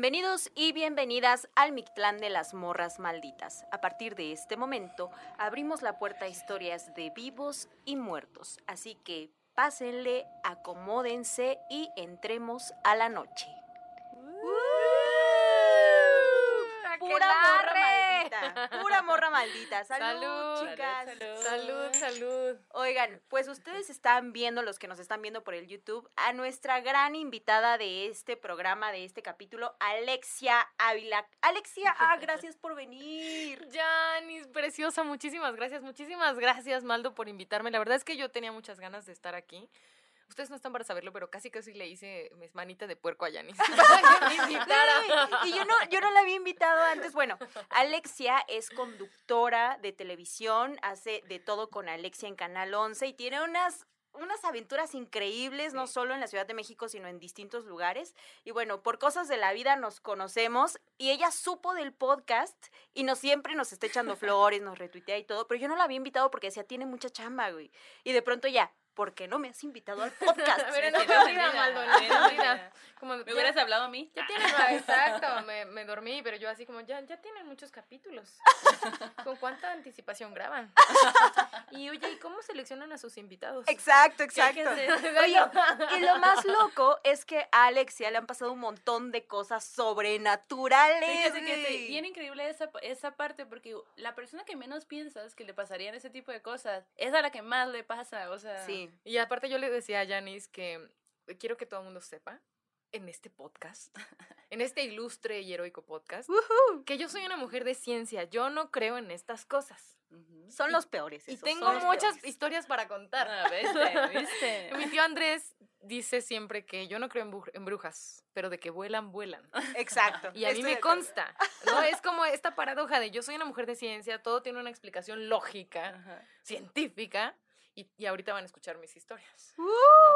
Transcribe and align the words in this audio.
Bienvenidos 0.00 0.50
y 0.54 0.72
bienvenidas 0.72 1.50
al 1.54 1.72
Mictlán 1.72 2.16
de 2.16 2.30
las 2.30 2.54
Morras 2.54 2.98
Malditas. 2.98 3.66
A 3.70 3.82
partir 3.82 4.14
de 4.14 4.32
este 4.32 4.56
momento, 4.56 5.10
abrimos 5.36 5.82
la 5.82 5.98
puerta 5.98 6.24
a 6.24 6.28
historias 6.28 6.94
de 6.94 7.10
vivos 7.10 7.68
y 7.84 7.96
muertos. 7.96 8.58
Así 8.66 8.94
que 9.04 9.30
pásenle, 9.54 10.24
acomódense 10.42 11.58
y 11.68 11.90
entremos 11.96 12.72
a 12.82 12.96
la 12.96 13.10
noche. 13.10 13.46
Pura 16.98 17.28
morra 17.42 17.99
maldita. 18.30 18.80
Pura 18.82 19.02
morra 19.02 19.30
maldita. 19.30 19.84
Salud, 19.90 20.20
Salud, 20.20 20.70
chicas. 20.70 21.18
Salud, 21.42 21.92
salud. 21.92 22.56
Oigan, 22.70 23.20
pues 23.28 23.48
ustedes 23.48 23.90
están 23.90 24.32
viendo, 24.32 24.62
los 24.62 24.78
que 24.78 24.88
nos 24.88 24.98
están 24.98 25.22
viendo 25.22 25.42
por 25.42 25.54
el 25.54 25.66
YouTube, 25.66 26.08
a 26.16 26.32
nuestra 26.32 26.80
gran 26.80 27.14
invitada 27.14 27.78
de 27.78 28.06
este 28.06 28.36
programa, 28.36 28.92
de 28.92 29.04
este 29.04 29.22
capítulo, 29.22 29.74
Alexia 29.80 30.68
Ávila. 30.78 31.26
Alexia, 31.42 31.94
ah, 31.98 32.16
gracias 32.20 32.56
por 32.56 32.74
venir. 32.74 33.68
Janis, 33.72 34.46
preciosa, 34.48 35.02
muchísimas 35.04 35.54
gracias, 35.56 35.82
muchísimas 35.82 36.36
gracias, 36.38 36.84
Maldo, 36.84 37.14
por 37.14 37.28
invitarme. 37.28 37.70
La 37.70 37.78
verdad 37.78 37.96
es 37.96 38.04
que 38.04 38.16
yo 38.16 38.30
tenía 38.30 38.52
muchas 38.52 38.80
ganas 38.80 39.06
de 39.06 39.12
estar 39.12 39.34
aquí. 39.34 39.68
Ustedes 40.30 40.48
no 40.48 40.56
están 40.56 40.72
para 40.72 40.84
saberlo, 40.84 41.12
pero 41.12 41.28
casi 41.28 41.50
casi 41.50 41.74
le 41.74 41.88
hice 41.88 42.30
mis 42.36 42.54
manitas 42.54 42.88
de 42.88 42.94
puerco 42.94 43.24
a. 43.24 43.30
Sí, 43.30 43.36
y 45.44 45.56
yo 45.56 45.64
no, 45.64 45.74
yo 45.90 46.00
no 46.00 46.10
la 46.12 46.20
había 46.20 46.36
invitado 46.36 46.80
antes. 46.84 47.12
Bueno, 47.12 47.36
Alexia 47.68 48.38
es 48.46 48.70
conductora 48.70 49.76
de 49.82 49.92
televisión, 49.92 50.78
hace 50.82 51.22
de 51.28 51.40
todo 51.40 51.68
con 51.68 51.88
Alexia 51.88 52.28
en 52.28 52.36
Canal 52.36 52.72
11 52.72 53.08
y 53.08 53.12
tiene 53.12 53.42
unas 53.42 53.86
unas 54.12 54.44
aventuras 54.44 54.94
increíbles, 54.96 55.72
no 55.72 55.86
Sí. 55.86 55.92
solo 55.94 56.14
en 56.14 56.20
la 56.20 56.26
Ciudad 56.26 56.44
de 56.44 56.52
México, 56.54 56.88
sino 56.88 57.06
en 57.06 57.20
distintos 57.20 57.64
lugares. 57.64 58.14
Y 58.44 58.50
bueno, 58.50 58.82
por 58.82 58.98
cosas 58.98 59.28
de 59.28 59.36
la 59.36 59.52
vida 59.52 59.76
nos 59.76 60.00
conocemos 60.00 60.80
y 60.98 61.10
ella 61.10 61.30
supo 61.30 61.74
del 61.74 61.92
podcast 61.92 62.56
y 62.92 63.04
nos 63.04 63.20
siempre 63.20 63.54
nos 63.54 63.72
está 63.72 63.86
echando 63.86 64.16
flores, 64.16 64.62
nos 64.62 64.78
retuitea 64.78 65.16
y 65.18 65.24
todo, 65.24 65.46
pero 65.46 65.60
yo 65.60 65.68
no 65.68 65.76
la 65.76 65.84
había 65.84 65.96
invitado 65.96 66.30
porque 66.30 66.48
decía, 66.48 66.64
tiene 66.64 66.86
mucha 66.86 67.08
chamba, 67.10 67.50
güey. 67.50 67.70
Y 68.02 68.12
de 68.12 68.22
pronto 68.22 68.48
ya, 68.48 68.72
¿por 68.94 69.14
qué 69.14 69.28
no 69.28 69.38
me 69.38 69.48
has 69.48 69.62
invitado 69.64 70.02
al 70.02 70.10
podcast? 70.58 70.60
A 70.60 70.70
ver, 70.72 70.84
Me 70.84 70.90
no 70.90 70.98
me 70.98 71.06
me 71.06 71.14
no 71.14 71.24
me 71.24 71.24
siento 71.32 71.46
olvida. 71.48 72.24
ofendida. 72.24 72.72
Como, 73.00 73.16
¿Me 73.16 73.24
ya- 73.24 73.32
hubieras 73.32 73.56
hablado 73.56 73.84
a 73.84 73.88
mí? 73.88 74.10
Ya 74.14 74.26
tienen, 74.26 74.46
ah, 74.58 74.74
exacto, 74.74 75.26
me, 75.46 75.64
me 75.64 75.84
dormí, 75.86 76.20
pero 76.22 76.36
yo 76.36 76.50
así 76.50 76.66
como, 76.66 76.80
ya, 76.82 77.00
ya 77.00 77.16
tienen 77.16 77.46
muchos 77.46 77.70
capítulos. 77.70 78.38
¿Con 79.24 79.36
cuánta 79.36 79.72
anticipación 79.72 80.34
graban? 80.34 80.72
Y 81.72 81.88
oye, 81.88 82.10
¿y 82.10 82.16
cómo 82.16 82.42
seleccionan 82.42 82.92
a 82.92 82.98
sus 82.98 83.16
invitados? 83.16 83.64
Exacto, 83.68 84.24
¿Qué 84.34 84.42
hay 84.42 84.58
exacto. 84.58 85.08
Oye, 85.20 85.40
y 85.98 86.00
lo 86.00 86.18
más 86.18 86.44
loco 86.44 86.98
es 87.04 87.24
que 87.24 87.46
a 87.52 87.66
Alexia 87.66 88.10
le 88.10 88.18
han 88.18 88.26
pasado 88.26 88.50
un 88.50 88.58
montón 88.58 89.12
de 89.12 89.24
cosas 89.28 89.64
sobrenaturales. 89.64 91.08
Fíjate 91.08 91.44
que 91.44 91.82
es 91.82 91.88
bien 91.88 92.04
increíble 92.04 92.48
esa, 92.48 92.70
esa 92.82 93.12
parte 93.12 93.46
porque 93.46 93.76
la 93.96 94.14
persona 94.14 94.44
que 94.44 94.56
menos 94.56 94.84
piensas 94.84 95.34
que 95.36 95.44
le 95.44 95.54
pasarían 95.54 95.94
ese 95.94 96.10
tipo 96.10 96.32
de 96.32 96.42
cosas 96.42 96.84
es 96.96 97.14
a 97.14 97.22
la 97.22 97.30
que 97.30 97.42
más 97.42 97.68
le 97.68 97.84
pasa, 97.84 98.30
o 98.30 98.38
sea... 98.38 98.64
Sí. 98.66 98.79
Y 99.04 99.16
aparte 99.18 99.48
yo 99.48 99.58
le 99.58 99.70
decía 99.70 100.00
a 100.00 100.06
Janis 100.06 100.48
que 100.48 100.88
quiero 101.38 101.56
que 101.56 101.66
todo 101.66 101.80
el 101.80 101.84
mundo 101.86 102.00
sepa 102.00 102.40
en 102.92 103.08
este 103.08 103.30
podcast, 103.30 103.94
en 104.50 104.60
este 104.60 104.82
ilustre 104.84 105.40
y 105.40 105.52
heroico 105.52 105.82
podcast, 105.82 106.28
que 106.86 106.98
yo 106.98 107.08
soy 107.08 107.24
una 107.24 107.36
mujer 107.36 107.64
de 107.64 107.74
ciencia. 107.74 108.24
Yo 108.24 108.50
no 108.50 108.70
creo 108.70 108.98
en 108.98 109.10
estas 109.10 109.44
cosas. 109.44 109.96
Son 110.48 110.72
los 110.72 110.86
peores. 110.86 111.28
Y 111.28 111.36
tengo 111.36 111.66
son 111.66 111.84
muchas 111.84 112.14
peores. 112.14 112.24
historias 112.24 112.66
para 112.66 112.88
contar. 112.88 113.28
Ah, 113.30 113.48
¿viste? 113.48 114.18
¿Viste? 114.18 114.70
Mi 114.76 114.86
tío 114.90 115.02
Andrés 115.02 115.54
dice 115.82 116.20
siempre 116.20 116.66
que 116.66 116.88
yo 116.88 116.98
no 116.98 117.08
creo 117.08 117.22
en, 117.24 117.30
bru- 117.32 117.50
en 117.54 117.64
brujas, 117.64 118.24
pero 118.32 118.50
de 118.50 118.58
que 118.58 118.70
vuelan, 118.70 119.12
vuelan. 119.12 119.48
Exacto. 119.76 120.32
Y 120.34 120.46
a 120.46 120.52
mí 120.52 120.64
me 120.64 120.80
consta, 120.80 121.32
¿no? 121.66 121.80
Es 121.82 122.00
como 122.02 122.24
esta 122.24 122.56
paradoja 122.56 122.98
de 122.98 123.12
yo 123.12 123.22
soy 123.22 123.36
una 123.36 123.44
mujer 123.44 123.66
de 123.66 123.76
ciencia, 123.76 124.20
todo 124.20 124.42
tiene 124.42 124.58
una 124.58 124.68
explicación 124.70 125.28
lógica, 125.28 125.90
Ajá. 125.90 126.24
científica, 126.42 127.36
y, 127.80 127.88
y 127.96 128.06
ahorita 128.06 128.32
van 128.32 128.42
a 128.42 128.46
escuchar 128.46 128.76
mis 128.78 128.94
historias. 128.94 129.54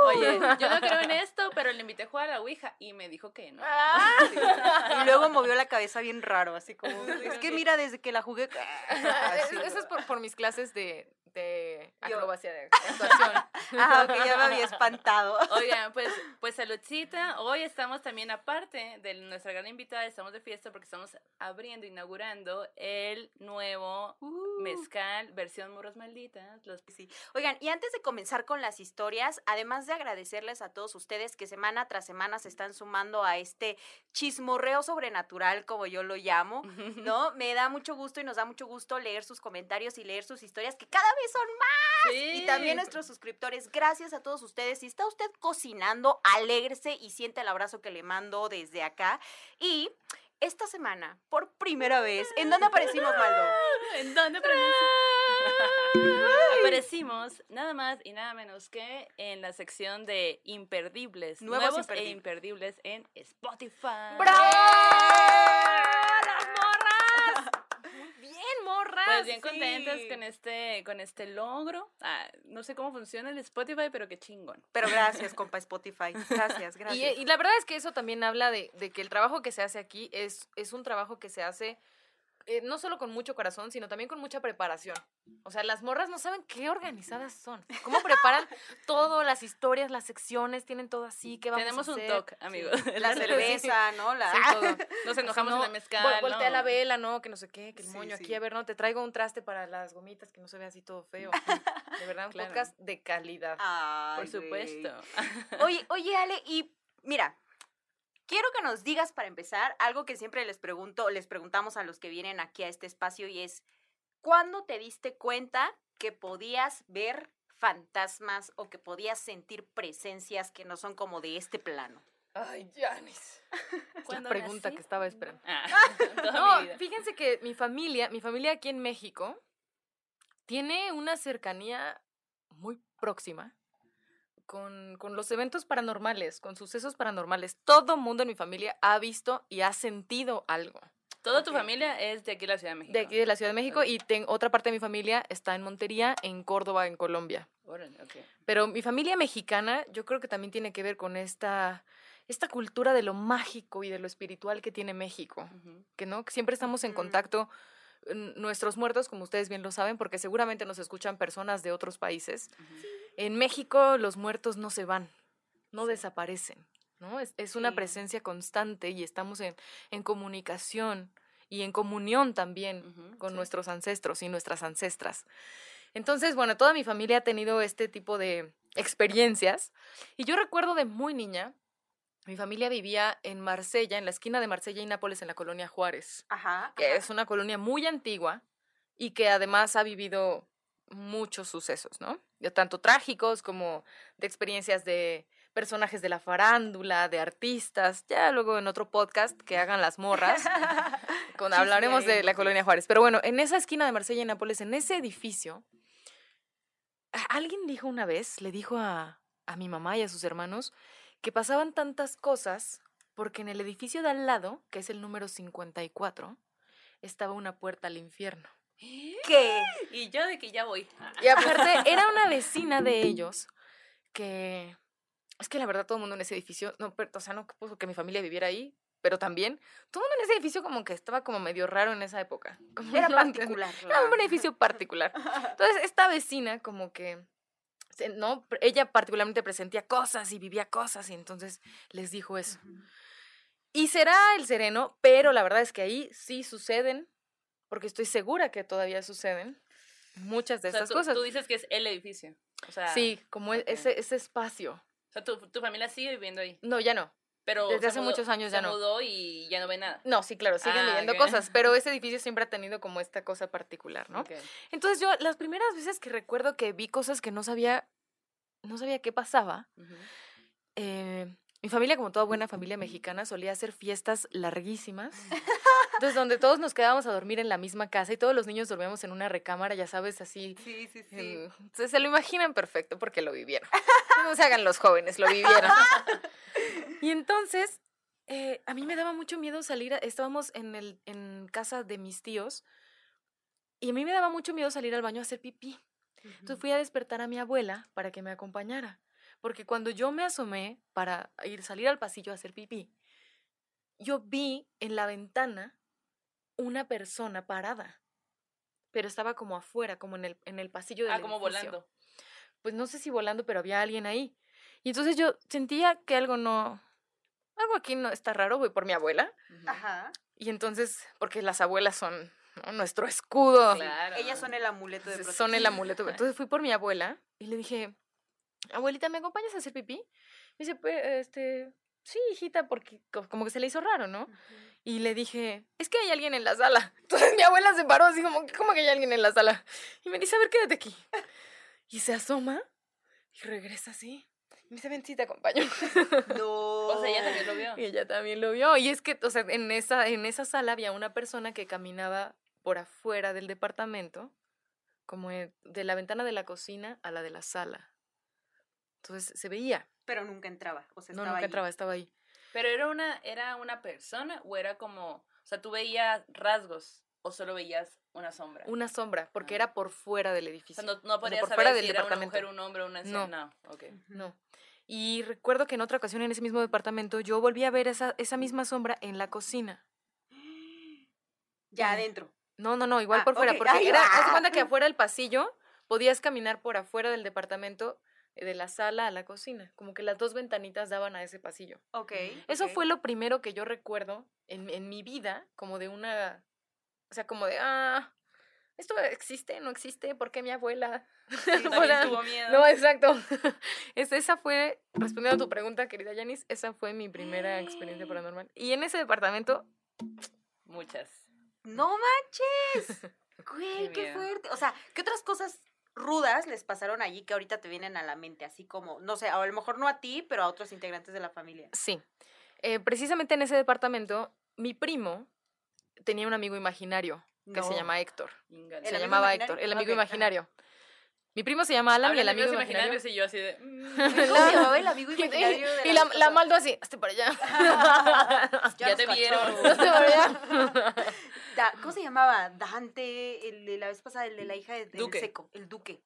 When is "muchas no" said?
410.67-411.88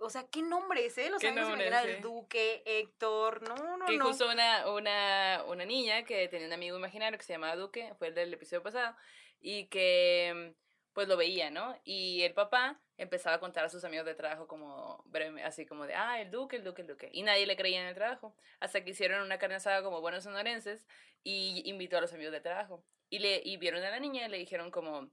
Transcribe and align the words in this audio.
O 0.00 0.10
sea, 0.10 0.24
¿qué 0.30 0.42
nombres, 0.42 0.96
eh? 0.98 1.10
Los 1.10 1.20
¿Qué 1.20 1.28
amigos 1.28 1.50
sí? 1.56 1.88
el 1.88 2.00
duque, 2.02 2.62
Héctor, 2.66 3.42
no, 3.48 3.76
no, 3.78 3.86
que 3.86 3.96
no. 3.96 4.06
justo 4.06 4.28
una, 4.28 4.68
una, 4.70 5.42
una 5.48 5.64
niña 5.64 6.04
que 6.04 6.28
tenía 6.28 6.46
un 6.46 6.52
amigo 6.52 6.76
imaginario 6.78 7.18
que 7.18 7.24
se 7.24 7.32
llamaba 7.32 7.56
Duque, 7.56 7.92
fue 7.98 8.08
el 8.08 8.14
del 8.14 8.32
episodio 8.32 8.62
pasado, 8.62 8.94
y 9.40 9.66
que 9.66 10.54
pues 10.98 11.06
lo 11.06 11.16
veía, 11.16 11.48
¿no? 11.48 11.80
Y 11.84 12.22
el 12.22 12.34
papá 12.34 12.80
empezaba 12.96 13.36
a 13.36 13.38
contar 13.38 13.64
a 13.64 13.68
sus 13.68 13.84
amigos 13.84 14.04
de 14.04 14.16
trabajo 14.16 14.48
como 14.48 15.00
breve, 15.06 15.44
así 15.44 15.64
como 15.64 15.86
de, 15.86 15.94
ah, 15.94 16.20
el 16.20 16.32
duque, 16.32 16.56
el 16.56 16.64
duque, 16.64 16.82
el 16.82 16.88
duque. 16.88 17.08
Y 17.12 17.22
nadie 17.22 17.46
le 17.46 17.56
creía 17.56 17.80
en 17.80 17.86
el 17.86 17.94
trabajo. 17.94 18.34
Hasta 18.58 18.82
que 18.82 18.90
hicieron 18.90 19.22
una 19.22 19.38
carne 19.38 19.54
asada 19.54 19.80
como 19.84 20.00
buenos 20.00 20.24
sonorenses 20.24 20.88
y 21.22 21.62
invitó 21.70 21.98
a 21.98 22.00
los 22.00 22.12
amigos 22.12 22.32
de 22.32 22.40
trabajo. 22.40 22.82
Y, 23.10 23.20
le, 23.20 23.40
y 23.44 23.58
vieron 23.58 23.84
a 23.84 23.90
la 23.90 24.00
niña 24.00 24.26
y 24.26 24.28
le 24.28 24.38
dijeron 24.38 24.72
como, 24.72 25.08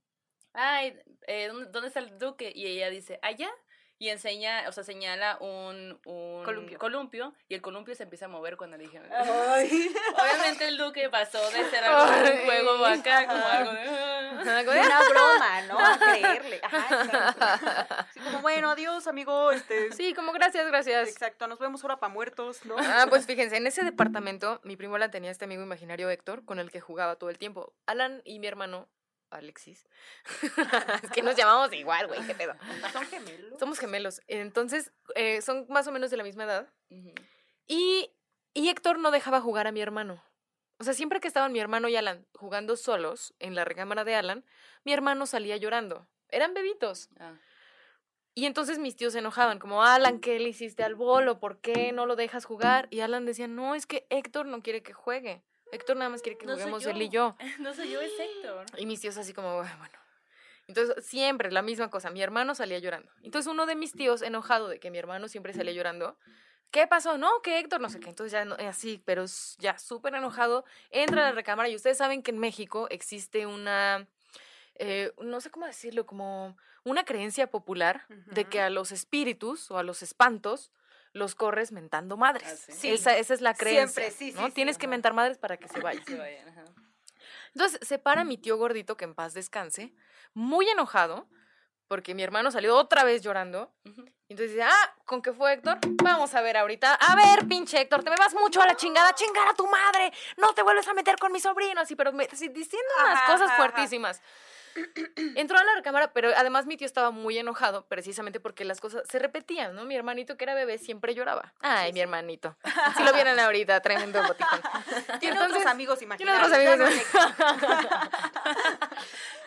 ay, 0.53 0.99
eh, 1.27 1.49
¿dónde, 1.49 1.69
¿dónde 1.69 1.89
está 1.89 1.99
el 1.99 2.17
duque? 2.17 2.51
Y 2.55 2.65
ella 2.65 2.89
dice, 2.89 3.19
allá 3.21 3.51
y 3.97 4.09
enseña, 4.09 4.67
o 4.67 4.71
sea, 4.71 4.83
señala 4.83 5.37
un, 5.39 5.99
un 6.05 6.43
Columpio. 6.77 7.33
y 7.47 7.55
el 7.55 7.61
columpio 7.61 7.95
se 7.95 8.03
empieza 8.03 8.25
a 8.25 8.27
mover 8.27 8.57
cuando 8.57 8.77
le. 8.77 8.85
Ay. 8.85 9.93
Obviamente 10.21 10.67
el 10.67 10.77
duque 10.77 11.09
pasó 11.09 11.39
de 11.51 11.69
ser 11.69 11.83
algo 11.83 12.11
de 12.11 12.31
un 12.31 12.45
juego 12.45 12.85
acá 12.85 13.25
como 13.25 13.45
algo 13.45 13.71
de... 13.73 14.79
Una 14.79 14.99
broma, 15.09 15.61
¿no? 15.67 15.79
A 15.85 15.97
creerle. 15.97 16.59
Ajá, 16.63 18.07
sí, 18.13 18.19
como, 18.19 18.41
bueno, 18.41 18.71
adiós, 18.71 19.07
amigo. 19.07 19.51
Este... 19.51 19.91
Sí, 19.93 20.13
como 20.13 20.33
gracias, 20.33 20.67
gracias. 20.67 21.09
Exacto, 21.09 21.47
nos 21.47 21.59
vemos 21.59 21.83
ahora 21.83 21.97
para 21.97 22.13
muertos, 22.13 22.65
¿no? 22.65 22.75
Ah, 22.77 23.05
pues 23.09 23.25
fíjense, 23.25 23.57
en 23.57 23.67
ese 23.67 23.83
departamento, 23.83 24.59
mi 24.63 24.75
primo 24.75 24.95
Alan 24.95 25.11
tenía 25.11 25.31
este 25.31 25.45
amigo 25.45 25.63
imaginario 25.63 26.09
Héctor, 26.09 26.43
con 26.45 26.59
el 26.59 26.69
que 26.69 26.81
jugaba 26.81 27.15
todo 27.15 27.29
el 27.29 27.37
tiempo. 27.37 27.73
Alan 27.85 28.21
y 28.25 28.39
mi 28.39 28.47
hermano 28.47 28.89
Alexis. 29.29 29.85
es 31.03 31.11
que 31.11 31.21
nos 31.21 31.35
llamamos 31.35 31.73
igual, 31.73 32.07
güey, 32.07 32.25
qué 32.25 32.35
pedo. 32.35 32.53
Son 32.91 33.05
gemelos. 33.05 33.59
Somos 33.59 33.79
gemelos. 33.79 34.21
Entonces, 34.27 34.91
eh, 35.15 35.41
son 35.41 35.65
más 35.69 35.87
o 35.87 35.91
menos 35.91 36.11
de 36.11 36.17
la 36.17 36.23
misma 36.23 36.43
edad. 36.45 36.69
y, 37.67 38.11
y 38.53 38.69
Héctor 38.69 38.99
no 38.99 39.11
dejaba 39.11 39.41
jugar 39.41 39.67
a 39.67 39.71
mi 39.71 39.81
hermano. 39.81 40.23
O 40.77 40.83
sea, 40.83 40.93
siempre 40.93 41.19
que 41.19 41.27
estaban 41.27 41.53
mi 41.53 41.59
hermano 41.59 41.87
y 41.87 41.95
Alan 41.95 42.25
jugando 42.33 42.75
solos 42.75 43.33
en 43.39 43.55
la 43.55 43.63
recámara 43.63 44.03
de 44.03 44.15
Alan, 44.15 44.45
mi 44.83 44.93
hermano 44.93 45.25
salía 45.25 45.57
llorando. 45.57 46.07
Eran 46.29 46.53
bebitos. 46.53 47.09
Ah. 47.19 47.35
Y 48.33 48.45
entonces 48.45 48.79
mis 48.79 48.97
tíos 48.97 49.13
se 49.13 49.19
enojaban, 49.19 49.59
como, 49.59 49.83
Alan, 49.83 50.19
¿qué 50.19 50.37
le 50.39 50.49
hiciste 50.49 50.83
al 50.83 50.95
bolo? 50.95 51.39
¿Por 51.39 51.61
qué 51.61 51.93
no 51.93 52.05
lo 52.05 52.17
dejas 52.17 52.43
jugar? 52.43 52.89
Y 52.91 52.99
Alan 52.99 53.25
decía, 53.25 53.47
no, 53.47 53.75
es 53.75 53.85
que 53.85 54.05
Héctor 54.09 54.45
no 54.45 54.61
quiere 54.61 54.83
que 54.83 54.91
juegue. 54.91 55.41
Héctor 55.71 55.97
nada 55.97 56.09
más 56.09 56.21
quiere 56.21 56.37
que 56.37 56.45
juguemos 56.45 56.85
él 56.85 57.01
y 57.01 57.09
yo. 57.09 57.35
No 57.59 57.73
soy 57.73 57.91
yo, 57.91 58.01
es 58.01 58.11
Héctor. 58.19 58.65
Y 58.77 58.85
mis 58.85 59.01
tíos 59.01 59.17
así 59.17 59.33
como, 59.33 59.55
bueno. 59.55 59.99
Entonces, 60.67 61.05
siempre 61.05 61.51
la 61.51 61.61
misma 61.61 61.89
cosa. 61.89 62.09
Mi 62.09 62.21
hermano 62.21 62.55
salía 62.55 62.79
llorando. 62.79 63.11
Entonces, 63.23 63.51
uno 63.51 63.65
de 63.65 63.75
mis 63.75 63.93
tíos, 63.93 64.21
enojado 64.21 64.67
de 64.67 64.79
que 64.79 64.89
mi 64.89 64.97
hermano 64.97 65.27
siempre 65.27 65.53
salía 65.53 65.73
llorando, 65.73 66.17
¿qué 66.71 66.87
pasó? 66.87 67.17
No, 67.17 67.41
que 67.41 67.59
Héctor, 67.59 67.81
no 67.81 67.89
sé 67.89 67.99
qué. 67.99 68.09
Entonces, 68.09 68.31
ya 68.31 68.45
no, 68.45 68.55
así, 68.55 69.01
pero 69.05 69.25
ya 69.59 69.77
súper 69.77 70.15
enojado, 70.15 70.65
entra 70.89 71.21
a 71.21 71.29
la 71.29 71.31
recámara 71.33 71.69
y 71.69 71.75
ustedes 71.75 71.97
saben 71.97 72.23
que 72.23 72.31
en 72.31 72.39
México 72.39 72.87
existe 72.89 73.45
una, 73.45 74.07
eh, 74.75 75.13
no 75.21 75.39
sé 75.39 75.51
cómo 75.51 75.65
decirlo, 75.67 76.05
como 76.05 76.57
una 76.83 77.03
creencia 77.05 77.47
popular 77.47 78.05
de 78.09 78.45
que 78.45 78.61
a 78.61 78.69
los 78.69 78.91
espíritus 78.91 79.71
o 79.71 79.77
a 79.77 79.83
los 79.83 80.03
espantos 80.03 80.71
los 81.15 81.33
corres 81.33 81.71
mentando 81.71 82.17
madres. 82.17 82.67
Ah, 82.67 82.73
esa, 82.83 83.17
esa, 83.17 83.33
es 83.33 83.41
la 83.41 83.53
creencia. 83.53 84.11
Siempre, 84.11 84.11
sí, 84.11 84.33
¿no? 84.33 84.51
Tienes 84.51 84.77
que 84.77 84.87
mentar 84.87 85.13
madres 85.13 85.37
para 85.37 85.55
que 85.55 85.69
se 85.69 85.79
vayan. 85.79 86.03
Entonces 87.53 87.79
se 87.87 87.97
para 87.97 88.25
mi 88.25 88.37
tío 88.37 88.57
gordito, 88.57 88.97
que 88.97 89.05
en 89.05 89.15
paz 89.15 89.33
descanse, 89.33 89.93
muy 90.33 90.67
enojado, 90.67 91.25
porque 91.87 92.13
mi 92.13 92.21
hermano 92.21 92.51
salió 92.51 92.75
otra 92.75 93.05
vez 93.05 93.21
llorando. 93.21 93.73
Y 94.27 94.33
entonces 94.33 94.55
dice, 94.55 94.63
ah, 94.63 94.95
¿con 95.05 95.21
qué 95.21 95.31
fue 95.31 95.53
Héctor? 95.53 95.79
Vamos 96.03 96.35
a 96.35 96.41
ver 96.41 96.57
ahorita. 96.57 96.95
A 96.95 97.15
ver, 97.15 97.47
pinche 97.47 97.79
Héctor, 97.79 98.03
te 98.03 98.09
me 98.09 98.17
vas 98.17 98.33
mucho 98.33 98.61
a 98.61 98.65
la 98.65 98.75
chingada, 98.75 99.15
chingar 99.15 99.47
a 99.47 99.53
tu 99.53 99.67
madre. 99.67 100.11
No 100.35 100.53
te 100.53 100.63
vuelves 100.63 100.87
a 100.89 100.93
meter 100.93 101.15
con 101.15 101.31
mi 101.31 101.39
sobrino, 101.39 101.79
así, 101.79 101.95
pero 101.95 102.11
me, 102.11 102.27
diciendo 102.27 102.89
unas 102.99 103.21
cosas 103.21 103.55
fuertísimas. 103.55 104.21
Entró 105.35 105.57
a 105.57 105.63
la 105.63 105.75
recámara, 105.75 106.11
pero 106.11 106.31
además 106.35 106.65
mi 106.65 106.75
tío 106.75 106.85
estaba 106.85 107.11
muy 107.11 107.37
enojado 107.37 107.85
precisamente 107.85 108.39
porque 108.39 108.65
las 108.65 108.81
cosas 108.81 109.03
se 109.09 109.19
repetían, 109.19 109.75
¿no? 109.75 109.85
Mi 109.85 109.95
hermanito 109.95 110.37
que 110.37 110.43
era 110.43 110.53
bebé 110.53 110.77
siempre 110.77 111.15
lloraba. 111.15 111.53
Ay, 111.61 111.93
mi 111.93 112.01
hermanito. 112.01 112.57
Si 112.97 113.03
lo 113.03 113.13
vieron 113.13 113.39
ahorita, 113.39 113.81
tremendo 113.81 114.21
boticón. 114.21 114.61
Tiene 115.19 115.39
otros 115.39 115.65
amigos 115.65 116.01
imaginarios. 116.01 116.49
Tiene 116.49 116.69
otros 116.69 116.89
amigos. 116.89 117.05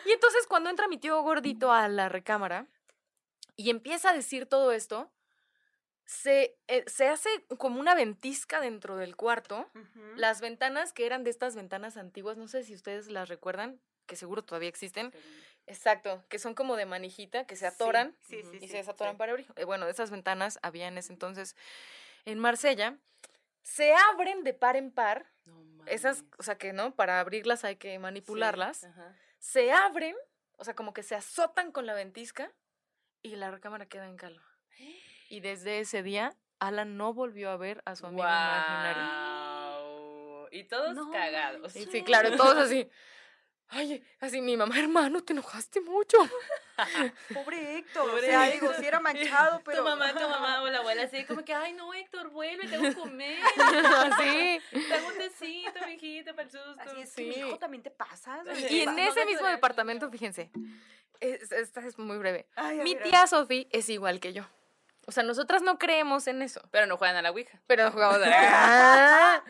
y 0.05 0.11
entonces 0.11 0.45
cuando 0.47 0.69
entra 0.69 0.87
mi 0.87 0.97
tío 0.97 1.21
gordito 1.21 1.71
a 1.71 1.87
la 1.87 2.09
recámara 2.09 2.65
y 3.55 3.69
empieza 3.69 4.09
a 4.09 4.13
decir 4.13 4.45
todo 4.45 4.71
esto, 4.71 5.11
se, 6.05 6.57
eh, 6.67 6.83
se, 6.87 7.07
hace 7.07 7.29
como 7.57 7.79
una 7.79 7.93
ventisca 7.93 8.61
dentro 8.61 8.97
del 8.97 9.15
cuarto. 9.15 9.69
Las 10.15 10.41
ventanas, 10.41 10.91
que 10.91 11.05
eran 11.05 11.23
de 11.23 11.29
estas 11.29 11.55
ventanas 11.55 11.97
antiguas, 11.97 12.35
no 12.37 12.47
sé 12.47 12.63
si 12.63 12.73
ustedes 12.73 13.09
las 13.09 13.29
recuerdan, 13.29 13.79
que 14.09 14.17
seguro 14.17 14.43
todavía 14.43 14.67
existen. 14.67 15.13
Exacto, 15.67 16.25
que 16.29 16.39
son 16.39 16.55
como 16.55 16.75
de 16.75 16.87
manijita, 16.87 17.45
que 17.45 17.55
se 17.55 17.67
atoran 17.67 18.17
y 18.59 18.67
se 18.67 18.77
desatoran 18.77 19.17
para 19.17 19.33
abrir. 19.33 19.45
Eh, 19.55 19.65
bueno, 19.65 19.87
esas 19.87 20.09
ventanas 20.09 20.57
había 20.63 20.87
en 20.87 20.97
ese 20.97 21.13
entonces 21.13 21.55
en 22.25 22.39
Marsella. 22.39 22.97
Se 23.61 23.93
abren 23.93 24.43
de 24.43 24.53
par 24.55 24.75
en 24.75 24.91
par. 24.91 25.27
esas, 25.85 26.25
o 26.39 26.43
sea 26.43 26.57
que 26.57 26.73
no, 26.73 26.95
para 26.95 27.19
abrirlas 27.19 27.63
hay 27.63 27.75
que 27.75 27.99
manipularlas. 27.99 28.87
se 29.37 29.71
abren, 29.71 30.15
o 30.57 30.65
sea, 30.65 30.73
como 30.73 30.91
que 30.91 31.03
se 31.03 31.13
azotan 31.13 31.71
con 31.71 31.85
la 31.85 31.93
ventisca 31.93 32.51
y 33.21 33.35
la 33.35 33.51
recámara 33.51 33.85
queda 33.85 34.07
en 34.07 34.17
calma. 34.17 34.43
Y 35.31 35.41
desde 35.41 35.79
ese 35.79 36.01
día, 36.01 36.35
Alan 36.57 36.97
no 36.97 37.13
volvió 37.13 37.51
a 37.51 37.57
ver 37.57 37.83
a 37.85 37.95
su 37.95 38.07
amigo 38.07 38.23
imaginario. 38.23 39.03
Y 40.51 40.63
todos 40.63 40.97
cagados. 41.11 41.73
Sí, 41.73 41.87
sí, 41.91 42.01
claro, 42.03 42.35
todos 42.35 42.57
así. 42.57 42.89
Ay, 43.71 44.03
así 44.19 44.41
mi 44.41 44.57
mamá, 44.57 44.79
hermano, 44.79 45.23
te 45.23 45.33
enojaste 45.33 45.79
mucho. 45.81 46.17
Pobre 47.33 47.77
Héctor, 47.77 48.09
o 48.09 48.19
sea, 48.19 48.45
digo, 48.45 48.73
si 48.73 48.85
era 48.85 48.99
manchado, 49.01 49.61
pero... 49.63 49.79
Tu 49.79 49.83
mamá, 49.83 50.11
tu 50.13 50.27
mamá 50.27 50.63
o 50.63 50.69
la 50.69 50.77
abuela 50.79 51.03
así 51.03 51.23
como 51.25 51.45
que, 51.45 51.53
ay, 51.53 51.73
no, 51.73 51.93
Héctor, 51.93 52.29
vuelve, 52.29 52.67
tengo 52.67 52.83
que 52.83 52.95
comer. 52.95 53.37
sí. 54.17 54.59
Tengo 54.71 55.07
un 55.07 55.17
tecito, 55.17 55.79
mijito, 55.85 56.31
para 56.35 56.43
el 56.43 56.51
susto. 56.51 56.75
Así 56.79 57.01
es, 57.01 57.09
sí. 57.11 57.25
mi 57.25 57.35
hijo 57.35 57.59
también 57.59 57.83
te 57.83 57.91
pasa. 57.91 58.43
Y, 58.69 58.81
en 58.81 58.97
ese 58.97 59.25
mismo 59.25 59.47
departamento, 59.47 60.09
fíjense, 60.09 60.49
esta 61.19 61.81
es 61.81 61.99
muy 61.99 62.17
breve. 62.17 62.47
mi 62.83 62.95
tía 62.95 63.27
Sofi 63.27 63.67
es 63.71 63.87
igual 63.89 64.19
que 64.19 64.33
yo. 64.33 64.47
O 65.05 65.11
sea, 65.11 65.23
nosotras 65.23 65.63
no 65.63 65.79
creemos 65.79 66.27
en 66.27 66.41
eso. 66.43 66.61
Pero 66.69 66.85
no 66.85 66.95
juegan 66.97 67.15
a 67.15 67.23
la 67.23 67.31
Ouija. 67.31 67.59
Pero 67.65 67.83
no 67.83 67.91
jugamos 67.91 68.17
a 68.17 68.19
la 68.19 69.43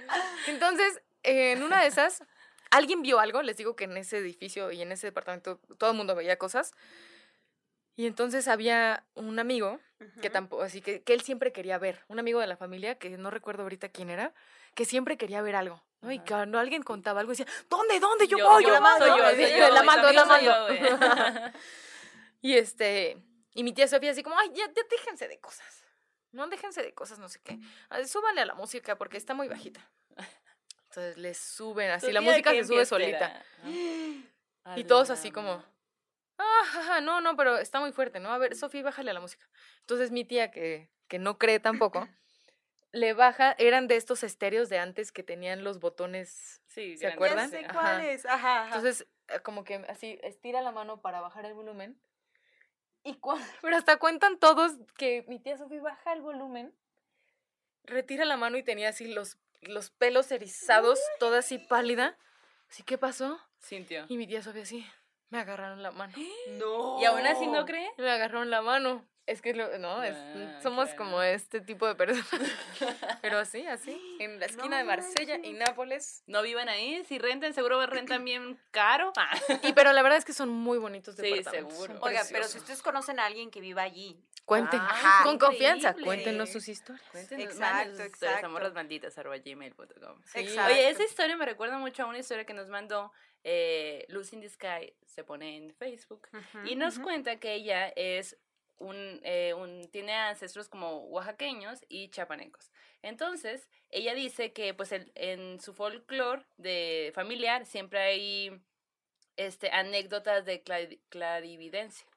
Entonces, 0.47 1.01
en 1.23 1.63
una 1.63 1.81
de 1.81 1.87
esas, 1.87 2.23
alguien 2.71 3.01
vio 3.01 3.19
algo, 3.19 3.41
les 3.41 3.57
digo 3.57 3.75
que 3.75 3.85
en 3.85 3.97
ese 3.97 4.17
edificio 4.17 4.71
y 4.71 4.81
en 4.81 4.91
ese 4.91 5.07
departamento 5.07 5.59
todo 5.77 5.91
el 5.91 5.97
mundo 5.97 6.15
veía 6.15 6.37
cosas. 6.37 6.73
Y 7.95 8.05
entonces 8.07 8.47
había 8.47 9.03
un 9.13 9.39
amigo 9.39 9.79
que 10.21 10.29
tampoco, 10.29 10.63
así 10.63 10.81
que, 10.81 11.03
que 11.03 11.13
él 11.13 11.21
siempre 11.21 11.51
quería 11.51 11.77
ver, 11.77 12.05
un 12.07 12.17
amigo 12.17 12.39
de 12.39 12.47
la 12.47 12.55
familia, 12.55 12.95
que 12.95 13.17
no 13.17 13.29
recuerdo 13.29 13.63
ahorita 13.63 13.89
quién 13.89 14.09
era, 14.09 14.33
que 14.73 14.85
siempre 14.85 15.17
quería 15.17 15.41
ver 15.41 15.57
algo. 15.57 15.83
¿no? 15.99 16.11
Y 16.11 16.19
cuando 16.19 16.59
alguien 16.59 16.81
contaba 16.81 17.19
algo, 17.19 17.31
decía, 17.31 17.47
¿dónde, 17.69 17.99
dónde? 17.99 18.27
Yo, 18.27 18.37
voy, 18.37 18.63
yo, 18.63 18.71
la 18.71 18.79
mando. 18.79 19.05
Yo, 19.05 19.69
la 19.69 19.83
mando, 19.83 20.11
la 20.13 20.25
mando. 20.25 20.67
y 22.41 22.53
este, 22.53 23.17
y 23.53 23.63
mi 23.63 23.73
tía 23.73 23.87
Sofía 23.89 24.11
así 24.11 24.23
como, 24.23 24.37
ay, 24.39 24.49
ya, 24.53 24.67
ya 24.67 24.83
déjense 24.89 25.27
de 25.27 25.39
cosas. 25.39 25.83
No 26.31 26.47
déjense 26.47 26.81
de 26.81 26.93
cosas, 26.93 27.19
no 27.19 27.27
sé 27.27 27.41
qué. 27.43 27.59
Súbanle 28.05 28.41
a 28.41 28.45
la 28.45 28.53
música 28.53 28.97
porque 28.97 29.17
está 29.17 29.33
muy 29.33 29.49
bajita. 29.49 29.81
Entonces 30.89 31.17
les 31.17 31.37
suben 31.37 31.91
así, 31.91 32.11
la 32.11 32.21
música 32.21 32.51
se 32.51 32.65
sube 32.65 32.85
solita. 32.85 33.43
Y 34.75 34.83
todos 34.83 35.09
así 35.09 35.31
como, 35.31 35.63
ah, 36.37 36.99
no, 37.01 37.21
no, 37.21 37.35
pero 37.35 37.57
está 37.57 37.79
muy 37.79 37.91
fuerte, 37.91 38.19
¿no? 38.19 38.31
A 38.31 38.37
ver, 38.37 38.55
Sofía, 38.55 38.83
bájale 38.83 39.09
a 39.09 39.15
la 39.15 39.19
música. 39.19 39.49
Entonces 39.79 40.11
mi 40.11 40.25
tía, 40.25 40.51
que, 40.51 40.91
que 41.07 41.17
no 41.17 41.39
cree 41.39 41.59
tampoco, 41.59 42.07
le 42.91 43.13
baja, 43.13 43.55
eran 43.57 43.87
de 43.87 43.95
estos 43.95 44.21
estéreos 44.21 44.69
de 44.69 44.77
antes 44.77 45.11
que 45.11 45.23
tenían 45.23 45.63
los 45.63 45.79
botones, 45.79 46.61
sí, 46.67 46.97
¿se 46.97 47.07
acuerdan? 47.07 47.49
Ya 47.49 47.59
sé 47.61 47.67
cuáles, 47.73 48.25
ajá. 48.27 48.65
Entonces, 48.65 49.07
eh, 49.29 49.39
como 49.39 49.63
que 49.63 49.75
así, 49.87 50.19
estira 50.21 50.61
la 50.61 50.71
mano 50.71 51.01
para 51.01 51.19
bajar 51.19 51.45
el 51.45 51.55
volumen. 51.55 51.99
Y 53.03 53.19
pero 53.61 53.75
hasta 53.75 53.97
cuentan 53.97 54.37
todos 54.37 54.73
que 54.97 55.25
mi 55.27 55.39
tía 55.39 55.57
Sofía 55.57 55.81
baja 55.81 56.13
el 56.13 56.21
volumen, 56.21 56.75
retira 57.85 58.25
la 58.25 58.37
mano 58.37 58.57
y 58.57 58.63
tenía 58.63 58.89
así 58.89 59.07
los 59.07 59.39
los 59.61 59.89
pelos 59.89 60.31
erizados, 60.31 60.99
toda 61.19 61.39
así 61.39 61.57
pálida. 61.57 62.17
Así, 62.69 62.83
¿qué 62.83 62.97
pasó? 62.97 63.39
Sintió. 63.59 64.05
Y 64.07 64.17
mi 64.17 64.27
tía 64.27 64.41
Sofía 64.41 64.63
así, 64.63 64.85
me 65.29 65.39
agarraron 65.39 65.83
la 65.83 65.91
mano. 65.91 66.13
No. 66.51 66.99
¿Y 67.01 67.05
aún 67.05 67.25
así 67.25 67.47
no 67.47 67.65
cree? 67.65 67.89
Me 67.97 68.09
agarraron 68.09 68.49
la 68.49 68.61
mano. 68.61 69.05
Es 69.29 69.41
que, 69.41 69.53
lo- 69.53 69.77
no, 69.77 70.03
es- 70.03 70.15
Ah, 70.17 70.59
somos 70.63 70.85
claro. 70.89 70.97
como 70.97 71.21
este 71.21 71.61
tipo 71.61 71.87
de 71.87 71.95
personas. 71.95 72.27
Pero 73.21 73.45
sí, 73.45 73.65
así, 73.67 73.99
en 74.19 74.39
la 74.39 74.47
esquina 74.47 74.77
de 74.77 74.83
No 74.83 74.89
Marsella 74.89 75.37
y. 75.43 75.53
Nápoles. 75.53 76.23
No 76.27 76.41
vivan 76.41 76.67
ahí, 76.69 77.03
si 77.05 77.19
rentan, 77.19 77.53
seguro 77.53 77.85
rentan 77.85 78.23
bien 78.25 78.59
caro. 78.71 79.13
Ah. 79.17 79.29
Y 79.63 79.73
pero 79.73 79.93
la 79.93 80.01
verdad 80.01 80.17
es 80.17 80.25
que 80.25 80.33
son 80.33 80.49
muy 80.49 80.77
bonitos 80.77 81.15
Sí, 81.15 81.21
departamentos. 81.21 81.73
seguro. 81.73 81.93
son 81.99 82.03
Oiga, 82.07 82.23
pero 82.31 82.45
si 82.47 82.57
ustedes 82.57 82.81
conocen 82.81 83.19
a 83.19 83.25
alguien 83.25 83.51
que 83.51 83.61
viva 83.61 83.81
allí, 83.83 84.19
Cuenten, 84.45 84.81
con 85.23 85.37
confianza, 85.37 85.93
cuéntenos 85.93 86.49
sus 86.51 86.67
historias. 86.67 87.05
Cuéntenos, 87.11 87.43
Exacto, 87.53 87.91
sus 87.97 88.05
historias, 88.07 88.37
exacto. 88.39 88.47
amorrasmalditas@gmail.com. 88.47 90.21
Sí. 90.25 90.39
Exacto. 90.39 90.73
Oye, 90.73 90.89
esa 90.89 91.03
historia 91.03 91.37
me 91.37 91.45
recuerda 91.45 91.77
mucho 91.77 92.03
a 92.03 92.05
una 92.07 92.17
historia 92.19 92.45
que 92.45 92.53
nos 92.53 92.67
mandó 92.69 93.11
eh, 93.43 94.05
Lucy 94.09 94.35
in 94.35 94.41
the 94.41 94.49
Sky, 94.49 94.93
se 95.05 95.23
pone 95.23 95.55
en 95.57 95.73
Facebook, 95.75 96.27
y 96.65 96.75
nos 96.75 96.99
cuenta 96.99 97.37
que 97.39 97.53
ella 97.53 97.87
es 97.89 98.37
un, 98.79 99.19
eh, 99.23 99.53
tiene 99.91 100.13
ancestros 100.13 100.69
como 100.69 101.05
oaxaqueños 101.05 101.85
y 101.89 102.09
chapanecos. 102.09 102.71
Entonces, 103.01 103.69
ella 103.89 104.13
dice 104.13 104.51
que 104.53 104.73
pues 104.73 104.91
el- 104.91 105.11
en 105.15 105.59
su 105.61 105.73
folclore 105.73 106.45
de 106.57 107.11
familiar 107.15 107.65
siempre 107.65 107.99
hay 107.99 108.61
este, 109.37 109.71
anécdotas 109.71 110.45
de 110.45 110.63
clari- 110.63 110.99
clarividencia. 111.09 112.08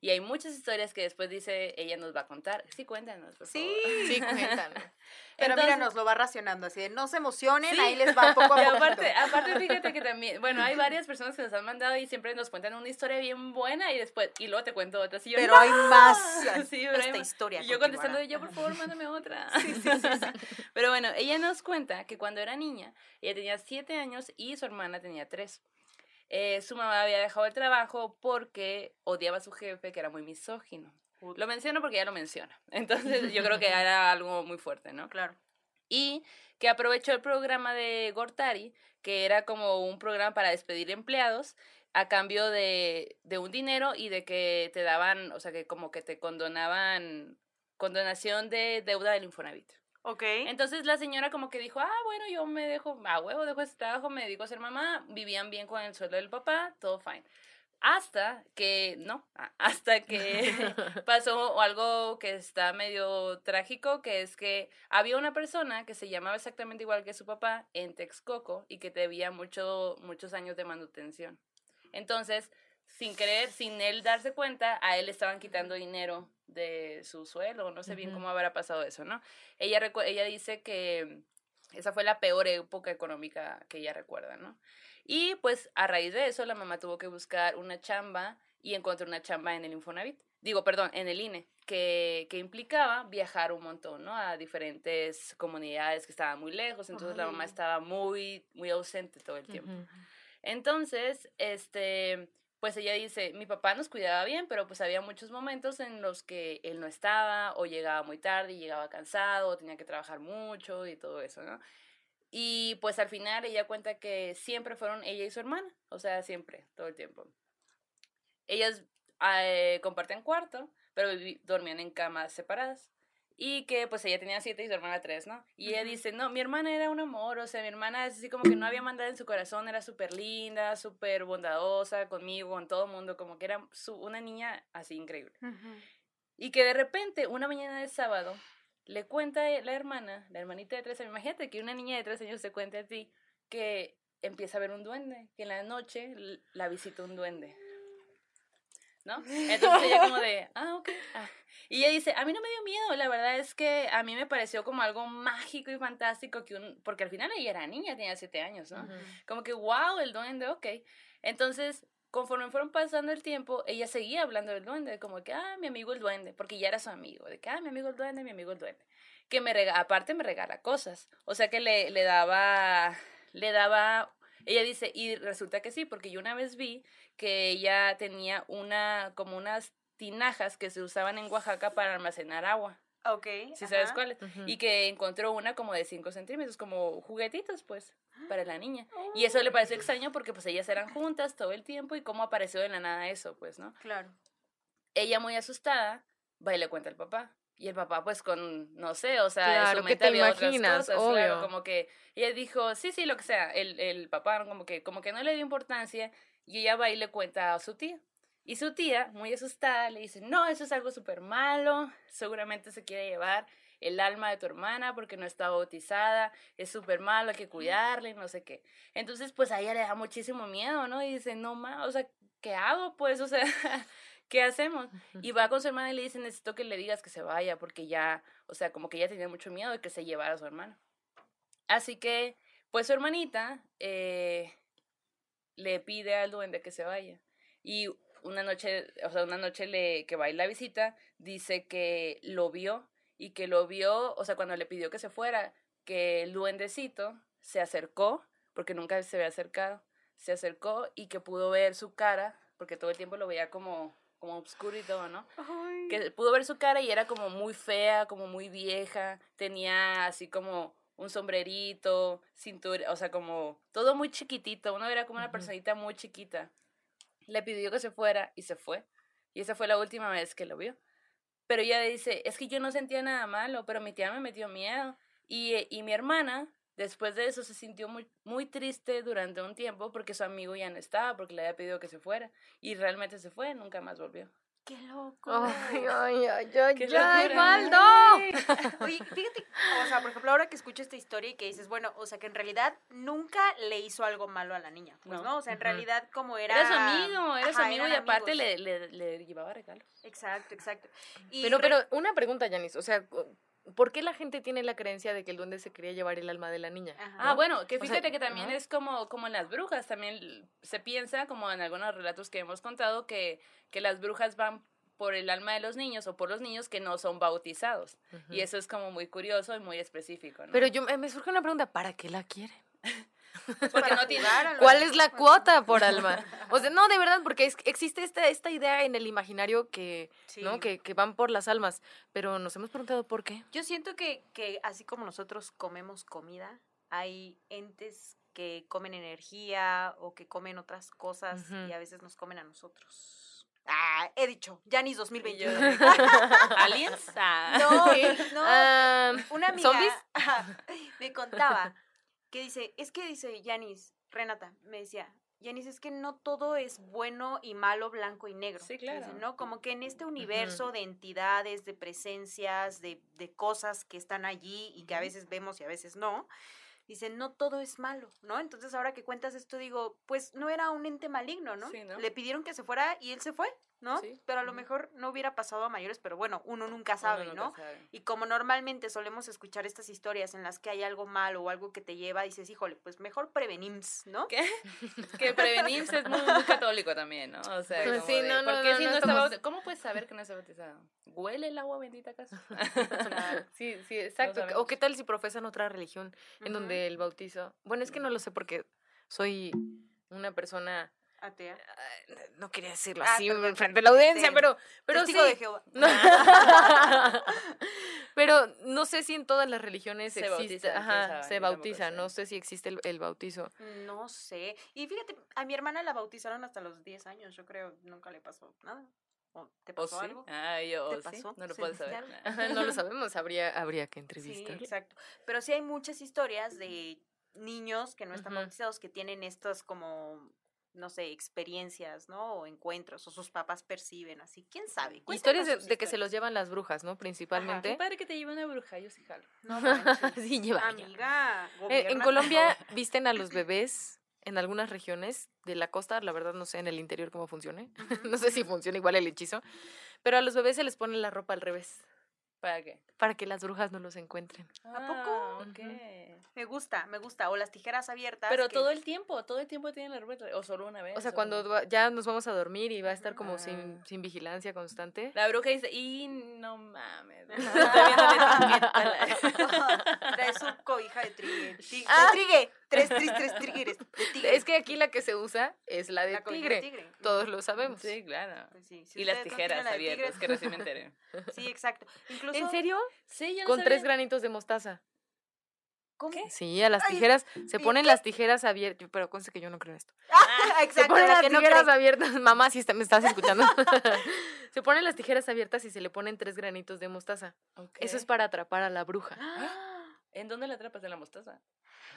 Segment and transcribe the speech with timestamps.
[0.00, 2.64] Y hay muchas historias que después dice ella nos va a contar.
[2.76, 3.58] Sí, cuéntanos, por Sí.
[3.82, 4.06] favor.
[4.06, 4.74] Sí, cuéntanos.
[5.36, 7.80] Pero mira, Entonces- nos lo va racionando así de no se emocionen, Sí.
[7.80, 8.76] ahí les va poco a poco.
[8.76, 12.34] aparte, aparte, fíjate que también, bueno, hay varias personas que nos han mandado y siempre
[12.34, 15.18] nos cuentan una historia bien buena y después, y luego te cuento otra.
[15.18, 15.58] Yo, Pero "No".
[15.60, 16.18] hay más.
[16.68, 17.28] Sí, pero hay Esta más.
[17.28, 17.62] historia.
[17.62, 19.48] Y yo contestando, de, yo por favor, mándame otra.
[20.74, 24.64] Pero bueno, ella nos cuenta que cuando era niña, ella tenía siete años y su
[24.66, 25.62] hermana tenía tres.
[26.30, 30.22] Eh, su mamá había dejado el trabajo porque odiaba a su jefe, que era muy
[30.22, 30.94] misógino.
[31.20, 32.58] Lo menciono porque ella lo menciona.
[32.70, 35.08] Entonces yo creo que era algo muy fuerte, ¿no?
[35.08, 35.34] Claro.
[35.88, 36.22] y
[36.58, 41.56] que aprovechó el programa de Gortari, que era como un programa para despedir empleados
[41.94, 45.90] a cambio de, de un dinero y de que te daban, o sea, que como
[45.90, 47.38] que te condonaban
[47.78, 49.79] condonación de deuda del Infonavit.
[50.02, 50.22] Ok.
[50.22, 53.76] Entonces la señora como que dijo, ah, bueno, yo me dejo, a huevo, dejo este
[53.78, 57.24] trabajo, me dedico a ser mamá, vivían bien con el sueldo del papá, todo fine.
[57.82, 59.26] Hasta que, no,
[59.58, 60.54] hasta que
[61.06, 66.36] pasó algo que está medio trágico, que es que había una persona que se llamaba
[66.36, 71.38] exactamente igual que su papá en Texcoco y que debía mucho, muchos años de manutención.
[71.92, 72.50] Entonces,
[72.86, 77.70] sin querer, sin él darse cuenta, a él le estaban quitando dinero de su sueldo,
[77.70, 79.20] no sé bien cómo habrá pasado eso, ¿no?
[79.58, 81.22] Ella, ella dice que
[81.72, 84.56] esa fue la peor época económica que ella recuerda, ¿no?
[85.04, 89.06] Y pues a raíz de eso la mamá tuvo que buscar una chamba y encontró
[89.06, 93.62] una chamba en el Infonavit, digo, perdón, en el INE, que, que implicaba viajar un
[93.62, 94.16] montón, ¿no?
[94.16, 99.36] A diferentes comunidades que estaban muy lejos, entonces la mamá estaba muy, muy ausente todo
[99.36, 99.72] el tiempo.
[100.42, 102.28] Entonces, este,
[102.60, 106.22] pues ella dice, mi papá nos cuidaba bien, pero pues había muchos momentos en los
[106.22, 110.20] que él no estaba o llegaba muy tarde y llegaba cansado o tenía que trabajar
[110.20, 111.58] mucho y todo eso, ¿no?
[112.30, 116.22] Y pues al final ella cuenta que siempre fueron ella y su hermana, o sea,
[116.22, 117.26] siempre, todo el tiempo.
[118.46, 118.84] Ellas
[119.42, 121.08] eh, compartían cuarto, pero
[121.44, 122.90] dormían en camas separadas.
[123.42, 125.42] Y que pues ella tenía siete y su hermana tres, ¿no?
[125.56, 128.28] Y ella dice, no, mi hermana era un amor, o sea, mi hermana es así
[128.28, 132.68] como que no había maldad en su corazón, era súper linda, súper bondadosa conmigo, con
[132.68, 135.32] todo el mundo, como que era su, una niña así increíble.
[136.36, 138.34] Y que de repente, una mañana de sábado,
[138.84, 142.04] le cuenta a la hermana, la hermanita de tres años, imagínate que una niña de
[142.04, 143.10] tres años te cuente a ti
[143.48, 146.14] que empieza a ver un duende, que en la noche
[146.52, 147.56] la visita un duende.
[149.04, 149.22] ¿No?
[149.26, 150.90] Entonces ella como de, ah, ok.
[151.14, 151.28] ah".
[151.68, 154.16] Y ella dice, a mí no me dio miedo, la verdad es que a mí
[154.16, 157.96] me pareció como algo mágico y fantástico, que un, porque al final ella era niña,
[157.96, 158.88] tenía siete años, ¿no?
[159.26, 160.66] Como que, wow, el duende, ok.
[161.22, 165.68] Entonces, conforme fueron pasando el tiempo, ella seguía hablando del duende, como que, ah, mi
[165.68, 168.24] amigo el duende, porque ya era su amigo, de que, ah, mi amigo el duende,
[168.24, 168.84] mi amigo el duende.
[169.28, 172.96] Que me rega aparte me regala cosas, o sea que le, le daba,
[173.32, 174.12] le daba,
[174.46, 176.84] ella dice, y resulta que sí, porque yo una vez vi
[177.16, 182.80] que ella tenía una, como unas tinajas que se usaban en Oaxaca para almacenar agua,
[183.04, 183.26] Ok.
[183.54, 184.42] si sabes Ujú.
[184.46, 187.94] y que encontró una como de 5 centímetros, como juguetitos, pues,
[188.28, 188.86] para la niña.
[189.14, 192.22] Y eso le pareció extraño porque pues ellas eran juntas todo el tiempo y cómo
[192.22, 193.74] apareció de la nada eso, pues, ¿no?
[193.74, 194.10] Claro.
[194.94, 196.04] Ella muy asustada
[196.46, 197.34] va y le cuenta al papá.
[197.60, 200.30] Y el papá pues con, no sé, o sea, Claro, su ¿qué mente te había
[200.30, 200.86] otras imaginas?
[200.86, 201.40] cosas, claro, Obvio.
[201.42, 205.02] como que ella dijo, sí, sí, lo que sea, el, el papá como que, como
[205.02, 206.10] que no le dio importancia
[206.46, 208.00] y ella va y le cuenta a su tía.
[208.44, 212.82] Y su tía, muy asustada, le dice, no, eso es algo súper malo, seguramente se
[212.82, 213.46] quiere llevar
[213.80, 218.08] el alma de tu hermana porque no está bautizada, es súper malo, hay que cuidarla
[218.08, 218.62] y no sé qué.
[218.94, 221.02] Entonces, pues a ella le da muchísimo miedo, ¿no?
[221.02, 222.06] Y dice, no, ma, o sea,
[222.40, 222.96] ¿qué hago?
[222.96, 223.44] Pues, o sea,
[224.30, 224.88] ¿qué hacemos?
[225.20, 227.58] Y va con su hermana y le dice, necesito que le digas que se vaya
[227.58, 230.38] porque ya, o sea, como que ella tenía mucho miedo de que se llevara a
[230.38, 230.78] su hermano.
[231.68, 232.38] Así que,
[232.70, 234.54] pues su hermanita eh,
[235.56, 237.20] le pide al duende que se vaya.
[237.62, 237.88] Y
[238.22, 242.20] una noche, o sea, una noche le, que va a ir la visita, dice que
[242.22, 242.88] lo vio
[243.18, 245.52] y que lo vio, o sea, cuando le pidió que se fuera,
[245.84, 249.82] que el duendecito se acercó, porque nunca se había acercado,
[250.16, 253.96] se acercó y que pudo ver su cara, porque todo el tiempo lo veía como,
[254.20, 255.26] como oscuro y todo, ¿no?
[255.88, 260.28] Que pudo ver su cara y era como muy fea, como muy vieja, tenía así
[260.28, 265.74] como un sombrerito, cintura, o sea, como todo muy chiquitito, uno era como una personita
[265.74, 266.50] muy chiquita.
[267.26, 268.84] Le pidió que se fuera y se fue.
[269.32, 270.76] Y esa fue la última vez que lo vio.
[271.46, 274.48] Pero ella dice, es que yo no sentía nada malo, pero mi tía me metió
[274.48, 274.96] miedo.
[275.26, 276.48] Y, eh, y mi hermana,
[276.84, 280.70] después de eso, se sintió muy, muy triste durante un tiempo porque su amigo ya
[280.70, 282.30] no estaba, porque le había pedido que se fuera.
[282.60, 284.28] Y realmente se fue, nunca más volvió.
[284.64, 285.30] ¡Qué loco!
[285.32, 287.34] Ay, ay, ay, ay, ¡Qué ay!
[287.34, 287.78] Maldo.
[288.80, 289.44] Oye, fíjate,
[289.82, 292.18] o sea, por ejemplo, ahora que escucho esta historia y que dices, bueno, o sea,
[292.18, 295.24] que en realidad nunca le hizo algo malo a la niña, pues, No.
[295.24, 295.36] ¿no?
[295.38, 296.54] O sea, en realidad como era...
[296.60, 299.86] Era su amigo, era su amigo y aparte le, le, le llevaba regalos.
[300.04, 300.88] Exacto, exacto.
[301.30, 302.76] Y Pero, re- pero, una pregunta, Yanis.
[302.76, 303.04] O sea,
[303.74, 306.28] ¿por qué la gente tiene la creencia de que el duende se quería llevar el
[306.28, 306.94] alma de la niña?
[306.98, 307.16] Ajá.
[307.18, 308.56] Ah, bueno, que O sea, fíjate que también ajá.
[308.56, 312.60] es como, como en las brujas, también se piensa, como en algunos relatos que hemos
[312.60, 314.64] contado, que, que las brujas van
[314.96, 317.96] por el alma de los niños o por los niños que no son bautizados.
[318.28, 320.52] Y eso es como muy curioso y muy específico, ¿no?
[320.52, 322.54] Pero yo me me surge una pregunta, ¿para qué la quieren?
[323.72, 324.26] Porque no tiene...
[324.58, 326.24] ¿Cuál es la cuota por alma?
[326.50, 330.10] O sea, no, de verdad, porque es- existe esta, esta idea en el imaginario que,
[330.26, 330.42] sí.
[330.42, 330.60] ¿no?
[330.60, 331.82] Que, que van por las almas,
[332.12, 333.44] pero nos hemos preguntado por qué.
[333.52, 336.58] Yo siento que, que así como nosotros comemos comida,
[336.90, 341.66] hay entes que comen energía o que comen otras cosas Ujú.
[341.68, 343.46] y a veces nos comen a nosotros.
[343.66, 345.52] Ah, he dicho, Janis 2021.
[346.56, 347.12] ¿Aliens?
[347.14, 347.56] Ah.
[347.60, 347.86] No,
[348.34, 348.42] no.
[348.44, 349.70] Ah, Una amiga
[350.98, 351.74] me contaba
[352.30, 356.78] que dice, es que dice Yanis, Renata, me decía, Yanis, es que no todo es
[356.78, 358.62] bueno y malo, blanco y negro.
[358.62, 359.12] Sí, Dice, claro.
[359.14, 359.36] ¿no?
[359.36, 364.72] Como que en este universo de entidades, de presencias, de, de cosas que están allí
[364.74, 366.28] y que a veces vemos y a veces no,
[366.86, 368.38] dice, no todo es malo, ¿no?
[368.38, 371.70] Entonces ahora que cuentas esto digo, pues no era un ente maligno, ¿no?
[371.70, 371.98] Sí, ¿no?
[371.98, 373.48] Le pidieron que se fuera y él se fue,
[373.80, 373.98] ¿no?
[373.98, 377.32] Sí, Pero a lo mejor no hubiera pasado a mayores, pero bueno, uno nunca sabe,
[377.34, 377.54] ¿no?
[377.56, 377.88] sabe.
[377.92, 381.72] Y como normalmente solemos escuchar estas historias en las que hay algo malo o algo
[381.72, 384.28] que te lleva, dices, híjole, pues mejor prevenims, ¿no?
[384.28, 384.44] ¿Qué?
[385.18, 387.40] Que prevenirse es muy, muy católico también, ¿no?
[387.40, 389.08] O sea, Pues como sí, de, no, no, ¿por qué no, si no no está
[389.12, 390.78] estamos- baut- ¿Cómo puedes saber que no está bautizado?
[391.06, 392.36] ¿Huele el agua bendita acaso?
[393.52, 394.42] Sí, sí, exacto.
[394.56, 397.54] o qué tal si profesan otra religión en donde el bautizo.
[397.64, 398.64] Bueno, es que no lo sé porque
[399.08, 399.52] soy
[400.10, 400.92] una persona.
[401.20, 401.58] Atea.
[402.38, 404.56] No quería decirlo Ah, así perdón, frente a la audiencia, pero,
[404.86, 405.12] pero sí.
[405.12, 405.62] de Jehová.
[405.74, 405.86] No.
[408.14, 410.68] pero no sé si en todas las religiones Se existe.
[410.70, 411.90] bautiza, Ajá, se bautiza.
[411.90, 413.50] No sé si existe el, el bautizo.
[413.86, 414.56] No sé.
[414.74, 418.20] Y fíjate, a mi hermana la bautizaron hasta los 10 años, yo creo, nunca le
[418.20, 418.84] pasó nada.
[419.32, 420.06] ¿O te ¿O pasó sí?
[420.06, 420.24] algo?
[420.26, 421.34] Ah, yo, ¿Te sí, pasó?
[421.36, 422.04] no lo Sí, puedes saber.
[422.54, 423.14] no lo sabemos.
[423.14, 424.56] Habría, habría que Sí, entrevistarle.
[424.64, 424.96] exacto.
[425.24, 426.98] Pero sí hay muchas historias de
[427.34, 430.20] niños que no están bautizados que tienen estas como
[430.74, 432.34] no sé, experiencias, ¿no?
[432.34, 434.46] O encuentros, o sus papás perciben así.
[434.50, 435.02] ¿Quién sabe?
[435.08, 436.94] Historias de, que se los llevan las brujas, ¿no?
[436.96, 437.76] Qué Principalmente.
[437.76, 439.26] padre que te lleve una bruja, yo sí jalo.
[439.42, 439.60] No
[440.14, 440.60] sí, lleva.
[440.68, 446.12] Amiga, Eh, en Colombia visten a los bebés en algunas regiones de la costa, la
[446.12, 447.70] verdad no sé en el interior cómo funcione.
[448.04, 449.42] No sé si funciona igual el hechizo,
[450.02, 451.82] pero a los bebés se les pone la ropa al revés
[452.40, 452.78] ¿Para qué?
[452.96, 454.46] para que las brujas no los encuentren.
[454.62, 455.10] ¿A poco?
[455.10, 455.58] Ah, ok.
[456.34, 457.30] Me gusta, me gusta.
[457.30, 458.28] O las tijeras abiertas.
[458.28, 460.98] Pero que- todo el tiempo, todo el tiempo tienen la revés, o solo una vez.
[460.98, 463.78] O sea, o- cuando ya nos vamos a dormir y va a estar como sin,
[463.80, 463.84] Ah.
[463.86, 465.12] sin vigilancia constante.
[465.14, 467.26] La bruja dice, y no mames.
[467.28, 468.72] no etiqueta".
[470.16, 471.56] Trae su cobija de trigue.
[471.88, 472.06] Ah.
[472.12, 472.50] De trigue.
[472.70, 473.76] Tres, tres, tres tigres.
[474.22, 476.54] Es que aquí la que se usa es la de La tigre.
[476.56, 476.92] de tigre.
[477.02, 477.80] Todos lo sabemos.
[477.80, 478.48] Sí, claro.
[478.52, 480.92] Pues sí, si Y las tijeras la abiertas, que recién me enteré.
[481.34, 481.86] Sí, exacto.
[482.08, 482.38] Incluso.
[482.38, 482.78] ¿En serio?
[483.06, 484.80] Sí, no Con tres granitos de mostaza.
[485.96, 486.18] ¿Cómo?
[486.30, 487.26] Sí, a las Ay, tijeras.
[487.46, 487.88] Se ¿y ponen qué?
[487.88, 488.88] las tijeras abiertas.
[488.90, 489.92] Pero conste que yo no creo en esto.
[490.10, 490.88] Ah, Se exacto.
[490.94, 492.12] ponen la las no tijeras abiertas.
[492.20, 493.44] Mamá, si está- me estás escuchando.
[494.52, 497.34] se ponen las tijeras abiertas y se le ponen tres granitos de mostaza.
[497.80, 499.16] Eso es para atrapar a la bruja.
[499.20, 499.69] ¡Ah!
[500.12, 500.82] ¿En dónde la atrapas?
[500.84, 501.40] ¿En la mostaza?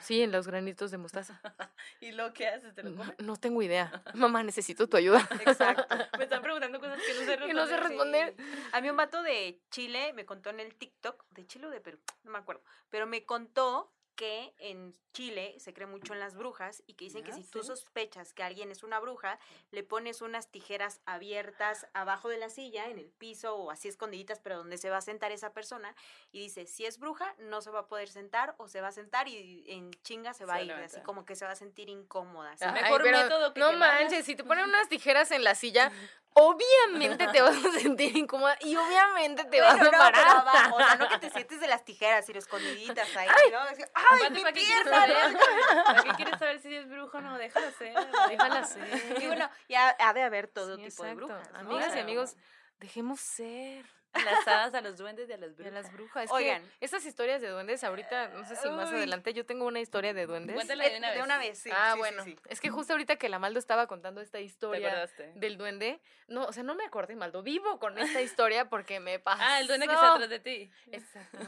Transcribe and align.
Sí, 0.00 0.22
en 0.22 0.32
los 0.32 0.46
granitos 0.46 0.90
de 0.90 0.98
mostaza. 0.98 1.40
¿Y 2.00 2.12
lo 2.12 2.32
que 2.32 2.46
haces? 2.46 2.74
¿Te 2.74 2.82
lo 2.82 2.96
comes? 2.96 3.14
no 3.18 3.36
tengo 3.36 3.62
idea. 3.62 4.02
Mamá, 4.14 4.42
necesito 4.42 4.88
tu 4.88 4.96
ayuda. 4.96 5.26
Exacto. 5.46 5.86
Me 6.18 6.24
están 6.24 6.42
preguntando 6.42 6.78
cosas 6.78 7.00
que 7.02 7.14
no 7.14 7.20
sé 7.20 7.36
responder. 7.36 7.48
Que 7.48 7.54
no 7.54 7.66
sé 7.66 7.76
responder. 7.76 8.36
A 8.72 8.80
mí 8.80 8.90
un 8.90 8.96
vato 8.96 9.22
de 9.22 9.60
Chile 9.70 10.12
me 10.12 10.26
contó 10.26 10.50
en 10.50 10.60
el 10.60 10.74
TikTok, 10.74 11.24
de 11.30 11.46
Chile 11.46 11.66
o 11.66 11.70
de 11.70 11.80
Perú, 11.80 11.98
no 12.22 12.32
me 12.32 12.38
acuerdo, 12.38 12.62
pero 12.90 13.06
me 13.06 13.24
contó 13.24 13.92
que 14.14 14.54
en 14.58 14.94
Chile 15.12 15.54
se 15.58 15.72
cree 15.72 15.86
mucho 15.86 16.12
en 16.12 16.20
las 16.20 16.34
brujas 16.34 16.82
y 16.86 16.94
que 16.94 17.04
dicen 17.04 17.22
que 17.22 17.32
si 17.32 17.44
tú 17.44 17.62
sospechas 17.62 18.32
que 18.32 18.42
alguien 18.42 18.70
es 18.70 18.82
una 18.82 18.98
bruja, 18.98 19.38
le 19.70 19.84
pones 19.84 20.22
unas 20.22 20.50
tijeras 20.50 21.00
abiertas 21.06 21.86
abajo 21.94 22.28
de 22.28 22.38
la 22.38 22.48
silla, 22.48 22.88
en 22.88 22.98
el 22.98 23.10
piso 23.10 23.54
o 23.54 23.70
así 23.70 23.88
escondiditas, 23.88 24.40
pero 24.40 24.56
donde 24.56 24.76
se 24.76 24.90
va 24.90 24.96
a 24.96 25.00
sentar 25.00 25.30
esa 25.30 25.52
persona 25.52 25.94
y 26.32 26.40
dice, 26.40 26.66
si 26.66 26.84
es 26.84 26.98
bruja, 26.98 27.34
no 27.38 27.60
se 27.60 27.70
va 27.70 27.80
a 27.80 27.86
poder 27.86 28.08
sentar 28.08 28.54
o 28.58 28.66
se 28.66 28.80
va 28.80 28.88
a 28.88 28.92
sentar 28.92 29.28
y 29.28 29.64
en 29.68 29.92
chinga 30.02 30.34
se 30.34 30.44
va 30.44 30.54
Se 30.54 30.60
a 30.60 30.62
ir, 30.64 30.72
así 30.72 31.00
como 31.02 31.24
que 31.24 31.36
se 31.36 31.44
va 31.44 31.52
a 31.52 31.56
sentir 31.56 31.88
incómoda. 31.88 32.54
Mejor 32.72 33.04
método 33.04 33.54
que 33.54 33.60
No 33.60 33.72
manches, 33.74 34.24
si 34.24 34.34
te 34.34 34.44
ponen 34.44 34.68
unas 34.68 34.88
tijeras 34.88 35.30
en 35.30 35.44
la 35.44 35.54
silla, 35.54 35.92
obviamente 36.34 37.26
te 37.28 37.40
vas 37.40 37.56
a 37.64 37.78
sentir 37.78 38.16
incómoda 38.16 38.56
y 38.60 38.76
obviamente 38.76 39.44
te 39.44 39.60
vas 39.60 39.80
a 39.80 39.84
no, 39.84 39.90
parar. 39.90 40.44
o 40.72 40.78
sea, 40.78 40.96
no 40.96 41.08
que 41.08 41.18
te 41.18 41.30
sientes 41.30 41.60
de 41.60 41.68
las 41.68 41.84
tijeras, 41.84 42.26
sino 42.26 42.38
escondiditas 42.38 43.08
ahí, 43.16 43.28
¿no? 43.50 43.58
Así, 43.60 43.82
¡Ay, 43.94 44.30
mi 44.30 44.40
¿para 44.40 44.52
qué 44.52 44.60
quieres 44.60 44.82
pierna! 44.82 45.00
saber? 45.00 45.84
¿Para 45.84 46.02
qué 46.02 46.10
quieres 46.10 46.38
saber 46.38 46.60
si 46.60 46.74
es 46.76 46.88
brujo 46.88 47.18
o 47.18 47.20
no? 47.20 47.38
Déjala 47.38 47.70
ser. 47.72 47.94
Déjala 48.28 48.64
ser. 48.64 49.22
Y 49.22 49.26
bueno, 49.26 49.48
ya 49.68 49.96
ha 49.98 50.12
de 50.12 50.22
haber 50.22 50.48
todo 50.48 50.76
Sí, 50.76 50.82
tipo 50.84 51.04
de 51.04 51.14
brujas, 51.14 51.50
¿no? 51.52 51.58
Amigas 51.60 51.94
y 51.96 51.98
amigos, 52.00 52.36
dejemos 52.78 53.20
ser. 53.20 53.84
Las 54.14 54.46
hadas, 54.46 54.74
a 54.74 54.80
los 54.80 54.96
duendes 54.96 55.28
y 55.28 55.32
a 55.32 55.36
las 55.36 55.50
Y 55.50 55.52
a 55.52 55.56
brujas. 55.56 55.72
las 55.72 55.92
brujas. 55.92 56.24
Es 56.24 56.30
Oigan. 56.30 56.62
que 56.62 56.84
esas 56.84 57.04
historias 57.04 57.42
de 57.42 57.48
duendes, 57.48 57.82
ahorita, 57.84 58.28
no 58.28 58.44
sé 58.44 58.56
si 58.56 58.68
más 58.70 58.90
Uy. 58.90 58.96
adelante, 58.98 59.32
yo 59.32 59.44
tengo 59.44 59.66
una 59.66 59.80
historia 59.80 60.14
de 60.14 60.26
duendes. 60.26 60.54
Cuéntala 60.54 60.88
de 60.88 60.96
una 60.98 61.08
vez. 61.08 61.16
De 61.16 61.22
una 61.22 61.38
vez, 61.38 61.58
sí. 61.58 61.70
ah, 61.72 61.92
sí, 61.92 61.98
bueno. 61.98 62.24
sí. 62.24 62.36
Es 62.48 62.60
que 62.60 62.70
justo 62.70 62.92
ahorita 62.92 63.16
que 63.16 63.28
la 63.28 63.38
Maldo 63.38 63.58
estaba 63.58 63.86
contando 63.86 64.20
esta 64.20 64.38
¿Te 64.38 64.44
historia 64.44 65.08
del 65.34 65.56
duende, 65.58 66.00
no, 66.28 66.44
o 66.44 66.52
sea, 66.52 66.62
no 66.62 66.74
me 66.74 66.84
acordé, 66.84 67.16
Maldo, 67.16 67.42
vivo 67.42 67.78
con 67.78 67.98
esta 67.98 68.20
historia 68.22 68.68
porque 68.68 69.00
me 69.00 69.18
pasó. 69.18 69.42
Ah, 69.46 69.60
el 69.60 69.66
duende 69.66 69.86
que 69.86 69.92
está 69.92 70.14
atrás 70.14 70.30
de 70.30 70.40
ti. 70.40 70.70
Exacto. 70.90 71.38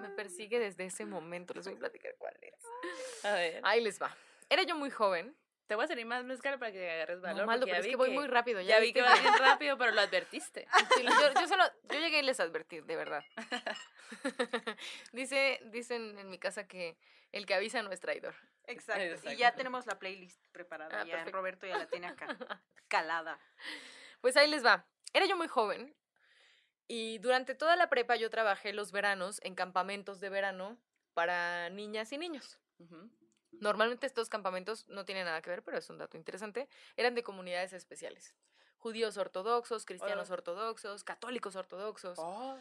Me 0.00 0.08
persigue 0.10 0.58
desde 0.58 0.86
ese 0.86 1.04
momento. 1.04 1.54
Les 1.54 1.64
voy 1.66 1.76
a 1.76 1.78
platicar 1.78 2.14
cuál 2.18 2.36
es. 2.40 3.24
A 3.24 3.32
ver. 3.34 3.60
Ahí 3.62 3.80
les 3.80 4.00
va. 4.02 4.14
Era 4.48 4.62
yo 4.64 4.74
muy 4.74 4.90
joven. 4.90 5.36
Te 5.66 5.74
voy 5.74 5.84
a 5.84 5.88
salir 5.88 6.06
más 6.06 6.24
mezcal 6.24 6.58
para 6.58 6.70
que 6.70 6.90
agarres 6.90 7.20
valor. 7.20 7.40
No, 7.40 7.46
Maldo, 7.46 7.66
pero 7.66 7.76
ya 7.76 7.80
es 7.80 7.86
vi 7.86 7.90
que 7.90 7.96
voy 7.96 8.10
muy 8.10 8.26
rápido. 8.28 8.60
Ya 8.60 8.78
vi 8.78 8.92
que 8.92 9.02
vas 9.02 9.20
bien 9.20 9.34
rápido, 9.38 9.76
pero 9.76 9.92
lo 9.92 10.00
advertiste. 10.00 10.66
Sí, 10.96 11.02
yo, 11.02 11.40
yo 11.40 11.48
solo, 11.48 11.64
yo 11.90 11.98
llegué 11.98 12.20
y 12.20 12.22
les 12.22 12.38
advertí, 12.40 12.80
de 12.80 12.96
verdad. 12.96 13.24
Dice, 15.12 15.60
dicen 15.64 16.18
en 16.18 16.30
mi 16.30 16.38
casa 16.38 16.66
que 16.68 16.96
el 17.32 17.44
que 17.44 17.54
avisa 17.54 17.82
no 17.82 17.90
es 17.90 18.00
traidor. 18.00 18.34
Exacto. 18.66 19.30
Y 19.30 19.36
ya 19.36 19.54
tenemos 19.54 19.86
la 19.86 19.98
playlist 19.98 20.46
preparada. 20.52 21.00
Ah, 21.00 21.04
ya 21.04 21.12
perfecto. 21.12 21.36
Roberto 21.36 21.66
ya 21.66 21.78
la 21.78 21.86
tiene 21.86 22.06
acá. 22.06 22.36
Calada. 22.88 23.38
Pues 24.20 24.36
ahí 24.36 24.48
les 24.48 24.64
va. 24.64 24.86
Era 25.12 25.26
yo 25.26 25.36
muy 25.36 25.48
joven 25.48 25.94
y 26.88 27.18
durante 27.18 27.54
toda 27.54 27.76
la 27.76 27.88
prepa 27.88 28.16
yo 28.16 28.30
trabajé 28.30 28.72
los 28.72 28.92
veranos 28.92 29.40
en 29.42 29.54
campamentos 29.54 30.20
de 30.20 30.30
verano 30.30 30.78
para 31.14 31.68
niñas 31.70 32.12
y 32.12 32.18
niños. 32.18 32.58
Ujú. 32.78 33.10
Normalmente 33.60 34.06
estos 34.06 34.28
campamentos 34.28 34.86
no 34.88 35.04
tienen 35.04 35.24
nada 35.24 35.40
que 35.42 35.50
ver, 35.50 35.62
pero 35.62 35.78
es 35.78 35.88
un 35.90 35.98
dato 35.98 36.16
interesante. 36.16 36.68
Eran 36.96 37.14
de 37.14 37.22
comunidades 37.22 37.72
especiales. 37.72 38.34
Judíos 38.78 39.16
ortodoxos, 39.16 39.84
cristianos 39.84 40.30
ortodoxos, 40.30 41.02
católicos 41.02 41.56
ortodoxos. 41.56 42.18
Oh. 42.18 42.58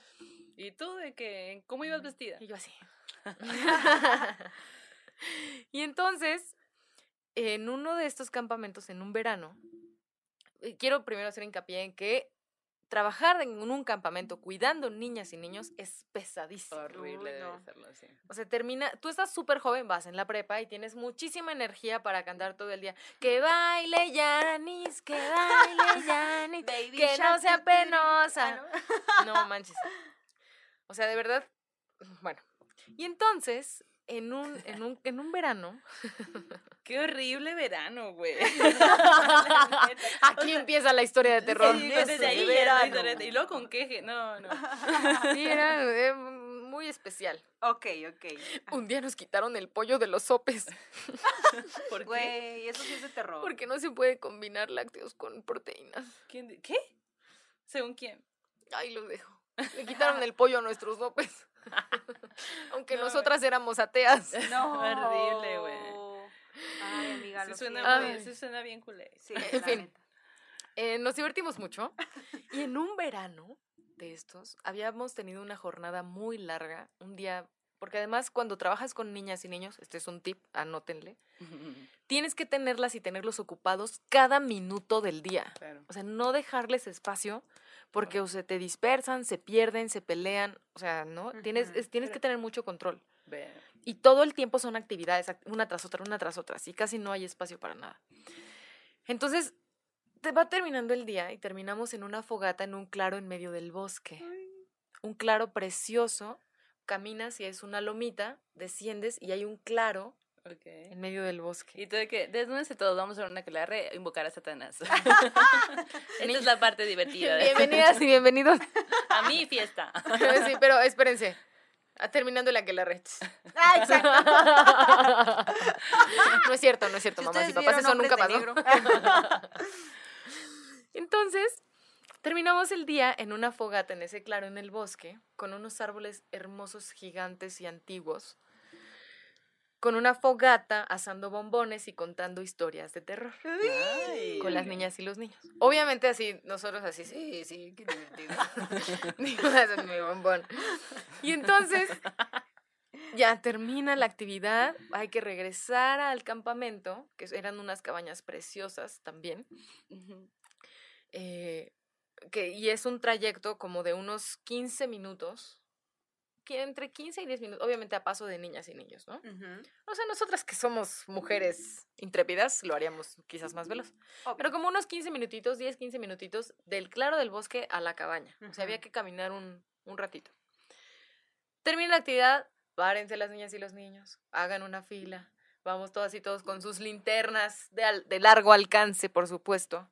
¿Y 0.55 0.71
tú 0.71 0.95
de 0.95 1.13
qué? 1.13 1.63
¿Cómo 1.67 1.83
ibas 1.85 2.01
vestida? 2.01 2.37
Y 2.39 2.47
yo 2.47 2.55
así. 2.55 2.71
y 5.71 5.81
entonces, 5.81 6.55
en 7.35 7.69
uno 7.69 7.95
de 7.95 8.05
estos 8.05 8.31
campamentos, 8.31 8.89
en 8.89 9.01
un 9.01 9.13
verano, 9.13 9.55
eh, 10.61 10.75
quiero 10.77 11.05
primero 11.05 11.27
hacer 11.27 11.43
hincapié 11.43 11.83
en 11.83 11.93
que 11.93 12.31
trabajar 12.87 13.41
en 13.41 13.49
un 13.69 13.83
campamento 13.83 14.39
cuidando 14.39 14.89
niñas 14.89 15.33
y 15.33 15.37
niños 15.37 15.71
es 15.77 16.05
pesadísimo. 16.11 16.81
Horrible 16.81 17.17
Uy, 17.17 17.25
debe 17.25 17.39
no. 17.39 17.59
serlo, 17.61 17.93
sí. 17.93 18.07
O 18.29 18.33
sea, 18.33 18.45
termina, 18.45 18.91
tú 19.01 19.09
estás 19.09 19.33
súper 19.33 19.59
joven, 19.59 19.87
vas 19.87 20.05
en 20.05 20.15
la 20.15 20.25
prepa 20.25 20.61
y 20.61 20.67
tienes 20.67 20.95
muchísima 20.95 21.51
energía 21.51 22.03
para 22.03 22.23
cantar 22.23 22.55
todo 22.55 22.71
el 22.71 22.81
día. 22.81 22.95
Que 23.19 23.39
baile 23.39 24.11
Yanis, 24.11 25.01
que 25.01 25.13
baile 25.13 26.05
Yanis, 26.07 26.65
Baby 26.65 26.97
que 26.97 27.17
no 27.17 27.39
sea. 27.39 27.55
Ah, 27.55 27.63
penosa. 27.63 28.55
¿no? 29.25 29.33
No 29.33 29.45
manches. 29.47 29.75
O 30.87 30.93
sea, 30.93 31.07
de 31.07 31.15
verdad, 31.15 31.43
bueno. 32.21 32.41
Y 32.97 33.05
entonces, 33.05 33.83
en 34.07 34.31
un, 34.33 34.61
en 34.65 34.83
un, 34.83 34.99
en 35.03 35.19
un 35.19 35.31
verano, 35.31 35.79
Qué 36.83 36.99
horrible 36.99 37.55
verano, 37.55 38.13
güey. 38.13 38.35
aquí 40.21 40.51
empieza 40.51 40.93
la 40.93 41.01
historia 41.01 41.33
de 41.35 41.41
terror. 41.41 41.75
Sí, 41.75 41.87
desde 41.89 42.25
ahí 42.27 42.45
la- 42.45 43.23
Y 43.23 43.31
luego 43.31 43.47
con 43.47 43.67
queje. 43.69 44.01
No, 44.03 44.39
no. 44.39 44.49
Sí, 45.33 45.47
era 45.47 45.83
eh, 45.83 46.13
muy 46.13 46.87
especial. 46.87 47.41
Ok, 47.61 47.87
ok. 48.09 48.39
Un 48.73 48.87
día 48.87 49.01
nos 49.01 49.15
quitaron 49.15 49.55
el 49.55 49.67
pollo 49.67 49.97
de 49.97 50.05
los 50.05 50.21
sopes, 50.23 50.67
¿Por 51.89 52.01
qué? 52.01 52.05
Güey, 52.05 52.67
eso 52.69 52.83
sí 52.83 52.93
es 52.93 53.01
de 53.01 53.09
terror. 53.09 53.41
porque 53.41 53.65
no 53.65 53.79
se 53.79 53.89
puede 53.89 54.19
combinar 54.19 54.69
lácteos 54.69 55.15
con 55.15 55.41
proteínas. 55.41 56.05
¿Quién 56.27 56.61
¿Qué? 56.61 56.77
¿Según 57.65 57.95
quién? 57.95 58.21
Ahí 58.73 58.93
lo 58.93 59.01
dejo. 59.07 59.31
Le 59.75 59.85
quitaron 59.85 60.21
el 60.21 60.33
pollo 60.35 60.59
a 60.59 60.61
nuestros 60.61 60.99
sopes. 60.99 61.47
Aunque 62.71 62.95
No, 62.95 63.03
nosotras 63.03 63.41
éramos 63.43 63.79
ateas. 63.79 64.33
No. 64.49 64.79
Horrible, 64.79 65.59
güey. 65.59 65.75
Ay, 66.83 67.11
amiga, 67.11 67.43
Sí 67.45 67.51
lo 67.51 67.57
suena, 67.57 67.97
Ay. 67.97 68.23
sí 68.23 68.33
suena 68.33 68.61
bien 68.61 68.81
culé. 68.81 69.11
Sí, 69.19 69.33
En 69.51 69.63
fin. 69.63 69.91
Eh, 70.75 70.97
nos 70.99 71.15
divertimos 71.15 71.57
mucho. 71.57 71.93
Y 72.51 72.61
en 72.61 72.77
un 72.77 72.95
verano 72.97 73.57
de 73.97 74.13
estos, 74.13 74.57
habíamos 74.63 75.13
tenido 75.15 75.41
una 75.41 75.55
jornada 75.55 76.03
muy 76.03 76.37
larga, 76.37 76.89
un 76.99 77.15
día, 77.15 77.47
porque 77.79 77.97
además 77.97 78.29
cuando 78.29 78.57
trabajas 78.57 78.93
con 78.93 79.13
niñas 79.13 79.45
y 79.45 79.47
niños, 79.47 79.79
este 79.79 79.97
es 79.97 80.07
un 80.09 80.19
tip, 80.19 80.43
anótenle, 80.51 81.17
tienes 82.07 82.35
que 82.35 82.45
tenerlas 82.45 82.93
y 82.95 82.99
tenerlos 82.99 83.39
ocupados 83.39 84.01
cada 84.09 84.41
minuto 84.41 84.99
del 84.99 85.21
día. 85.21 85.53
Claro. 85.57 85.81
O 85.87 85.93
sea, 85.93 86.03
no 86.03 86.33
dejarles 86.33 86.87
espacio 86.87 87.41
porque 87.91 88.19
o 88.21 88.27
se 88.27 88.43
te 88.43 88.57
dispersan, 88.59 89.23
se 89.25 89.37
pierden, 89.37 89.89
se 89.89 90.01
pelean, 90.01 90.57
o 90.73 90.79
sea, 90.79 91.05
¿no? 91.05 91.31
Tienes, 91.43 91.71
es- 91.75 91.89
tienes 91.89 92.09
que 92.11 92.19
tener 92.19 92.37
mucho 92.37 92.63
control. 92.65 93.01
Y 93.85 93.95
todo 93.95 94.23
el 94.23 94.33
tiempo 94.33 94.59
son 94.59 94.75
actividades, 94.75 95.29
act- 95.29 95.41
una 95.45 95.67
tras 95.67 95.85
otra, 95.85 96.03
una 96.03 96.17
tras 96.17 96.37
otra, 96.37 96.57
y 96.65 96.73
casi 96.73 96.97
no 96.99 97.11
hay 97.11 97.23
espacio 97.25 97.59
para 97.59 97.75
nada. 97.75 97.99
Entonces, 99.07 99.53
te 100.21 100.31
va 100.31 100.49
terminando 100.49 100.93
el 100.93 101.05
día 101.05 101.31
y 101.31 101.37
terminamos 101.37 101.93
en 101.93 102.03
una 102.03 102.23
fogata 102.23 102.63
en 102.63 102.73
un 102.73 102.85
claro 102.85 103.17
en 103.17 103.27
medio 103.27 103.51
del 103.51 103.71
bosque. 103.71 104.17
Un 105.03 105.13
claro 105.13 105.53
precioso. 105.53 106.39
Caminas 106.87 107.39
y 107.39 107.45
es 107.45 107.63
una 107.63 107.81
lomita, 107.81 108.37
desciendes 108.53 109.17
y 109.19 109.31
hay 109.31 109.43
un 109.45 109.57
claro 109.57 110.15
Ok. 110.45 110.61
en 110.65 111.01
medio 111.01 111.23
del 111.23 111.41
bosque. 111.41 111.81
Y 111.81 111.87
tú 111.87 111.95
de 111.95 112.07
que, 112.07 112.27
desnúdense 112.27 112.75
todos, 112.75 112.95
vamos 112.95 113.17
a 113.17 113.23
ver 113.23 113.31
una 113.31 113.41
clare 113.41 113.89
invocar 113.95 114.27
a 114.27 114.29
Satanás. 114.29 114.77
Esta 116.19 116.37
es 116.37 116.45
la 116.45 116.59
parte 116.59 116.85
divertida. 116.85 117.37
Bienvenidas 117.37 117.99
y 117.99 118.05
bienvenidos. 118.05 118.59
A 119.09 119.23
mi 119.27 119.47
fiesta. 119.47 119.91
sí, 120.45 120.53
pero 120.59 120.79
espérense. 120.81 121.35
Ah, 121.97 122.11
terminando 122.11 122.51
la 122.51 122.63
que 122.63 122.73
la. 122.73 122.85
Ah, 123.55 123.77
exacto. 123.77 124.09
No 126.47 126.53
es 126.53 126.59
cierto, 126.59 126.89
no 126.89 126.97
es 126.97 127.01
cierto, 127.01 127.23
Si 127.23 127.25
mamás 127.25 127.45
y 127.45 127.47
ustedes 127.47 127.65
papás, 127.65 127.83
eso 127.83 127.95
nunca 127.95 128.15
pasó. 128.15 128.53
Entonces, 130.93 131.63
terminamos 132.21 132.71
el 132.71 132.85
día 132.85 133.15
en 133.17 133.33
una 133.33 133.51
fogata 133.51 133.93
en 133.93 134.03
ese 134.03 134.21
claro 134.21 134.45
en 134.45 134.59
el 134.59 134.69
bosque, 134.69 135.17
con 135.37 135.53
unos 135.53 135.81
árboles 135.81 136.23
hermosos, 136.31 136.91
gigantes 136.91 137.59
y 137.61 137.65
antiguos, 137.65 138.37
con 139.79 139.95
una 139.95 140.15
fogata 140.15 140.83
asando 140.83 141.29
bombones 141.29 141.87
y 141.87 141.93
contando 141.93 142.41
historias 142.41 142.93
de 142.93 143.01
terror 143.01 143.33
Ay, 143.43 144.39
con 144.39 144.53
las 144.53 144.67
niñas 144.67 144.99
y 144.99 145.03
los 145.03 145.17
niños. 145.17 145.37
Obviamente 145.59 146.07
así, 146.07 146.39
nosotros 146.43 146.83
así, 146.83 147.05
sí, 147.05 147.43
sí, 147.45 147.73
qué 147.75 147.85
divertido. 147.85 148.35
Digo, 149.17 149.47
"Ese 149.47 149.75
es 149.75 149.85
mi 149.85 149.99
bombón. 149.99 150.43
Y 151.21 151.31
entonces, 151.31 151.89
ya 153.15 153.41
termina 153.41 153.95
la 153.95 154.05
actividad, 154.05 154.75
hay 154.91 155.09
que 155.09 155.21
regresar 155.21 155.99
al 155.99 156.23
campamento, 156.23 157.07
que 157.17 157.25
eran 157.31 157.59
unas 157.59 157.81
cabañas 157.81 158.21
preciosas 158.21 159.01
también. 159.01 159.47
Eh, 161.11 161.71
que, 162.31 162.49
y 162.49 162.69
es 162.69 162.85
un 162.85 162.99
trayecto 162.99 163.57
como 163.57 163.83
de 163.83 163.93
unos 163.93 164.37
15 164.37 164.87
minutos, 164.87 165.61
entre 166.51 166.91
15 166.91 167.21
y 167.21 167.25
10 167.25 167.41
minutos, 167.41 167.65
obviamente 167.65 167.95
a 167.95 168.03
paso 168.03 168.25
de 168.25 168.37
niñas 168.37 168.67
y 168.69 168.73
niños, 168.73 169.07
¿no? 169.07 169.19
O 169.87 169.95
sea, 169.95 170.05
nosotras 170.07 170.43
que 170.43 170.55
somos 170.55 171.03
mujeres 171.07 171.87
intrépidas, 171.97 172.63
lo 172.63 172.75
haríamos 172.75 173.15
quizás 173.27 173.53
más 173.53 173.67
veloz. 173.67 173.93
Pero 174.37 174.51
como 174.51 174.67
unos 174.67 174.85
15 174.87 175.11
minutitos, 175.11 175.57
10, 175.57 175.77
15 175.77 175.99
minutitos 175.99 176.53
del 176.65 176.89
claro 176.89 177.17
del 177.17 177.29
bosque 177.29 177.67
a 177.71 177.81
la 177.81 177.95
cabaña. 177.95 178.35
O 178.49 178.53
sea, 178.53 178.63
había 178.63 178.79
que 178.79 178.91
caminar 178.91 179.31
un, 179.31 179.63
un 179.85 179.97
ratito. 179.97 180.31
Termina 181.63 181.89
la 181.89 181.97
actividad, 181.97 182.47
párense 182.75 183.17
las 183.17 183.29
niñas 183.31 183.53
y 183.53 183.57
los 183.59 183.73
niños, 183.73 184.19
hagan 184.31 184.61
una 184.63 184.81
fila. 184.83 185.31
Vamos 185.63 185.91
todas 185.91 186.13
y 186.13 186.21
todos 186.21 186.43
con 186.43 186.61
sus 186.61 186.79
linternas 186.79 187.69
de, 187.71 187.83
al- 187.83 188.07
de 188.07 188.19
largo 188.19 188.53
alcance, 188.53 189.09
por 189.09 189.27
supuesto. 189.27 189.89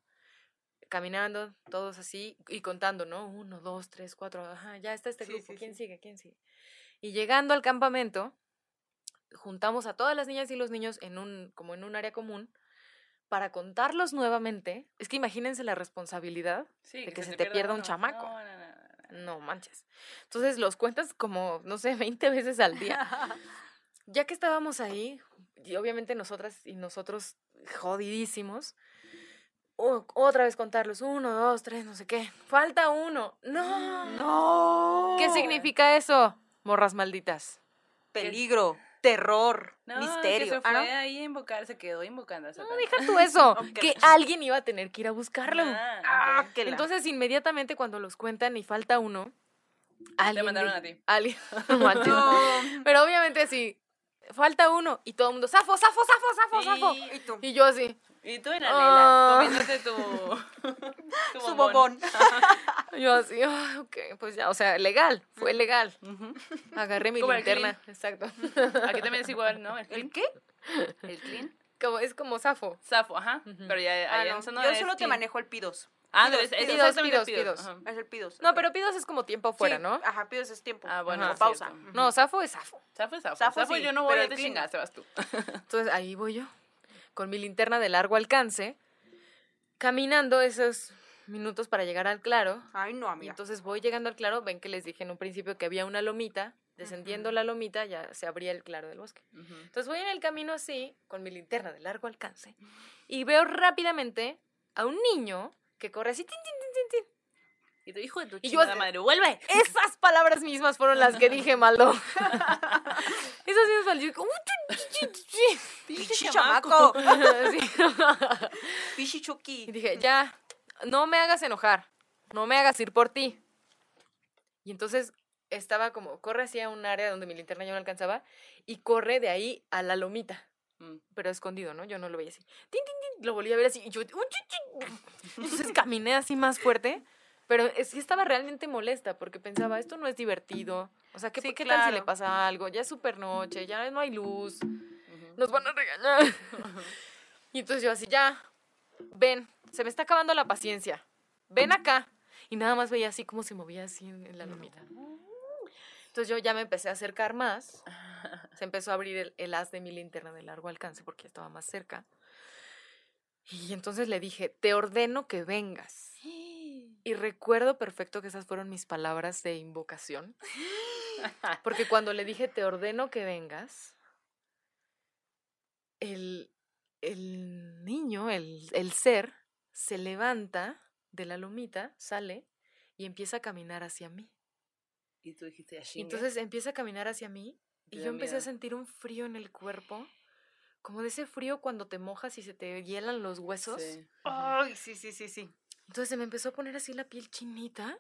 Caminando, 0.94 1.52
todos 1.72 1.98
así 1.98 2.38
y 2.48 2.62
contando, 2.62 3.08
¿no? 3.08 3.26
Uno, 3.28 3.60
dos, 3.62 3.90
tres, 3.90 4.16
cuatro. 4.16 4.46
Ajá, 4.46 4.78
ya 4.78 4.94
está 4.94 5.10
este 5.10 5.26
Sí, 5.26 5.32
grupo. 5.32 5.48
sí, 5.48 5.56
¿Quién 5.58 5.72
sí. 5.74 5.78
sigue? 5.86 5.98
¿Quién 5.98 6.20
sigue? 6.20 6.38
Y 7.02 7.14
llegando 7.14 7.56
al 7.56 7.64
campamento, 7.64 8.32
juntamos 9.34 9.88
a 9.88 9.96
todas 9.96 10.16
las 10.16 10.28
niñas 10.28 10.52
y 10.52 10.56
los 10.56 10.70
niños 10.70 11.00
en 11.02 11.18
un, 11.18 11.52
como 11.56 11.74
en 11.74 11.84
un 11.84 11.96
área 11.96 12.12
común 12.12 12.48
para 13.28 13.52
contarlos 13.52 14.14
nuevamente. 14.14 14.86
Es 15.00 15.10
que 15.10 15.16
imagínense 15.16 15.64
la 15.64 15.74
responsabilidad. 15.74 16.68
Sí, 16.84 17.04
De 17.06 17.12
que 17.12 17.24
se 17.24 17.36
te 17.38 17.48
pierda 17.48 17.74
un 17.74 17.82
chamaco. 17.82 18.28
No, 18.28 18.40
no, 18.44 18.46
no, 18.46 18.68
no. 18.68 19.18
No 19.26 19.40
manches. 19.40 19.86
Entonces 20.26 20.60
los 20.60 20.76
cuentas 20.76 21.16
como, 21.16 21.60
no 21.64 21.80
sé, 21.80 21.96
20 21.96 22.30
veces 22.30 22.60
al 22.60 22.78
día. 22.78 23.00
Ya 24.06 24.26
que 24.26 24.34
estábamos 24.34 24.82
ahí, 24.82 25.22
y 25.56 25.78
obviamente 25.78 26.14
nosotras 26.14 26.60
y 26.66 26.76
nosotros 26.76 27.38
jodidísimos, 27.80 28.76
o- 29.86 30.06
otra 30.16 30.44
vez 30.46 30.56
contarlos. 30.56 31.02
Uno, 31.02 31.32
dos, 31.32 31.64
tres, 31.64 31.86
no 31.86 31.94
sé 31.96 32.06
qué. 32.08 32.32
Falta 32.48 32.90
uno. 32.90 33.36
No. 33.44 34.06
No. 34.12 35.16
¿Qué 35.18 35.30
significa 35.30 35.96
eso? 35.98 36.36
Morras 36.64 36.94
malditas. 36.94 37.60
Peligro, 38.12 38.78
terror, 39.02 39.76
No, 39.86 40.00
misterio. 40.00 40.46
que 40.46 40.50
se 40.52 40.56
Ah, 40.58 40.62
fue 40.62 40.72
¿no? 40.72 40.80
ahí 40.80 41.18
a 41.20 41.24
invocar, 41.24 41.66
se 41.66 41.78
quedó 41.78 42.04
invocando 42.04 42.48
a 42.48 42.52
No, 42.54 42.76
deja 42.76 42.98
tú 43.06 43.18
eso. 43.20 43.56
Que 43.74 43.96
alguien 44.02 44.42
iba 44.44 44.56
a 44.58 44.62
tener 44.64 44.92
que 44.92 45.02
ir 45.02 45.08
a 45.08 45.12
buscarlo. 45.12 45.64
Ah, 45.66 46.02
Ah, 46.06 46.46
ok. 46.48 46.54
que 46.54 46.64
la- 46.66 46.72
Entonces, 46.72 47.06
inmediatamente 47.06 47.76
cuando 47.76 48.00
los 48.00 48.16
cuentan 48.16 48.56
y 48.56 48.64
falta 48.64 49.00
uno, 49.00 49.32
alguien. 50.18 50.46
mandaron 50.46 50.72
di- 50.72 50.78
a 50.78 50.82
ti. 50.96 51.02
alguien-. 51.08 51.38
No. 52.08 52.84
Pero 52.84 53.04
obviamente 53.04 53.48
sí, 53.48 53.78
falta 54.32 54.70
uno 54.70 55.02
y 55.04 55.14
todo 55.14 55.30
el 55.30 55.34
mundo, 55.34 55.48
¡Safo, 55.48 55.76
Safo, 55.76 56.00
Safo, 56.06 56.26
Safo, 56.36 56.64
Safo! 56.64 56.94
Y- 56.94 57.16
¿Y 57.16 57.20
tú? 57.20 57.38
Y 57.42 57.54
yo 57.54 57.66
así, 57.66 58.00
Y 58.24 58.40
tú 58.40 58.52
en 58.52 58.64
la 58.64 58.70
Ah. 58.72 59.44
lela, 59.44 59.58
comiéndote 59.68 59.80
tu, 59.80 60.74
tu 61.34 61.40
Su 61.46 61.56
bombón. 61.56 62.00
yo 62.98 63.14
así, 63.14 63.42
"Ah, 63.44 63.78
ok, 63.82 63.98
pues 64.20 64.36
ya, 64.36 64.50
o 64.50 64.54
sea, 64.54 64.78
legal, 64.78 65.24
fue 65.36 65.54
legal. 65.54 65.96
Ujú. 66.02 66.34
Agarré 66.76 67.12
mi 67.12 67.20
Como 67.22 67.34
linterna, 67.34 67.80
exacto. 67.88 68.26
Aquí 68.88 69.02
también 69.02 69.24
es 69.24 69.30
igual, 69.30 69.62
¿no? 69.62 69.78
El 69.78 69.86
¿El 69.90 70.10
clean. 70.10 70.10
qué? 70.10 70.24
El 71.04 71.20
clean. 71.20 71.56
Como, 71.82 72.00
es 72.00 72.14
como 72.14 72.40
Safo. 72.40 72.78
Safo, 72.82 73.18
ajá. 73.18 73.42
Ujú. 73.46 73.66
Pero 73.68 73.82
ya 73.82 74.08
Ah, 74.10 74.24
no. 74.26 74.42
Sonora 74.42 74.68
Yo 74.68 74.72
es 74.74 74.80
solo 74.80 74.94
te 74.94 74.98
clean. 75.00 75.10
manejo 75.10 75.38
el 75.40 75.46
pidos. 75.46 75.90
Ah, 76.16 76.30
no, 76.30 76.38
Pidos, 76.38 76.44
es, 76.44 76.52
es 76.54 76.58
pidos, 76.72 76.96
pidos, 77.02 77.26
pidos. 77.26 77.70
Es 77.88 77.98
el 77.98 78.06
pidos. 78.06 78.40
No, 78.42 78.54
pero 78.54 78.72
pidos 78.72 78.96
es 78.96 79.04
como 79.06 79.26
tiempo 79.26 79.52
fuera, 79.52 79.78
Sí, 79.78 79.82
¿no? 79.82 80.00
Ajá, 80.06 80.30
pidos 80.30 80.50
es 80.52 80.62
tiempo. 80.64 80.88
Ah, 80.90 81.02
bueno, 81.02 81.26
Ajá. 81.26 81.36
pausa. 81.36 81.66
cierto. 81.72 81.92
No, 81.94 82.12
Safo 82.12 82.42
es 82.44 82.52
Safo. 82.52 82.80
Safo 82.96 83.16
es 83.16 83.24
Safo. 83.24 83.36
Safo 83.36 83.60
Safo, 83.62 83.74
sí, 83.76 83.82
yo 83.82 83.92
no 83.92 84.04
voy 84.04 84.14
a 84.20 84.22
te 84.30 84.36
clean 84.36 84.50
chingaste, 84.50 84.78
vas 84.78 84.92
tú. 84.94 85.04
Entonces 85.34 85.92
ahí 85.92 86.14
voy 86.14 86.36
yo, 86.36 86.44
con 87.14 87.30
mi 87.30 87.38
linterna 87.38 87.80
de 87.80 87.90
largo 87.90 88.16
alcance, 88.16 88.76
caminando 89.78 90.42
esos 90.42 90.92
minutos 91.28 91.68
para 91.68 91.86
llegar 91.86 92.08
al 92.08 92.22
claro. 92.22 92.62
Ay, 92.74 92.94
no, 92.94 93.08
Y 93.08 93.12
amiga. 93.12 93.32
entonces 93.32 93.62
voy 93.62 93.82
llegando 93.82 94.10
al 94.10 94.16
claro, 94.16 94.42
ven 94.42 94.60
que 94.60 94.70
les 94.70 94.84
dije 94.84 95.04
en 95.04 95.12
un 95.12 95.18
principio 95.18 95.58
que 95.58 95.66
había 95.66 95.86
una 95.86 96.02
lomita, 96.02 96.56
descendiendo 96.78 97.32
la 97.32 97.44
lomita 97.44 97.86
ya 97.86 98.14
se 98.14 98.26
abría 98.26 98.52
el 98.52 98.64
claro 98.64 98.90
del 98.90 99.00
bosque. 99.00 99.22
Entonces 99.34 99.88
voy 99.88 100.00
en 100.00 100.08
el 100.08 100.20
camino 100.20 100.54
así, 100.54 100.96
con 101.08 101.24
mi 101.24 101.32
linterna 101.32 101.72
de 101.72 101.80
largo 101.80 102.08
alcance, 102.08 102.56
y 103.08 103.24
veo 103.24 103.46
rápidamente 103.46 104.40
a 104.76 104.86
un 104.86 104.98
niño 105.14 105.52
que 105.78 105.92
corre 105.92 106.12
así, 106.12 106.24
tin, 106.24 106.30
tin, 106.44 106.54
tin, 106.60 106.74
tin, 106.74 107.06
tin. 107.06 107.14
Y 107.86 107.92
tu 107.94 108.00
hijo 108.00 108.20
de 108.22 108.26
tu 108.28 108.40
Y 108.42 108.50
yo 108.50 108.60
madre, 108.76 108.98
vuelve. 109.00 109.40
Esas 109.50 109.98
palabras 109.98 110.42
mismas 110.42 110.78
fueron 110.78 111.00
las 111.00 111.18
que 111.18 111.30
dije, 111.30 111.58
Maldo. 111.58 111.92
Esas 112.16 113.68
mismas 113.68 113.86
palabras. 113.86 114.04
Yo, 114.16 114.22
"Uh, 114.22 114.28
chi, 114.70 114.78
chi, 114.90 115.08
chi, 115.12 115.24
chi". 115.26 115.60
Pichi 115.88 116.30
chamaco. 116.30 116.94
Pichi 118.96 119.18
Y 119.18 119.22
Chucky. 119.22 119.72
dije, 119.72 119.98
ya, 120.00 120.38
no 120.86 121.08
me 121.08 121.18
hagas 121.18 121.42
enojar, 121.44 121.90
no 122.34 122.48
me 122.48 122.58
hagas 122.58 122.80
ir 122.80 122.92
por 122.94 123.10
ti. 123.10 123.40
Y 124.64 124.72
entonces 124.72 125.12
estaba 125.50 125.92
como, 125.92 126.20
corre 126.22 126.44
hacia 126.44 126.70
un 126.70 126.86
área 126.86 127.10
donde 127.12 127.26
mi 127.26 127.34
linterna 127.34 127.66
ya 127.66 127.72
no 127.72 127.78
alcanzaba 127.78 128.24
y 128.66 128.78
corre 128.78 129.20
de 129.20 129.30
ahí 129.30 129.66
a 129.72 129.84
la 129.84 129.96
lomita, 129.96 130.48
Mm. 130.80 130.98
pero 131.16 131.30
escondido, 131.30 131.74
¿no? 131.74 131.86
Yo 131.86 131.98
no 132.00 132.10
lo 132.10 132.18
veía 132.18 132.30
así. 132.30 132.40
Tin, 132.70 132.82
tin, 132.84 132.96
tin, 133.18 133.26
lo 133.28 133.34
volví 133.34 133.52
a 133.54 133.58
ver 133.58 133.68
así 133.68 133.82
y 133.86 133.90
yo, 133.92 134.02
entonces 134.02 135.72
caminé 135.74 136.16
así 136.16 136.36
más 136.36 136.60
fuerte, 136.60 137.04
pero 137.48 137.66
es 137.66 137.94
que 137.94 138.00
estaba 138.00 138.24
realmente 138.26 138.68
molesta 138.68 139.18
porque 139.18 139.40
pensaba, 139.40 139.80
esto 139.80 139.98
no 139.98 140.08
es 140.08 140.16
divertido. 140.16 140.90
O 141.14 141.20
sea, 141.20 141.32
¿qué, 141.32 141.42
Sí, 141.42 141.54
¿qué 141.54 141.66
tal 141.66 141.90
si 141.90 141.94
le 141.94 142.02
pasa 142.02 142.48
algo? 142.48 142.68
Ya 142.68 142.82
es 142.82 142.88
súper 142.88 143.18
noche, 143.18 143.66
ya 143.66 143.90
no 143.92 144.00
hay 144.00 144.12
luz 144.12 144.60
nos 145.38 145.52
van 145.52 145.66
a 145.68 145.72
regañar. 145.72 146.24
y 147.52 147.60
entonces 147.60 147.84
yo 147.84 147.92
así, 147.92 148.08
ya, 148.08 148.42
ven, 149.16 149.48
se 149.72 149.84
me 149.84 149.90
está 149.90 150.04
acabando 150.04 150.34
la 150.34 150.46
paciencia, 150.46 151.06
ven 151.50 151.72
acá. 151.72 152.10
Y 152.50 152.56
nada 152.56 152.76
más 152.76 152.92
veía 152.92 153.10
así 153.10 153.26
como 153.26 153.42
se 153.42 153.56
movía 153.56 153.86
así 153.86 154.08
en, 154.08 154.38
la 154.38 154.46
lomita. 154.46 154.80
Entonces 156.08 156.28
yo 156.28 156.38
ya 156.38 156.54
me 156.54 156.62
empecé 156.62 156.90
a 156.90 156.92
acercar 156.92 157.34
más, 157.34 157.84
se 158.54 158.64
empezó 158.64 158.92
a 158.92 158.94
abrir 158.94 159.18
el, 159.18 159.34
el 159.38 159.54
haz 159.54 159.72
de 159.72 159.82
mi 159.82 159.92
linterna 159.92 160.32
de 160.32 160.44
largo 160.44 160.68
alcance 160.68 161.04
porque 161.04 161.28
estaba 161.28 161.50
más 161.50 161.66
cerca. 161.66 162.06
Y 163.50 163.74
entonces 163.74 164.08
le 164.08 164.20
dije, 164.20 164.50
te 164.50 164.74
ordeno 164.74 165.28
que 165.28 165.44
vengas. 165.44 166.13
Y 167.04 167.16
recuerdo 167.16 167.78
perfecto 167.78 168.22
que 168.22 168.30
esas 168.30 168.46
fueron 168.46 168.70
mis 168.70 168.86
palabras 168.86 169.44
de 169.44 169.56
invocación. 169.56 170.36
Porque 171.64 171.88
cuando 171.88 172.14
le 172.14 172.26
dije, 172.26 172.48
te 172.48 172.64
ordeno 172.64 173.10
que 173.10 173.26
vengas, 173.26 173.96
el, 176.00 176.52
el 177.02 177.84
niño, 177.84 178.30
el, 178.30 178.70
el 178.74 178.92
ser, 178.92 179.34
se 179.72 179.98
levanta 179.98 180.82
de 181.12 181.26
la 181.26 181.38
lomita, 181.38 181.94
sale 181.98 182.46
y 182.98 183.06
empieza 183.06 183.38
a 183.38 183.42
caminar 183.42 183.84
hacia 183.84 184.10
mí. 184.10 184.30
Y 185.24 185.34
tú 185.34 185.46
dijiste, 185.46 185.82
Y 185.96 186.02
entonces 186.02 186.36
empieza 186.36 186.72
a 186.72 186.74
caminar 186.74 187.08
hacia 187.08 187.30
mí 187.30 187.58
y 187.90 188.02
yo 188.02 188.10
empecé 188.10 188.38
a 188.38 188.42
sentir 188.42 188.76
un 188.76 188.86
frío 188.86 189.26
en 189.26 189.36
el 189.36 189.52
cuerpo, 189.52 190.06
como 190.82 191.02
de 191.02 191.08
ese 191.08 191.26
frío 191.26 191.62
cuando 191.62 191.88
te 191.88 192.00
mojas 192.00 192.38
y 192.38 192.44
se 192.44 192.54
te 192.54 192.84
hielan 192.84 193.24
los 193.24 193.40
huesos. 193.40 193.82
Sí. 193.82 194.06
Ay, 194.24 194.76
sí, 194.76 194.96
sí, 194.96 195.14
sí, 195.14 195.30
sí. 195.30 195.50
Entonces 195.88 196.10
se 196.10 196.18
me 196.18 196.24
empezó 196.24 196.50
a 196.50 196.54
poner 196.54 196.76
así 196.76 196.94
la 196.94 197.04
piel 197.06 197.30
chinita. 197.30 198.00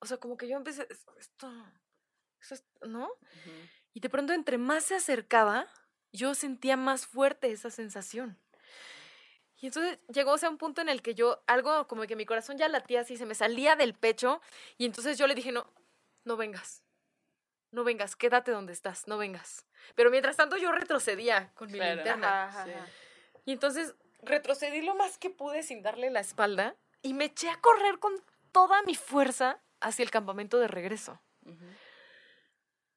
O 0.00 0.06
sea, 0.06 0.16
como 0.18 0.36
que 0.36 0.48
yo 0.48 0.56
empecé, 0.56 0.86
"Es- 0.90 1.06
esto, 1.18 1.52
esto 2.40 2.54
es- 2.54 2.64
¿no? 2.88 3.10
Y 3.94 4.00
de 4.00 4.08
pronto 4.08 4.32
entre 4.32 4.58
más 4.58 4.84
se 4.84 4.96
acercaba, 4.96 5.68
yo 6.12 6.34
sentía 6.34 6.76
más 6.76 7.06
fuerte 7.06 7.50
esa 7.52 7.70
sensación. 7.70 8.38
Y 9.60 9.66
entonces 9.66 10.00
llegó 10.08 10.32
o 10.32 10.38
sea, 10.38 10.50
un 10.50 10.58
punto 10.58 10.80
en 10.80 10.88
el 10.88 11.02
que 11.02 11.14
yo, 11.14 11.42
algo 11.46 11.86
como 11.86 12.02
que 12.06 12.16
mi 12.16 12.26
corazón 12.26 12.58
ya 12.58 12.68
latía 12.68 13.02
así, 13.02 13.16
se 13.16 13.26
me 13.26 13.34
salía 13.36 13.76
del 13.76 13.94
pecho. 13.94 14.40
Y 14.76 14.86
entonces 14.86 15.16
yo 15.18 15.26
le 15.28 15.36
dije, 15.36 15.52
no, 15.52 15.72
no 16.24 16.36
vengas. 16.36 16.82
No 17.70 17.84
vengas, 17.84 18.16
quédate 18.16 18.50
donde 18.50 18.72
estás, 18.72 19.06
no 19.06 19.16
vengas. 19.18 19.64
Pero 19.94 20.10
mientras 20.10 20.36
tanto 20.36 20.56
yo 20.56 20.72
retrocedía 20.72 21.52
con 21.54 21.70
mi 21.70 21.78
Claro. 21.78 21.94
linterna. 21.94 22.44
Ajá, 22.48 22.48
ajá, 22.48 22.64
sí. 22.66 22.70
ajá. 22.72 22.86
Y 23.44 23.52
entonces 23.52 23.94
retrocedí 24.20 24.82
lo 24.82 24.94
más 24.96 25.16
que 25.16 25.30
pude 25.30 25.62
sin 25.62 25.82
darle 25.82 26.10
la 26.10 26.20
espalda 26.20 26.76
y 27.02 27.14
me 27.14 27.26
eché 27.26 27.50
a 27.50 27.60
correr 27.60 27.98
con 27.98 28.12
toda 28.52 28.82
mi 28.82 28.94
fuerza 28.94 29.60
hacia 29.80 30.02
el 30.04 30.10
campamento 30.10 30.58
de 30.58 30.68
regreso. 30.68 31.20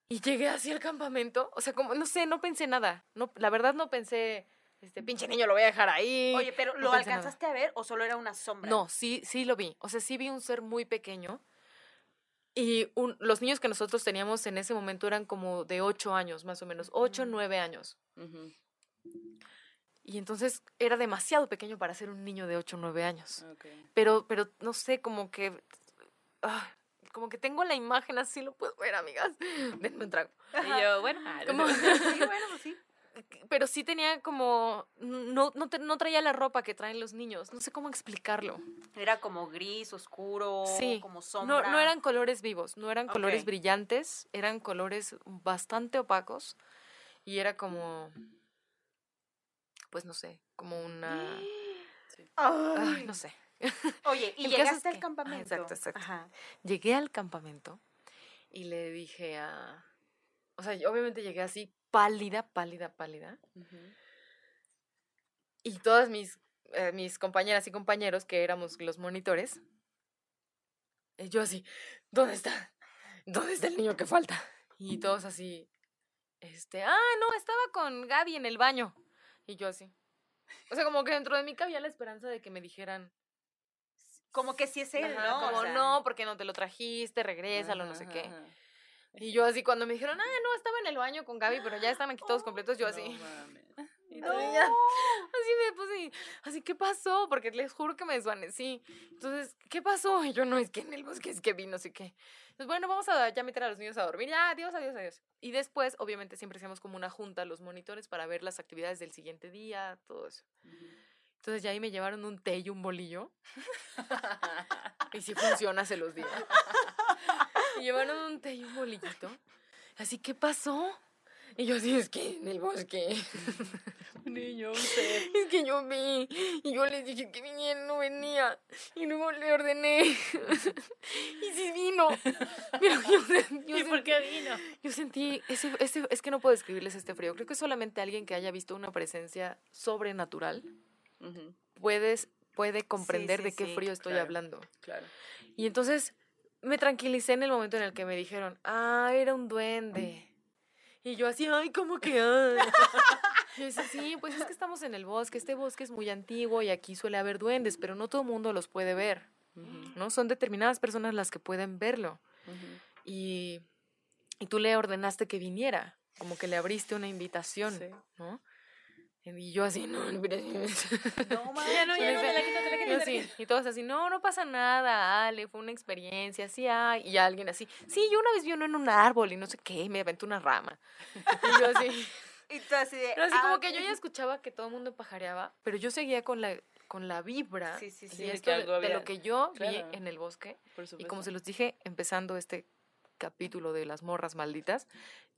Y 0.08 0.22
llegué 0.22 0.48
hacia 0.50 0.72
el 0.74 0.80
campamento, 0.80 1.50
o 1.56 1.62
sea, 1.62 1.74
como, 1.74 1.96
no 1.96 2.06
sé, 2.06 2.26
no 2.28 2.40
pensé 2.40 2.68
nada. 2.68 3.04
No, 3.16 3.32
la 3.36 3.50
verdad 3.50 3.74
no 3.74 3.90
pensé, 3.90 4.48
este 4.82 5.02
pinche 5.02 5.28
niño 5.28 5.48
lo 5.48 5.54
voy 5.54 5.64
a 5.64 5.68
dejar 5.68 5.90
ahí. 5.90 6.34
Oye, 6.36 6.54
pero 6.54 6.74
No 6.76 6.80
¿lo 6.82 6.86
nada. 6.90 6.98
alcanzaste 7.00 7.46
a 7.48 7.52
ver 7.54 7.72
o 7.76 7.84
solo 7.84 8.04
era 8.04 8.16
una 8.16 8.36
sombra? 8.36 8.70
No, 8.70 8.88
sí, 8.88 9.22
sí 9.26 9.46
lo 9.46 9.56
vi. 9.56 9.76
O 9.80 9.90
sea, 9.90 10.00
sí 10.00 10.18
vi 10.18 10.30
un 10.30 10.42
ser 10.42 10.62
muy 10.62 10.86
pequeño. 10.86 11.42
Y 12.54 12.90
un- 12.94 13.18
los 13.20 13.42
niños 13.42 13.60
que 13.60 13.68
nosotros 13.68 14.04
teníamos 14.04 14.46
en 14.46 14.58
ese 14.60 14.74
momento 14.76 15.08
eran 15.08 15.26
como 15.26 15.66
de 15.66 15.82
ocho 15.82 16.14
años, 16.14 16.46
más 16.46 16.62
o 16.62 16.66
menos. 16.68 16.90
Ocho, 16.94 17.24
Ujú. 17.24 17.32
nueve 17.32 17.60
años. 17.60 17.98
Ujú. 18.16 18.54
Y 20.08 20.20
entonces 20.20 20.62
era 20.78 20.98
demasiado 20.98 21.50
pequeño 21.50 21.78
para 21.80 21.96
ser 21.96 22.10
un 22.12 22.24
niño 22.24 22.46
de 22.46 22.58
ocho, 22.58 22.78
nueve 22.78 23.04
años. 23.04 23.44
Ok. 23.52 23.66
Pero, 23.96 24.26
pero 24.28 24.50
no 24.60 24.72
sé, 24.74 25.02
como 25.02 25.32
que. 25.32 25.60
ah, 26.44 26.70
como 27.12 27.28
que 27.30 27.38
tengo 27.40 27.64
la 27.64 27.74
imagen 27.76 28.18
así, 28.20 28.42
lo 28.42 28.54
puedo 28.54 28.76
ver, 28.76 28.94
amigas. 28.94 29.32
Denme 29.80 30.04
un 30.06 30.12
trago. 30.12 30.30
Y 30.64 30.82
yo, 30.82 31.02
bueno, 31.02 31.20
Como- 31.48 31.68
Sí, 32.14 32.20
bueno, 32.20 32.46
sí. 32.62 32.76
Pero 33.50 33.66
sí 33.66 33.84
tenía 33.86 34.20
como. 34.22 34.86
No, 35.00 35.52
no, 35.56 35.70
te- 35.70 35.80
no 35.80 35.98
traía 35.98 36.22
la 36.22 36.34
ropa 36.34 36.62
que 36.62 36.76
traen 36.76 37.00
los 37.00 37.14
niños. 37.14 37.52
No 37.54 37.60
sé 37.62 37.72
cómo 37.72 37.88
explicarlo. 37.90 38.60
Era 38.96 39.20
como 39.22 39.48
gris, 39.48 39.92
oscuro, 39.94 40.66
Sí. 40.78 41.00
como 41.02 41.16
No, 41.16 41.22
sombra. 41.22 41.72
no 41.72 41.80
eran 41.80 42.00
colores 42.02 42.42
vivos, 42.42 42.76
no 42.78 42.92
eran 42.92 43.08
colores 43.08 43.46
brillantes, 43.46 44.28
eran 44.34 44.60
colores 44.60 45.16
bastante 45.26 45.98
opacos. 45.98 46.58
Y 47.24 47.40
era 47.40 47.56
como. 47.58 48.12
Pues 49.96 50.04
no 50.04 50.14
sé, 50.14 50.42
como 50.58 50.78
una. 50.84 51.40
Ay, 52.36 53.06
no 53.06 53.14
sé. 53.14 53.34
Oye, 54.08 54.34
y 54.36 54.44
es 54.48 54.52
llegaste 54.52 54.90
al 54.90 54.94
que- 54.96 54.98
ah, 54.98 55.00
campamento. 55.00 55.42
exacto, 55.56 55.74
exacto. 55.74 56.00
Ajá. 56.02 56.30
Llegué 56.64 56.94
al 56.96 57.12
campamento 57.12 57.80
y 58.50 58.66
le 58.66 58.92
dije 58.92 59.38
a. 59.38 59.86
O 60.58 60.64
sea, 60.64 60.74
yo 60.74 60.92
obviamente 60.92 61.24
llegué 61.24 61.42
así, 61.42 61.74
pálida, 61.92 62.46
pálida, 62.52 62.94
pálida. 62.94 63.40
Y 65.64 65.80
todas 65.80 66.10
mis, 66.10 66.40
eh, 66.74 66.92
mis 66.92 67.18
compañeras 67.18 67.66
y 67.68 67.72
compañeros, 67.72 68.26
que 68.26 68.44
éramos 68.44 68.82
los 68.82 68.98
monitores, 68.98 69.62
eh, 71.20 71.30
yo 71.30 71.42
así, 71.42 71.64
¿dónde 72.12 72.34
está? 72.34 72.74
¿Dónde 73.26 73.54
está 73.54 73.68
el 73.68 73.78
niño 73.78 73.96
que 73.96 74.06
falta? 74.06 74.44
Y 74.78 74.98
todos 74.98 75.24
así, 75.24 75.70
este, 76.42 76.84
ah, 76.84 77.00
no, 77.22 77.34
estaba 77.38 77.62
con 77.72 78.10
Gaby 78.10 78.36
en 78.36 78.46
el 78.46 78.58
baño. 78.58 78.94
Y 79.48 79.56
yo 79.56 79.68
así. 79.68 79.92
O 80.72 80.76
sea, 80.76 80.84
como 80.84 81.04
que 81.04 81.12
dentro 81.12 81.36
de 81.36 81.44
mí 81.44 81.56
cabía 81.56 81.80
la 81.80 81.88
esperanza 81.88 82.28
de 82.28 82.42
que 82.42 82.50
me 82.50 82.62
dijeran, 82.62 83.12
Como 84.32 84.56
que 84.56 84.68
sí 84.68 84.82
es 84.82 84.94
él, 84.94 85.16
ajá, 85.18 85.30
¿no? 85.30 85.38
O 85.38 85.50
como 85.50 85.62
sea, 85.62 85.74
no, 85.74 86.02
porque 86.04 86.26
no 86.26 86.36
te 86.38 86.44
lo 86.46 86.54
trajiste, 86.54 87.24
regrésalo, 87.24 87.86
no 87.86 87.96
sé 87.96 88.04
Ajá, 88.04 88.14
qué. 88.14 88.20
ajá. 88.22 88.44
Y 89.18 89.32
yo 89.32 89.46
así, 89.46 89.64
cuando 89.64 89.86
me 89.88 89.94
dijeron, 89.94 90.20
ah, 90.20 90.24
no, 90.44 90.56
estaba 90.56 90.78
en 90.80 90.88
el 90.88 90.98
baño 90.98 91.24
con 91.24 91.40
Gaby, 91.40 91.62
pero 91.64 91.78
ya 91.78 91.90
están 91.90 92.10
aquí 92.10 92.24
todos 92.28 92.44
completos, 92.44 92.78
yo 92.78 92.86
así. 92.88 93.08
No. 93.78 93.88
Y 94.16 94.22
ya, 94.22 94.66
así 94.66 95.52
me 95.66 95.74
puse, 95.76 96.12
así, 96.44 96.62
¿qué 96.62 96.74
pasó? 96.74 97.28
Porque 97.30 97.52
les 97.52 97.74
juro 97.74 97.96
que 97.96 98.06
me 98.06 98.14
desvanecí. 98.14 98.82
Entonces, 99.12 99.56
¿qué 99.70 99.82
pasó? 99.82 100.24
Y 100.24 100.32
yo, 100.32 100.46
no, 100.46 100.58
es 100.58 100.70
que 100.70 100.82
en 100.82 100.94
el 100.94 101.04
bosque 101.04 101.30
es 101.30 101.42
que 101.42 101.54
vi, 101.54 101.68
no 101.68 101.78
sé 101.78 101.92
qué. 101.92 102.14
Entonces, 102.52 102.68
bueno, 102.68 102.88
vamos 102.88 103.10
a 103.10 103.30
ya 103.30 103.44
meter 103.44 103.64
a 103.64 103.70
los 103.70 103.78
niños 103.78 103.98
a 103.98 104.04
dormir. 104.04 104.30
Ya, 104.30 104.52
adiós, 104.52 104.74
adiós, 104.74 104.96
adiós. 104.96 105.22
Y 105.42 105.52
después, 105.52 105.96
obviamente, 106.00 106.38
siempre 106.38 106.58
hacemos 106.58 106.80
como 106.80 106.96
una 106.96 107.10
junta, 107.10 107.44
los 107.44 107.60
monitores, 107.60 108.08
para 108.08 108.26
ver 108.26 108.44
las 108.44 108.60
actividades 108.60 109.00
del 109.00 109.12
siguiente 109.12 109.52
día, 109.52 110.00
todo 110.08 110.28
eso. 110.28 110.46
Entonces, 111.36 111.62
ya 111.62 111.72
ahí 111.72 111.82
me 111.82 111.92
llevaron 111.92 112.24
un 112.24 112.40
té 112.40 112.60
y 112.60 112.70
un 112.70 112.82
bolillo. 112.82 113.32
y 115.14 115.22
si 115.22 115.36
funciona, 115.36 115.84
se 115.84 115.98
los 115.98 116.16
digo. 116.16 116.30
Me 117.78 117.84
llevaron 117.84 118.18
un 118.32 118.40
té 118.40 118.54
y 118.54 118.64
un 118.64 118.74
bolillito. 118.74 119.30
Así, 119.98 120.18
¿qué 120.18 120.34
pasó? 120.34 120.98
Y 121.58 121.66
yo 121.66 121.76
así, 121.76 121.96
es 121.96 122.10
que 122.10 122.38
en 122.38 122.48
el 122.48 122.60
bosque. 122.60 123.16
Niño, 124.26 124.72
usted. 124.72 125.30
Es 125.36 125.48
que 125.50 125.64
yo 125.64 125.88
vi. 125.88 126.28
Y 126.64 126.74
yo 126.74 126.86
les 126.86 127.06
dije 127.06 127.32
que 127.32 127.42
viniera, 127.42 127.86
no 127.86 128.00
venía. 128.00 128.58
Y 128.96 129.06
luego 129.06 129.32
le 129.32 129.54
ordené. 129.54 130.04
y 130.04 131.54
sí 131.54 131.72
vino. 131.74 132.10
Pero 132.80 133.02
yo, 133.02 133.20
yo 133.68 133.78
¿Y 133.78 133.84
por 133.84 134.04
qué 134.04 134.20
vino? 134.20 134.56
Yo 134.84 134.92
sentí, 134.92 135.42
ese, 135.48 135.72
ese, 135.80 136.06
es 136.10 136.22
que 136.22 136.32
no 136.32 136.40
puedo 136.40 136.52
describirles 136.52 136.96
este 136.96 137.14
frío. 137.16 137.36
Creo 137.36 137.46
que 137.46 137.56
solamente 137.56 138.02
alguien 138.02 138.26
que 138.26 138.36
haya 138.36 138.52
visto 138.52 138.76
una 138.76 138.92
presencia 138.92 139.58
sobrenatural 139.72 140.64
Ujú, 141.22 141.54
puedes, 141.80 142.28
puede 142.54 142.84
comprender 142.84 143.40
sí, 143.40 143.44
de 143.46 143.56
qué 143.56 143.66
sí, 143.68 143.76
frío 143.76 143.92
estoy 143.92 144.14
claro. 144.14 144.26
hablando. 144.26 144.62
Claro. 144.82 145.06
Y 145.56 145.68
entonces 145.68 146.14
me 146.62 146.78
tranquilicé 146.78 147.34
en 147.34 147.44
el 147.44 147.52
momento 147.52 147.78
en 147.78 147.84
el 147.84 147.94
que 147.94 148.06
me 148.06 148.16
dijeron, 148.16 148.60
ah, 148.64 149.12
era 149.14 149.34
un 149.34 149.48
duende. 149.48 150.28
Y 151.06 151.16
yo 151.16 151.28
así, 151.28 151.46
ay, 151.46 151.72
¿cómo 151.72 152.00
que? 152.00 152.20
ah?". 152.20 152.56
Yo 153.58 153.64
decía, 153.66 153.84
sí, 153.84 154.18
pues 154.20 154.36
es 154.36 154.44
que 154.44 154.52
estamos 154.52 154.82
en 154.82 154.96
el 154.96 155.06
bosque. 155.06 155.38
Este 155.38 155.54
bosque 155.56 155.84
es 155.86 155.92
muy 155.92 156.10
antiguo 156.10 156.62
y 156.62 156.70
aquí 156.72 156.96
suele 156.96 157.18
haber 157.18 157.38
duendes, 157.40 157.78
pero 157.78 157.96
no 157.96 158.10
todo 158.10 158.24
el 158.24 158.28
mundo 158.28 158.52
los 158.52 158.68
puede 158.68 158.96
ver, 158.96 159.30
¿no? 159.96 160.10
Son 160.10 160.28
determinadas 160.28 160.80
personas 160.80 161.14
las 161.14 161.32
que 161.32 161.40
pueden 161.40 161.80
verlo. 161.80 162.20
Y, 163.06 163.62
y 164.40 164.48
tú 164.48 164.60
le 164.60 164.76
ordenaste 164.76 165.28
que 165.28 165.38
viniera, 165.40 165.98
como 166.18 166.38
que 166.38 166.48
le 166.48 166.58
abriste 166.58 166.96
una 166.96 167.08
invitación, 167.08 167.78
Sí. 167.78 167.86
¿no? 168.18 168.42
Y 169.28 169.52
yo 169.52 169.64
así, 169.64 169.88
no, 169.88 170.12
no, 170.12 170.20
mira, 170.20 170.38
No, 170.38 170.44
Ya 171.66 171.86
no, 171.88 171.98
ya 171.98 172.14
no, 172.14 172.20
sí. 172.20 172.26
te 172.28 172.34
la 172.34 172.42
quito, 172.44 172.60
te 172.60 172.70
la 172.70 172.78
quito, 172.78 172.92
Yo 172.92 172.94
te 172.94 172.98
la 172.98 173.06
sí, 173.06 173.22
quito. 173.22 173.34
y 173.42 173.46
todos 173.48 173.66
así, 173.66 173.82
no, 173.82 174.08
no 174.10 174.22
pasa 174.22 174.46
nada, 174.46 175.26
Ale, 175.26 175.48
fue 175.48 175.62
una 175.62 175.72
experiencia, 175.72 176.48
sí 176.48 176.68
hay. 176.68 177.02
Y 177.08 177.18
alguien 177.18 177.50
así, 177.50 177.68
sí, 177.88 178.08
yo 178.12 178.20
una 178.20 178.32
vez 178.34 178.44
vi 178.44 178.54
uno 178.54 178.66
en 178.66 178.76
un 178.76 178.88
árbol 178.88 179.32
y 179.32 179.36
no 179.38 179.48
sé 179.48 179.58
qué, 179.58 179.90
me 179.90 180.02
aventó 180.02 180.28
una 180.28 180.40
rama. 180.40 180.78
Y 181.16 181.60
yo 181.60 181.68
así, 181.76 181.88
Y 182.50 182.60
tú 182.60 182.76
así 182.76 182.96
de. 182.98 183.12
pero 183.16 183.26
así 183.26 183.36
"Ah, 183.36 183.42
como 183.42 183.56
ok". 183.56 183.62
que 183.62 183.74
yo 183.74 183.80
ya 183.80 183.92
escuchaba 183.92 184.40
que 184.44 184.52
todo 184.52 184.68
el 184.68 184.74
mundo 184.74 184.96
pajareaba, 184.96 185.56
pero 185.64 185.76
yo 185.78 185.90
seguía 185.90 186.24
con 186.24 186.42
la, 186.42 186.56
con 186.88 187.08
la 187.08 187.24
vibra 187.24 187.80
Sí, 187.80 187.90
sí, 187.90 188.06
y 188.06 188.10
sí. 188.10 188.24
de 188.26 188.34
esto 188.34 188.46
que 188.46 188.52
de, 188.52 188.62
algo 188.62 188.72
de 188.74 188.78
había- 188.78 188.98
lo 189.00 189.04
que 189.04 189.18
yo 189.20 189.52
Claro. 189.56 189.90
vi 189.90 189.98
en 189.98 190.06
el 190.08 190.20
bosque. 190.20 190.56
Por 190.76 190.86
Y 191.00 191.06
como 191.06 191.24
se 191.24 191.32
los 191.32 191.44
dije, 191.44 191.74
empezando 191.84 192.38
este 192.38 192.68
capítulo 193.18 193.74
de 193.74 193.86
las 193.86 194.04
morras 194.04 194.36
malditas, 194.36 194.88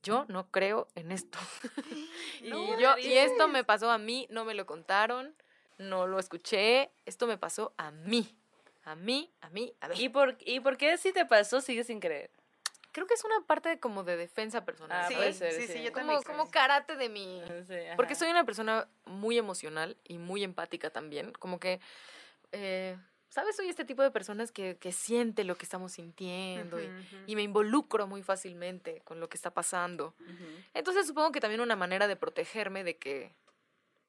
yo 0.02 0.24
no 0.28 0.50
creo 0.50 0.88
en 0.94 1.12
esto. 1.12 1.38
y, 2.42 2.48
No 2.50 2.78
yo, 2.78 2.94
me 2.96 3.02
y 3.02 3.18
esto 3.18 3.48
me 3.48 3.64
pasó 3.64 3.90
a 3.90 3.98
mí, 3.98 4.26
no 4.30 4.44
me 4.44 4.54
lo 4.54 4.66
contaron, 4.66 5.34
no 5.78 6.06
lo 6.06 6.18
escuché, 6.18 6.90
esto 7.06 7.26
me 7.26 7.38
pasó 7.38 7.74
a 7.76 7.90
mí. 7.90 8.34
A 8.84 8.94
mí, 8.94 9.30
a 9.42 9.50
mí, 9.50 9.74
a 9.80 9.88
mí. 9.88 9.94
¿Y 9.98 10.08
por, 10.08 10.36
¿Y 10.40 10.60
por 10.60 10.76
qué 10.78 10.96
si 10.96 11.12
te 11.12 11.26
pasó 11.26 11.60
sigues 11.60 11.86
sin 11.88 12.00
creer? 12.00 12.30
Creo 12.92 13.06
que 13.06 13.14
es 13.14 13.22
una 13.24 13.46
parte 13.46 13.68
de 13.68 13.78
como 13.78 14.02
de 14.02 14.16
defensa 14.16 14.64
personal. 14.64 15.02
Ah, 15.04 15.08
Sí, 15.08 15.14
puede 15.14 15.32
ser, 15.34 15.52
sí, 15.52 15.66
sí, 15.66 15.72
sí. 15.74 15.82
yo 15.82 15.92
como, 15.92 16.06
también. 16.06 16.22
como 16.22 16.50
karate 16.50 16.96
de 16.96 17.08
mi... 17.10 17.42
Sí, 17.68 17.74
Porque 17.96 18.14
soy 18.14 18.30
una 18.30 18.44
persona 18.44 18.88
muy 19.04 19.36
emocional 19.36 19.98
y 20.04 20.16
muy 20.16 20.42
empática 20.42 20.88
también. 20.88 21.32
Como 21.32 21.60
que, 21.60 21.80
eh, 22.52 22.96
¿sabes? 23.28 23.56
Soy 23.56 23.68
este 23.68 23.84
tipo 23.84 24.02
de 24.02 24.10
personas 24.10 24.52
que, 24.52 24.76
que 24.78 24.92
siente 24.92 25.44
lo 25.44 25.56
que 25.56 25.64
estamos 25.64 25.92
sintiendo 25.92 26.80
y, 26.80 26.86
Ujú, 26.86 26.94
ujú. 26.98 27.16
y 27.26 27.36
me 27.36 27.42
involucro 27.42 28.06
muy 28.06 28.22
fácilmente 28.22 29.00
con 29.04 29.20
lo 29.20 29.28
que 29.28 29.36
está 29.36 29.52
pasando. 29.52 30.14
Ujú. 30.20 30.44
Entonces 30.74 31.06
supongo 31.06 31.32
que 31.32 31.40
también 31.40 31.60
una 31.60 31.76
manera 31.76 32.06
de 32.08 32.16
protegerme 32.16 32.84
de 32.84 32.96
que, 32.96 33.34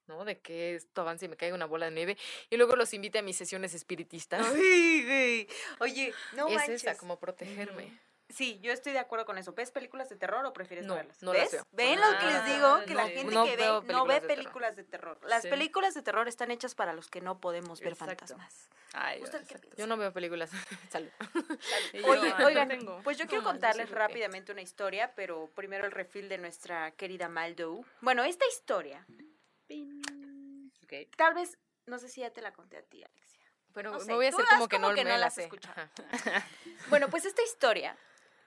¿no? 0.06 0.24
De 0.24 0.38
que 0.38 0.74
esto 0.76 1.02
avance 1.02 1.26
y 1.26 1.28
me 1.28 1.36
caiga 1.36 1.54
una 1.54 1.66
bola 1.66 1.86
de 1.86 1.92
nieve 1.92 2.16
y 2.50 2.56
luego 2.56 2.76
los 2.76 2.92
invite 2.94 3.18
a 3.18 3.22
mis 3.22 3.36
sesiones 3.36 3.74
espiritistas. 3.74 4.46
Ay. 4.54 5.48
Oye, 5.78 6.14
no 6.34 6.48
es 6.48 6.54
manches. 6.54 6.84
esa, 6.84 6.96
como 6.96 7.18
protegerme. 7.18 7.98
Sí, 8.30 8.58
yo 8.62 8.72
estoy 8.72 8.92
de 8.92 8.98
acuerdo 9.00 9.26
con 9.26 9.38
eso. 9.38 9.52
¿Ves 9.52 9.70
películas 9.70 10.08
de 10.08 10.16
terror 10.16 10.44
o 10.46 10.52
prefieres 10.52 10.86
No, 10.86 10.94
verlas? 10.94 11.22
no 11.22 11.32
las 11.32 11.42
¿Ves? 11.42 11.52
veo. 11.52 11.66
¿Ven 11.72 11.98
Ah, 12.02 12.10
lo 12.12 12.18
que 12.18 12.26
les 12.26 12.44
digo? 12.46 12.80
Que 12.86 12.94
la 12.94 13.06
gente 13.08 13.34
no 13.34 13.44
que 13.44 13.56
ve 13.56 13.66
no 13.92 14.06
ve 14.06 14.20
películas 14.20 14.22
de 14.22 14.28
terror. 14.28 14.36
películas 14.36 14.76
de 14.76 14.84
terror. 14.84 15.20
Las 15.28 15.42
Sí. 15.42 15.48
películas 15.48 15.94
de 15.94 16.02
terror 16.02 16.28
están 16.28 16.50
hechas 16.50 16.74
para 16.74 16.92
los 16.92 17.08
que 17.08 17.20
no 17.20 17.40
podemos 17.40 17.80
ver 17.80 17.92
Exacto. 17.94 18.26
fantasmas. 18.26 18.68
Ay, 18.92 19.22
¿Usted 19.22 19.46
qué 19.46 19.58
piensa? 19.58 19.76
Yo 19.76 19.86
no 19.86 19.96
veo 19.96 20.12
películas. 20.12 20.50
Salud. 20.90 21.10
Yo, 21.92 22.06
Oye, 22.08 22.32
ah, 22.34 22.40
no 22.40 22.46
oigan, 22.46 22.68
tengo. 22.68 23.00
pues 23.04 23.18
yo 23.18 23.26
quiero 23.26 23.42
yo 23.42 23.48
contarles 23.50 23.90
rápidamente 23.90 24.52
una 24.52 24.62
historia, 24.62 25.12
pero 25.14 25.48
primero 25.54 25.84
el 25.86 25.92
refil 25.92 26.28
de 26.28 26.38
nuestra 26.38 26.90
querida 26.92 27.28
Maldo. 27.28 27.84
Bueno, 28.00 28.24
esta 28.24 28.46
historia, 28.48 29.06
tal 31.16 31.34
vez, 31.34 31.58
no 31.86 31.98
sé 31.98 32.08
si 32.08 32.20
ya 32.20 32.30
te 32.30 32.40
la 32.42 32.52
conté 32.52 32.76
a 32.78 32.82
ti, 32.82 33.02
Alexia. 33.02 33.46
Pero 33.72 33.92
No 33.92 34.00
sé, 34.00 34.06
me 34.06 34.14
voy 34.14 34.26
a 34.26 34.28
hacer 34.30 34.44
como 34.50 34.68
que 34.68 34.78
no, 34.80 34.88
que 34.94 35.04
me 35.04 35.10
no 35.10 35.16
la 35.16 35.18
la 35.18 35.30
sé. 35.30 35.48
Bueno, 36.88 37.08
pues 37.08 37.24
esta 37.24 37.42
historia, 37.42 37.96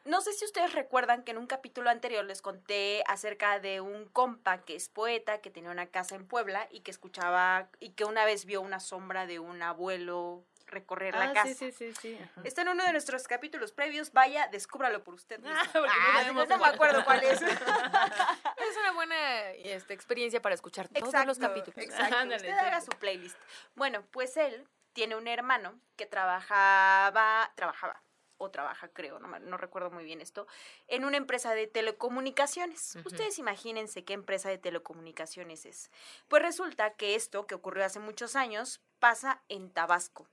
no 0.05 0.21
sé 0.21 0.33
si 0.33 0.45
ustedes 0.45 0.73
recuerdan 0.73 1.23
que 1.23 1.31
en 1.31 1.37
un 1.37 1.47
capítulo 1.47 1.89
anterior 1.89 2.23
les 2.25 2.41
conté 2.41 3.03
acerca 3.07 3.59
de 3.59 3.81
un 3.81 4.05
compa 4.05 4.59
que 4.63 4.75
es 4.75 4.89
poeta, 4.89 5.39
que 5.41 5.49
tenía 5.49 5.71
una 5.71 5.87
casa 5.87 6.15
en 6.15 6.27
Puebla 6.27 6.67
y 6.71 6.81
que 6.81 6.91
escuchaba 6.91 7.69
y 7.79 7.91
que 7.91 8.05
una 8.05 8.25
vez 8.25 8.45
vio 8.45 8.61
una 8.61 8.79
sombra 8.79 9.25
de 9.25 9.39
un 9.39 9.61
abuelo 9.61 10.43
recorrer 10.65 11.13
la 11.13 11.25
Ah, 11.25 11.33
casa. 11.33 11.53
sí, 11.53 11.71
sí, 11.71 11.93
sí, 11.93 11.93
sí. 12.01 12.19
Está 12.43 12.63
en 12.63 12.69
uno 12.69 12.83
de 12.83 12.91
nuestros 12.93 13.27
capítulos 13.27 13.71
previos. 13.71 14.11
Vaya, 14.11 14.47
descúbralo 14.47 15.03
por 15.03 15.13
usted 15.13 15.39
mismo. 15.39 15.55
Ah, 15.55 16.23
no 16.31 16.41
Ah, 16.41 16.45
no 16.47 16.57
me 16.57 16.65
acuerdo 16.67 17.03
cuál 17.05 17.23
es. 17.23 17.41
Es 17.41 18.77
una 18.79 18.91
buena 18.93 19.51
este, 19.51 19.93
experiencia 19.93 20.41
para 20.41 20.55
escuchar 20.55 20.87
todos 20.87 21.25
los 21.25 21.37
capítulos. 21.37 21.77
Exacto. 21.77 22.15
Ándale, 22.17 22.49
Usted 22.49 22.57
haga 22.65 22.81
su 22.81 22.91
playlist. 22.91 23.37
Bueno, 23.75 24.03
pues 24.11 24.35
él 24.37 24.67
tiene 24.93 25.15
un 25.15 25.27
hermano 25.27 25.79
que 25.95 26.05
trabajaba, 26.07 27.51
trabajaba, 27.55 28.01
o 28.43 28.51
trabaja, 28.51 28.87
creo, 28.89 29.19
no, 29.19 29.57
recuerdo 29.57 29.91
muy 29.91 30.03
bien 30.03 30.21
esto, 30.21 30.47
en 30.87 31.05
una 31.05 31.17
empresa 31.17 31.53
de 31.53 31.67
telecomunicaciones. 31.67 32.97
Ustedes 33.05 33.39
imagínense 33.39 34.03
qué 34.05 34.13
empresa 34.13 34.49
de 34.49 34.57
telecomunicaciones 34.57 35.65
es. 35.65 35.91
Pues 36.27 36.41
resulta 36.41 36.93
que 36.93 37.15
esto, 37.15 37.47
que 37.47 37.55
ocurrió 37.55 37.85
hace 37.85 37.99
muchos 37.99 38.35
años, 38.35 38.81
pasa 38.99 39.41
en 39.49 39.71
Tabasco. 39.71 40.27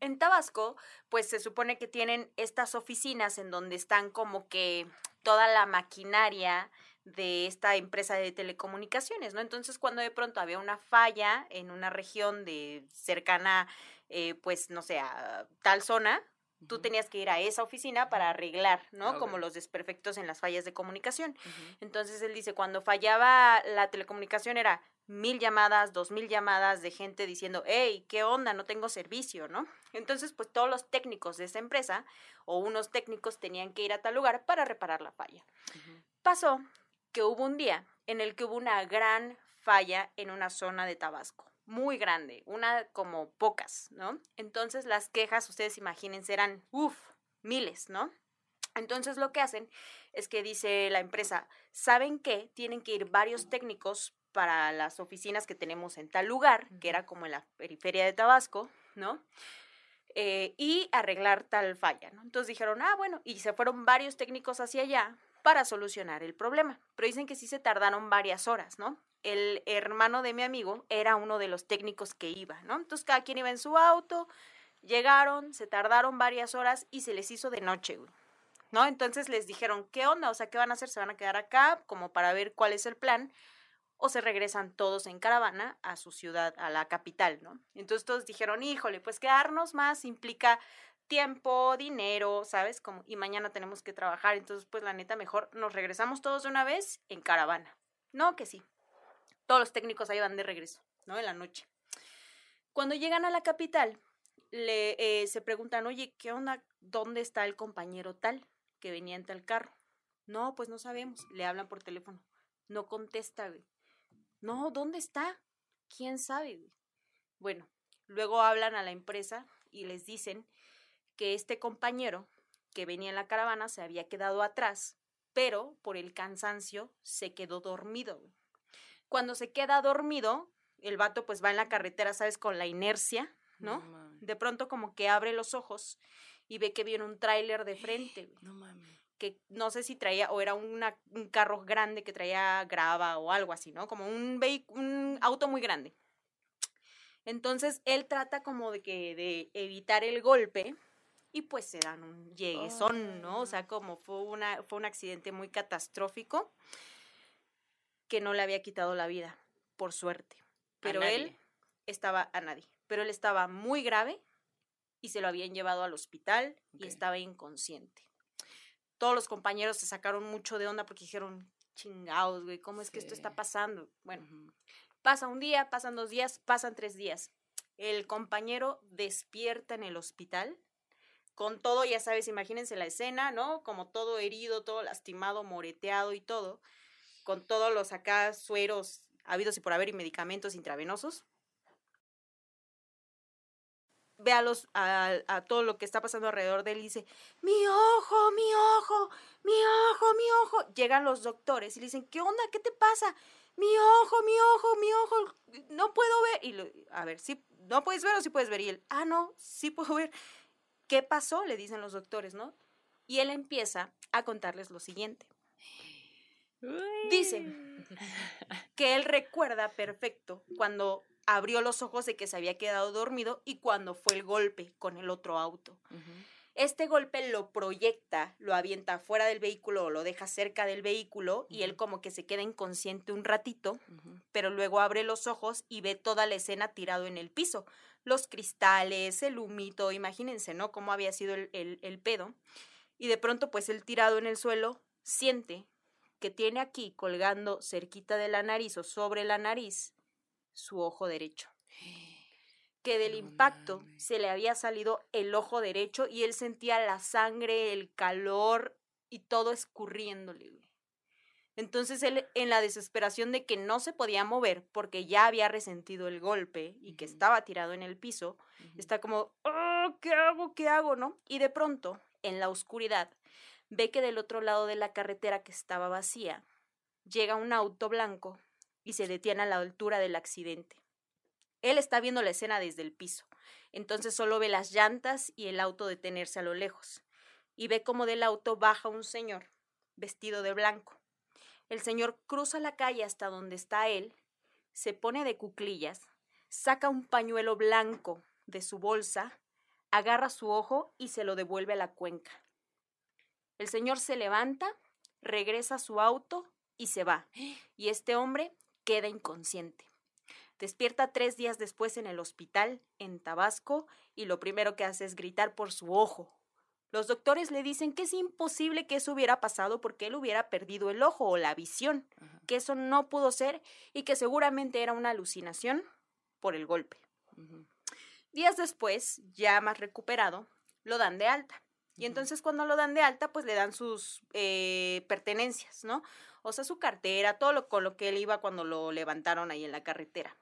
En 0.00 0.18
Tabasco, 0.18 0.76
pues 1.08 1.28
se 1.28 1.40
supone 1.40 1.76
que 1.76 1.86
tienen 1.86 2.30
estas 2.36 2.74
oficinas 2.74 3.38
en 3.38 3.50
donde 3.50 3.76
están 3.76 4.10
como 4.10 4.48
que 4.48 4.86
toda 5.22 5.46
la 5.48 5.66
maquinaria 5.66 6.70
de 7.04 7.46
esta 7.46 7.76
empresa 7.76 8.14
de 8.14 8.32
telecomunicaciones, 8.32 9.34
¿no? 9.34 9.40
Entonces, 9.40 9.78
cuando 9.78 10.02
de 10.02 10.10
pronto 10.10 10.40
había 10.40 10.58
una 10.58 10.78
falla 10.78 11.46
en 11.50 11.70
una 11.70 11.90
región 11.90 12.44
de 12.44 12.84
cercana, 12.92 13.68
eh, 14.08 14.34
pues, 14.34 14.70
no 14.70 14.82
sé, 14.82 14.98
a 14.98 15.46
tal 15.62 15.82
zona, 15.82 16.22
tú 16.66 16.80
tenías 16.80 17.08
que 17.08 17.18
ir 17.18 17.30
a 17.30 17.40
esa 17.40 17.62
oficina 17.62 18.08
para 18.10 18.30
arreglar, 18.30 18.82
¿no? 18.92 19.18
Como 19.18 19.38
los 19.38 19.54
desperfectos 19.54 20.18
en 20.18 20.26
las 20.26 20.40
fallas 20.40 20.64
de 20.64 20.72
comunicación. 20.72 21.36
Entonces 21.80 22.20
él 22.22 22.34
dice, 22.34 22.54
cuando 22.54 22.82
fallaba 22.82 23.62
la 23.64 23.90
telecomunicación 23.90 24.56
era 24.56 24.82
mil 25.06 25.40
llamadas, 25.40 25.92
dos 25.92 26.10
mil 26.10 26.28
llamadas 26.28 26.82
de 26.82 26.90
gente 26.90 27.26
diciendo, 27.26 27.64
hey, 27.66 28.04
¿qué 28.08 28.22
onda? 28.22 28.54
No 28.54 28.64
tengo 28.64 28.88
servicio, 28.88 29.48
¿no? 29.48 29.66
Entonces, 29.92 30.32
pues 30.32 30.50
todos 30.52 30.70
los 30.70 30.88
técnicos 30.88 31.36
de 31.36 31.44
esa 31.44 31.58
empresa 31.58 32.04
o 32.44 32.58
unos 32.58 32.90
técnicos 32.90 33.40
tenían 33.40 33.72
que 33.72 33.82
ir 33.82 33.92
a 33.92 34.02
tal 34.02 34.14
lugar 34.14 34.44
para 34.46 34.64
reparar 34.64 35.00
la 35.00 35.10
falla. 35.10 35.44
Pasó 36.22 36.60
que 37.12 37.22
hubo 37.22 37.44
un 37.44 37.56
día 37.56 37.86
en 38.06 38.20
el 38.20 38.34
que 38.34 38.44
hubo 38.44 38.54
una 38.54 38.84
gran 38.84 39.36
falla 39.58 40.10
en 40.16 40.30
una 40.30 40.48
zona 40.48 40.86
de 40.86 40.96
Tabasco, 40.96 41.49
muy 41.70 41.96
grande, 41.96 42.42
una 42.46 42.84
como 42.88 43.30
pocas, 43.30 43.90
¿no? 43.92 44.20
Entonces 44.36 44.84
las 44.84 45.08
quejas, 45.08 45.48
ustedes 45.48 45.78
imagínense, 45.78 46.32
eran, 46.32 46.62
uff, 46.70 46.98
miles, 47.42 47.88
¿no? 47.88 48.10
Entonces 48.74 49.16
lo 49.16 49.32
que 49.32 49.40
hacen 49.40 49.68
es 50.12 50.28
que 50.28 50.42
dice 50.42 50.90
la 50.90 51.00
empresa, 51.00 51.48
¿saben 51.72 52.18
qué? 52.18 52.50
Tienen 52.54 52.82
que 52.82 52.94
ir 52.94 53.06
varios 53.06 53.48
técnicos 53.48 54.14
para 54.32 54.72
las 54.72 55.00
oficinas 55.00 55.46
que 55.46 55.54
tenemos 55.54 55.96
en 55.96 56.08
tal 56.08 56.26
lugar, 56.26 56.68
que 56.80 56.88
era 56.88 57.06
como 57.06 57.26
en 57.26 57.32
la 57.32 57.46
periferia 57.56 58.04
de 58.04 58.12
Tabasco, 58.12 58.68
¿no? 58.94 59.22
Eh, 60.14 60.54
y 60.56 60.88
arreglar 60.92 61.44
tal 61.44 61.76
falla, 61.76 62.10
¿no? 62.10 62.22
Entonces 62.22 62.48
dijeron, 62.48 62.82
ah, 62.82 62.94
bueno, 62.96 63.20
y 63.24 63.38
se 63.38 63.52
fueron 63.52 63.84
varios 63.84 64.16
técnicos 64.16 64.58
hacia 64.60 64.82
allá 64.82 65.16
para 65.42 65.64
solucionar 65.64 66.22
el 66.22 66.34
problema. 66.34 66.80
Pero 66.96 67.06
dicen 67.06 67.26
que 67.26 67.36
sí 67.36 67.46
se 67.46 67.60
tardaron 67.60 68.10
varias 68.10 68.48
horas, 68.48 68.78
¿no? 68.78 69.00
El 69.22 69.62
hermano 69.66 70.22
de 70.22 70.34
mi 70.34 70.42
amigo 70.42 70.84
era 70.88 71.16
uno 71.16 71.38
de 71.38 71.48
los 71.48 71.66
técnicos 71.66 72.14
que 72.14 72.30
iba, 72.30 72.60
¿no? 72.62 72.76
Entonces 72.76 73.04
cada 73.04 73.22
quien 73.22 73.38
iba 73.38 73.50
en 73.50 73.58
su 73.58 73.76
auto, 73.76 74.28
llegaron, 74.82 75.52
se 75.54 75.66
tardaron 75.66 76.18
varias 76.18 76.54
horas 76.54 76.86
y 76.90 77.02
se 77.02 77.14
les 77.14 77.30
hizo 77.30 77.50
de 77.50 77.60
noche. 77.60 77.98
¿no? 78.70 78.86
Entonces 78.86 79.28
les 79.28 79.46
dijeron, 79.46 79.86
¿qué 79.90 80.06
onda? 80.06 80.30
O 80.30 80.34
sea, 80.34 80.48
¿qué 80.48 80.58
van 80.58 80.70
a 80.70 80.74
hacer? 80.74 80.88
¿Se 80.88 81.00
van 81.00 81.10
a 81.10 81.16
quedar 81.16 81.36
acá 81.36 81.82
como 81.86 82.12
para 82.12 82.32
ver 82.32 82.54
cuál 82.54 82.72
es 82.72 82.86
el 82.86 82.96
plan? 82.96 83.32
o 84.00 84.08
se 84.08 84.20
regresan 84.20 84.72
todos 84.72 85.06
en 85.06 85.20
caravana 85.20 85.78
a 85.82 85.96
su 85.96 86.10
ciudad, 86.10 86.54
a 86.56 86.70
la 86.70 86.88
capital, 86.88 87.38
¿no? 87.42 87.60
Entonces 87.74 88.04
todos 88.04 88.24
dijeron, 88.24 88.62
híjole, 88.62 88.98
pues 88.98 89.20
quedarnos 89.20 89.74
más 89.74 90.04
implica 90.04 90.58
tiempo, 91.06 91.76
dinero, 91.76 92.44
¿sabes? 92.44 92.80
Como, 92.80 93.04
y 93.06 93.16
mañana 93.16 93.50
tenemos 93.50 93.82
que 93.82 93.92
trabajar, 93.92 94.36
entonces 94.36 94.66
pues 94.70 94.82
la 94.82 94.94
neta 94.94 95.16
mejor 95.16 95.50
nos 95.52 95.74
regresamos 95.74 96.22
todos 96.22 96.44
de 96.44 96.48
una 96.48 96.64
vez 96.64 97.00
en 97.08 97.20
caravana. 97.20 97.76
No, 98.12 98.36
que 98.36 98.46
sí. 98.46 98.64
Todos 99.50 99.62
los 99.62 99.72
técnicos 99.72 100.08
ahí 100.08 100.20
van 100.20 100.36
de 100.36 100.44
regreso, 100.44 100.80
¿no? 101.06 101.18
En 101.18 101.24
la 101.24 101.34
noche. 101.34 101.66
Cuando 102.72 102.94
llegan 102.94 103.24
a 103.24 103.30
la 103.30 103.42
capital, 103.42 104.00
le, 104.52 104.94
eh, 105.00 105.26
se 105.26 105.40
preguntan, 105.40 105.88
oye, 105.88 106.14
¿qué 106.18 106.30
onda? 106.30 106.62
¿Dónde 106.78 107.20
está 107.20 107.44
el 107.44 107.56
compañero 107.56 108.14
tal 108.14 108.46
que 108.78 108.92
venía 108.92 109.16
en 109.16 109.26
tal 109.26 109.44
carro? 109.44 109.76
No, 110.26 110.54
pues 110.54 110.68
no 110.68 110.78
sabemos. 110.78 111.26
Le 111.32 111.46
hablan 111.46 111.66
por 111.66 111.82
teléfono. 111.82 112.22
No 112.68 112.86
contesta, 112.86 113.48
güey. 113.48 113.66
No, 114.40 114.70
¿dónde 114.70 114.98
está? 114.98 115.42
¿Quién 115.96 116.20
sabe? 116.20 116.54
Güey? 116.54 116.72
Bueno, 117.40 117.68
luego 118.06 118.42
hablan 118.42 118.76
a 118.76 118.84
la 118.84 118.92
empresa 118.92 119.48
y 119.72 119.84
les 119.84 120.06
dicen 120.06 120.46
que 121.16 121.34
este 121.34 121.58
compañero 121.58 122.28
que 122.72 122.86
venía 122.86 123.10
en 123.10 123.16
la 123.16 123.26
caravana 123.26 123.68
se 123.68 123.82
había 123.82 124.08
quedado 124.08 124.42
atrás, 124.42 124.96
pero 125.32 125.76
por 125.82 125.96
el 125.96 126.14
cansancio 126.14 126.92
se 127.02 127.34
quedó 127.34 127.58
dormido. 127.58 128.20
güey. 128.20 128.39
Cuando 129.10 129.34
se 129.34 129.50
queda 129.50 129.82
dormido, 129.82 130.48
el 130.78 130.96
vato 130.96 131.26
pues 131.26 131.42
va 131.44 131.50
en 131.50 131.56
la 131.56 131.68
carretera, 131.68 132.14
¿sabes? 132.14 132.38
Con 132.38 132.58
la 132.58 132.66
inercia, 132.66 133.34
¿no? 133.58 133.82
De 134.20 134.36
pronto 134.36 134.68
como 134.68 134.94
que 134.94 135.08
abre 135.08 135.32
los 135.32 135.52
ojos 135.52 135.98
y 136.48 136.58
ve 136.58 136.72
que 136.72 136.84
viene 136.84 137.04
un 137.04 137.18
tráiler 137.18 137.64
de 137.64 137.74
frente, 137.76 138.26
güey, 138.26 138.38
No 138.42 138.54
mames. 138.54 139.00
que 139.18 139.36
no 139.48 139.70
sé 139.70 139.82
si 139.82 139.96
traía 139.96 140.30
o 140.30 140.40
era 140.40 140.54
una, 140.54 140.96
un 141.10 141.28
carro 141.28 141.60
grande 141.62 142.04
que 142.04 142.12
traía 142.12 142.64
grava 142.66 143.18
o 143.18 143.32
algo 143.32 143.52
así, 143.52 143.72
¿no? 143.72 143.88
Como 143.88 144.06
un 144.06 144.40
un 144.68 145.18
auto 145.20 145.48
muy 145.48 145.60
grande. 145.60 145.92
Entonces 147.24 147.82
él 147.84 148.06
trata 148.06 148.42
como 148.42 148.70
de 148.70 148.80
que 148.80 149.14
de 149.16 149.50
evitar 149.54 150.04
el 150.04 150.22
golpe 150.22 150.74
y 151.32 151.42
pues 151.42 151.66
se 151.66 151.78
dan 151.80 152.02
un 152.04 152.34
lleguesón, 152.36 153.20
¿no? 153.20 153.40
O 153.40 153.46
sea, 153.46 153.66
como 153.66 153.96
fue 153.96 154.22
una 154.22 154.62
fue 154.62 154.78
un 154.78 154.84
accidente 154.84 155.32
muy 155.32 155.48
catastrófico 155.48 156.52
que 158.10 158.20
no 158.20 158.34
le 158.34 158.42
había 158.42 158.60
quitado 158.60 158.94
la 158.94 159.06
vida, 159.06 159.38
por 159.76 159.94
suerte. 159.94 160.36
Pero 160.80 161.02
él 161.02 161.38
estaba 161.86 162.28
a 162.32 162.40
nadie, 162.40 162.68
pero 162.88 163.02
él 163.02 163.08
estaba 163.08 163.46
muy 163.46 163.82
grave 163.82 164.20
y 165.00 165.10
se 165.10 165.20
lo 165.20 165.28
habían 165.28 165.54
llevado 165.54 165.84
al 165.84 165.94
hospital 165.94 166.56
y 166.72 166.86
estaba 166.86 167.18
inconsciente. 167.18 168.04
Todos 168.98 169.14
los 169.14 169.28
compañeros 169.28 169.78
se 169.78 169.86
sacaron 169.86 170.24
mucho 170.24 170.58
de 170.58 170.66
onda 170.66 170.84
porque 170.84 171.04
dijeron, 171.04 171.50
chingados, 171.74 172.44
güey, 172.44 172.58
¿cómo 172.58 172.82
es 172.82 172.90
que 172.90 172.98
esto 172.98 173.14
está 173.14 173.34
pasando? 173.34 173.88
Bueno, 174.02 174.24
Ujú. 174.24 174.52
pasa 175.02 175.28
un 175.28 175.38
día, 175.38 175.70
pasan 175.70 175.94
dos 175.94 176.10
días, 176.10 176.40
pasan 176.40 176.74
tres 176.74 176.96
días. 176.96 177.30
El 177.78 178.06
compañero 178.08 178.80
despierta 178.90 179.76
en 179.76 179.84
el 179.84 179.96
hospital 179.96 180.58
con 181.36 181.60
todo, 181.60 181.84
ya 181.84 182.00
sabes, 182.00 182.26
imagínense 182.28 182.74
la 182.76 182.86
escena, 182.86 183.30
¿no? 183.30 183.62
Como 183.62 183.88
todo 183.88 184.18
herido, 184.18 184.64
todo 184.64 184.82
lastimado, 184.82 185.44
moreteado 185.44 186.12
y 186.12 186.20
todo, 186.20 186.60
con 187.30 187.46
todos 187.46 187.72
los 187.72 187.92
acá 187.92 188.32
sueros 188.34 189.02
habidos 189.24 189.56
y 189.56 189.60
por 189.60 189.72
haber 189.72 189.88
y 189.88 189.92
medicamentos 189.92 190.56
intravenosos. 190.56 191.24
Ve 194.18 194.32
a, 194.32 195.44
todo 195.46 195.62
lo 195.62 195.78
que 195.78 195.84
está 195.84 196.00
pasando 196.00 196.26
alrededor 196.26 196.64
de 196.64 196.72
él 196.72 196.78
y 196.78 196.82
dice, 196.82 197.06
mi 197.40 197.68
ojo, 197.68 198.32
mi 198.32 198.52
ojo, 198.52 199.10
mi 199.44 199.52
ojo, 199.52 200.14
mi 200.14 200.24
ojo. 200.42 200.74
Llegan 200.74 201.04
los 201.04 201.22
doctores 201.22 201.76
y 201.76 201.78
le 201.78 201.86
dicen, 201.86 202.04
¿qué 202.08 202.20
onda? 202.20 202.42
¿Qué 202.50 202.58
te 202.58 202.72
pasa? 202.72 203.14
Mi 203.54 203.78
ojo, 203.78 204.22
mi 204.24 204.32
ojo, 204.56 204.76
mi 204.80 204.92
ojo, 204.92 205.36
no 205.68 205.94
puedo 205.94 206.22
ver. 206.22 206.44
Y 206.44 206.84
a 206.90 207.04
ver, 207.04 207.20
¿sí, 207.20 207.44
¿no 207.68 207.84
puedes 207.84 208.02
ver 208.02 208.16
o 208.16 208.22
sí 208.22 208.30
puedes 208.30 208.50
ver? 208.50 208.60
Y 208.60 208.70
él, 208.70 208.84
ah, 208.88 209.04
no, 209.04 209.36
sí 209.36 209.70
puedo 209.70 209.94
ver. 209.94 210.10
¿Qué 210.88 211.04
pasó? 211.04 211.44
Le 211.44 211.56
dicen 211.56 211.80
los 211.80 211.92
doctores, 211.92 212.34
¿no? 212.34 212.56
Y 213.06 213.20
él 213.20 213.30
empieza 213.30 213.92
a 214.10 214.24
contarles 214.24 214.70
lo 214.70 214.80
siguiente. 214.80 215.28
Dice 217.10 217.44
que 218.76 218.94
él 218.94 219.04
recuerda 219.04 219.70
perfecto 219.72 220.42
cuando 220.56 221.04
abrió 221.26 221.60
los 221.60 221.82
ojos 221.82 222.06
de 222.06 222.16
que 222.16 222.26
se 222.26 222.36
había 222.36 222.58
quedado 222.58 222.92
dormido 222.92 223.42
y 223.44 223.56
cuando 223.58 223.94
fue 223.94 224.14
el 224.14 224.22
golpe 224.22 224.72
con 224.78 224.96
el 224.96 225.10
otro 225.10 225.38
auto. 225.38 225.76
Este 226.56 226.86
golpe 226.88 227.28
lo 227.30 227.50
proyecta, 227.52 228.34
lo 228.38 228.54
avienta 228.54 228.98
fuera 228.98 229.24
del 229.26 229.38
vehículo 229.38 229.84
o 229.84 229.90
lo 229.90 230.02
deja 230.02 230.26
cerca 230.26 230.66
del 230.66 230.82
vehículo 230.82 231.46
y 231.48 231.62
él 231.62 231.76
como 231.76 232.00
que 232.00 232.10
se 232.10 232.26
queda 232.26 232.42
inconsciente 232.42 233.12
un 233.12 233.24
ratito, 233.24 233.78
pero 234.32 234.50
luego 234.50 234.80
abre 234.80 235.02
los 235.04 235.26
ojos 235.26 235.64
y 235.68 235.80
ve 235.80 235.94
toda 235.94 236.26
la 236.26 236.34
escena 236.34 236.68
tirado 236.68 237.06
en 237.06 237.16
el 237.18 237.30
piso. 237.30 237.64
Los 238.04 238.26
cristales, 238.26 239.22
el 239.22 239.38
humito, 239.38 239.92
imagínense, 239.92 240.52
¿no? 240.54 240.72
Cómo 240.72 240.92
había 240.92 241.12
sido 241.12 241.34
el, 241.34 241.50
el- 241.52 241.78
el 241.82 241.98
pedo. 241.98 242.34
Y 242.98 243.06
de 243.08 243.16
pronto, 243.16 243.50
pues 243.50 243.68
él 243.68 243.84
tirado 243.84 244.18
en 244.18 244.26
el 244.26 244.36
suelo, 244.36 244.80
siente 245.02 245.64
que 246.20 246.30
tiene 246.30 246.60
aquí 246.60 246.92
colgando 246.92 247.60
cerquita 247.62 248.16
de 248.16 248.28
la 248.28 248.42
nariz 248.42 248.76
o 248.76 248.84
sobre 248.84 249.24
la 249.24 249.38
nariz 249.38 249.94
su 250.52 250.80
ojo 250.80 251.08
derecho. 251.08 251.48
Que 252.82 252.98
del 252.98 253.14
impacto 253.14 253.82
se 253.96 254.18
le 254.18 254.30
había 254.30 254.54
salido 254.54 255.00
el 255.12 255.34
ojo 255.34 255.60
derecho 255.60 256.06
y 256.06 256.22
él 256.22 256.32
sentía 256.32 256.78
la 256.84 257.00
sangre, 257.00 257.72
el 257.72 257.92
calor 257.94 258.78
y 259.10 259.20
todo 259.20 259.52
escurriéndole. 259.52 260.52
Entonces 261.56 262.02
él, 262.02 262.26
en 262.34 262.48
la 262.48 262.60
desesperación 262.62 263.32
de 263.32 263.44
que 263.44 263.56
no 263.58 263.80
se 263.80 263.92
podía 263.92 264.24
mover 264.24 264.64
porque 264.72 265.04
ya 265.04 265.26
había 265.26 265.48
resentido 265.48 266.08
el 266.08 266.20
golpe 266.20 266.76
y 266.80 266.94
que 266.94 267.04
estaba 267.04 267.42
tirado 267.44 267.74
en 267.74 267.82
el 267.82 267.98
piso, 267.98 268.38
está 268.78 269.00
como, 269.00 269.34
"Ah, 269.44 269.94
¿qué 270.00 270.12
hago? 270.14 270.54
¿Qué 270.54 270.68
hago? 270.68 270.96
¿No? 270.96 271.18
Y 271.28 271.38
de 271.38 271.50
pronto, 271.50 272.00
en 272.22 272.40
la 272.40 272.48
oscuridad, 272.48 273.10
ve 273.70 273.90
que 273.90 274.02
del 274.02 274.18
otro 274.18 274.40
lado 274.40 274.66
de 274.66 274.74
la 274.74 274.92
carretera 274.92 275.42
que 275.42 275.52
estaba 275.52 275.88
vacía, 275.88 276.44
llega 277.08 277.36
un 277.36 277.52
auto 277.52 277.88
blanco 277.88 278.38
y 278.84 278.92
se 278.94 279.06
detiene 279.06 279.42
a 279.42 279.46
la 279.46 279.56
altura 279.56 279.98
del 279.98 280.16
accidente. 280.16 280.76
Él 281.62 281.78
está 281.78 282.00
viendo 282.00 282.22
la 282.22 282.30
escena 282.30 282.58
desde 282.58 282.82
el 282.82 282.92
piso, 282.92 283.26
entonces 283.72 284.14
solo 284.14 284.38
ve 284.38 284.48
las 284.48 284.72
llantas 284.72 285.32
y 285.36 285.46
el 285.46 285.60
auto 285.60 285.86
detenerse 285.86 286.40
a 286.40 286.42
lo 286.42 286.54
lejos, 286.54 287.02
y 287.56 287.68
ve 287.68 287.82
como 287.82 288.06
del 288.06 288.22
auto 288.22 288.56
baja 288.56 288.88
un 288.88 289.04
señor, 289.04 289.50
vestido 289.96 290.42
de 290.42 290.54
blanco. 290.54 290.98
El 291.68 291.80
señor 291.80 292.18
cruza 292.26 292.58
la 292.58 292.76
calle 292.76 293.04
hasta 293.04 293.28
donde 293.28 293.54
está 293.54 293.88
él, 293.88 294.14
se 294.72 294.94
pone 294.94 295.24
de 295.24 295.36
cuclillas, 295.36 296.00
saca 296.48 296.88
un 296.88 297.04
pañuelo 297.04 297.56
blanco 297.56 298.22
de 298.46 298.62
su 298.62 298.78
bolsa, 298.78 299.38
agarra 299.90 300.30
su 300.30 300.48
ojo 300.48 300.92
y 300.98 301.08
se 301.08 301.22
lo 301.22 301.36
devuelve 301.36 301.74
a 301.74 301.76
la 301.76 301.92
cuenca. 301.92 302.32
El 303.60 303.68
señor 303.68 304.00
se 304.00 304.16
levanta, 304.16 304.74
regresa 305.20 305.74
a 305.74 305.78
su 305.78 306.00
auto 306.00 306.46
y 306.78 306.86
se 306.86 307.04
va. 307.04 307.28
Y 307.76 307.90
este 307.90 308.16
hombre 308.16 308.56
queda 308.84 309.06
inconsciente. 309.06 309.84
Despierta 310.58 311.12
tres 311.12 311.36
días 311.36 311.58
después 311.58 311.98
en 311.98 312.06
el 312.06 312.20
hospital, 312.20 312.80
en 312.98 313.20
Tabasco, 313.20 313.86
y 314.14 314.24
lo 314.24 314.40
primero 314.40 314.76
que 314.76 314.86
hace 314.86 315.04
es 315.04 315.14
gritar 315.14 315.54
por 315.54 315.72
su 315.72 315.92
ojo. 315.92 316.34
Los 316.90 317.06
doctores 317.06 317.50
le 317.50 317.62
dicen 317.62 317.92
que 317.92 318.04
es 318.04 318.14
imposible 318.14 318.86
que 318.86 318.96
eso 318.96 319.12
hubiera 319.12 319.42
pasado 319.42 319.78
porque 319.82 320.06
él 320.06 320.14
hubiera 320.14 320.48
perdido 320.48 320.88
el 320.88 321.02
ojo 321.02 321.28
o 321.28 321.36
la 321.36 321.54
visión, 321.54 322.06
Ajá. 322.16 322.40
que 322.46 322.56
eso 322.56 322.74
no 322.74 323.10
pudo 323.10 323.30
ser 323.30 323.60
y 323.92 324.04
que 324.04 324.16
seguramente 324.16 324.82
era 324.82 324.94
una 324.94 325.10
alucinación 325.10 325.84
por 326.40 326.54
el 326.54 326.64
golpe. 326.64 326.96
Días 328.32 328.56
después, 328.56 329.20
ya 329.34 329.60
más 329.60 329.76
recuperado, 329.76 330.46
lo 330.82 330.96
dan 330.96 331.18
de 331.18 331.26
alta. 331.26 331.62
Y 332.00 332.06
entonces 332.06 332.40
cuando 332.40 332.64
lo 332.64 332.76
dan 332.76 332.94
de 332.94 333.02
alta, 333.02 333.28
pues 333.28 333.44
le 333.44 333.52
dan 333.52 333.74
sus 333.74 334.22
eh, 334.32 335.04
pertenencias, 335.06 335.84
¿no? 335.84 336.02
O 336.40 336.50
sea, 336.50 336.64
su 336.64 336.78
cartera, 336.78 337.38
todo 337.38 337.52
lo 337.52 337.68
con 337.68 337.84
lo 337.84 337.98
que 337.98 338.08
él 338.08 338.16
iba 338.16 338.40
cuando 338.40 338.64
lo 338.64 338.90
levantaron 338.90 339.50
ahí 339.50 339.66
en 339.66 339.70
la 339.70 339.84
carretera. 339.84 340.34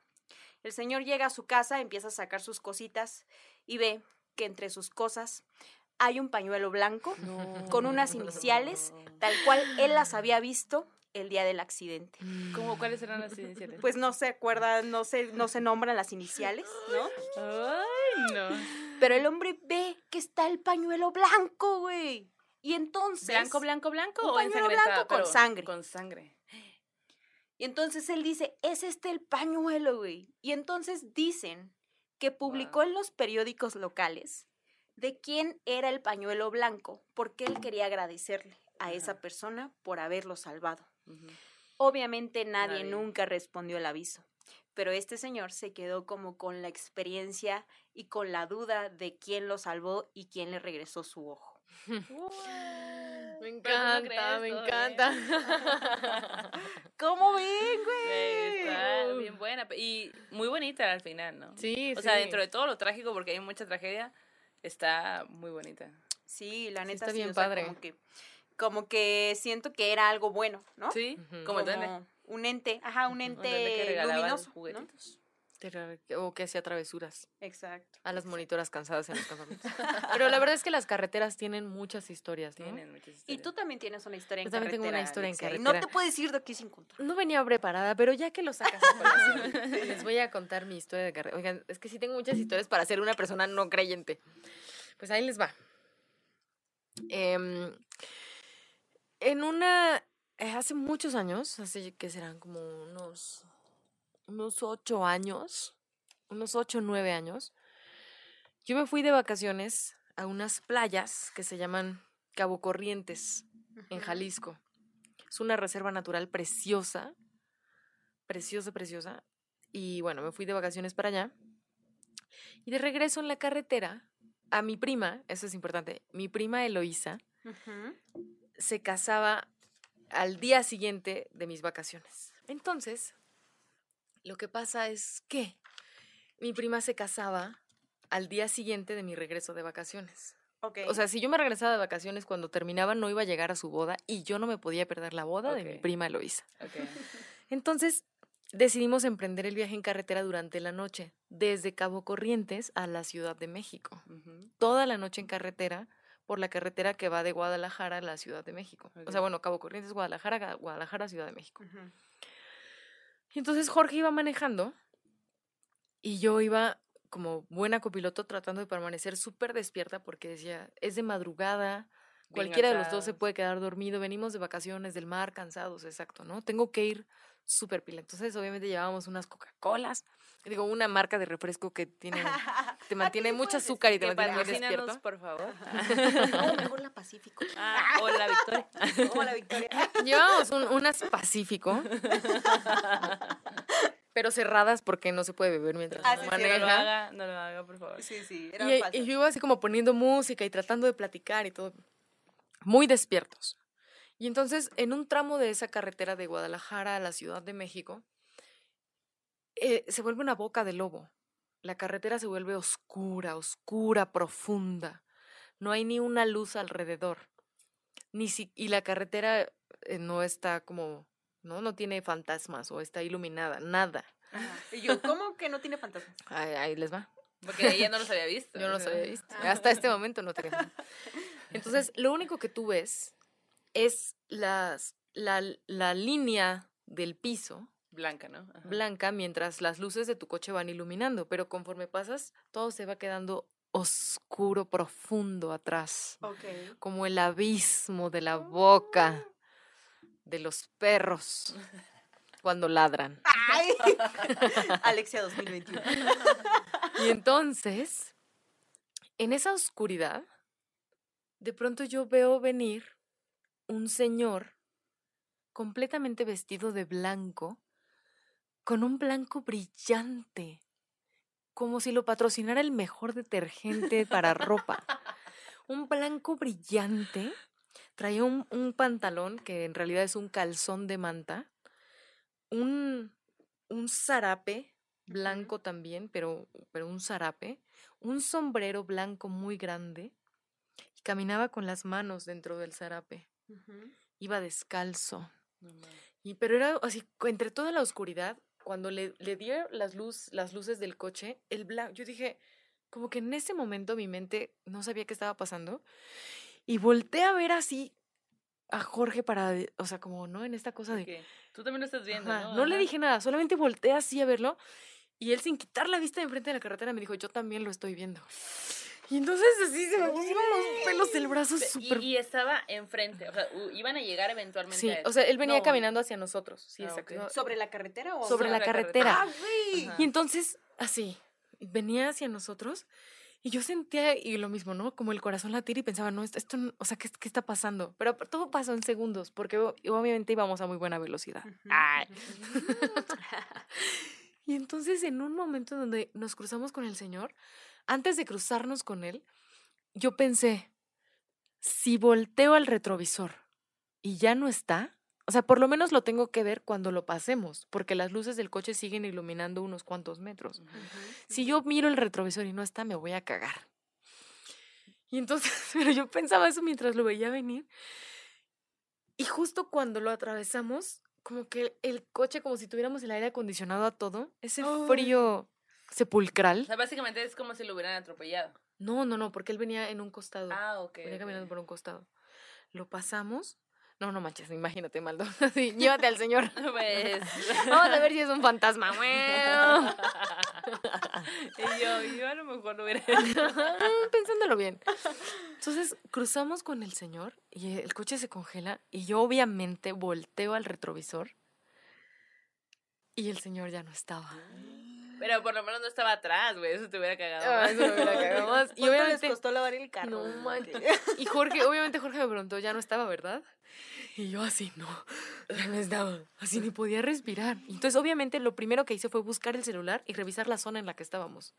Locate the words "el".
0.63-0.73, 11.15-11.29, 19.15-19.27, 20.49-20.61, 29.11-29.21, 35.89-36.01, 43.79-43.87, 149.47-149.55, 247.07-247.19, 272.61-272.71, 301.49-301.65, 335.13-335.21, 346.85-346.97, 361.89-361.97, 371.83-372.07, 373.03-373.11, 396.83-396.93, 397.79-397.93, 403.31-403.39, 409.75-409.91, 419.55-419.63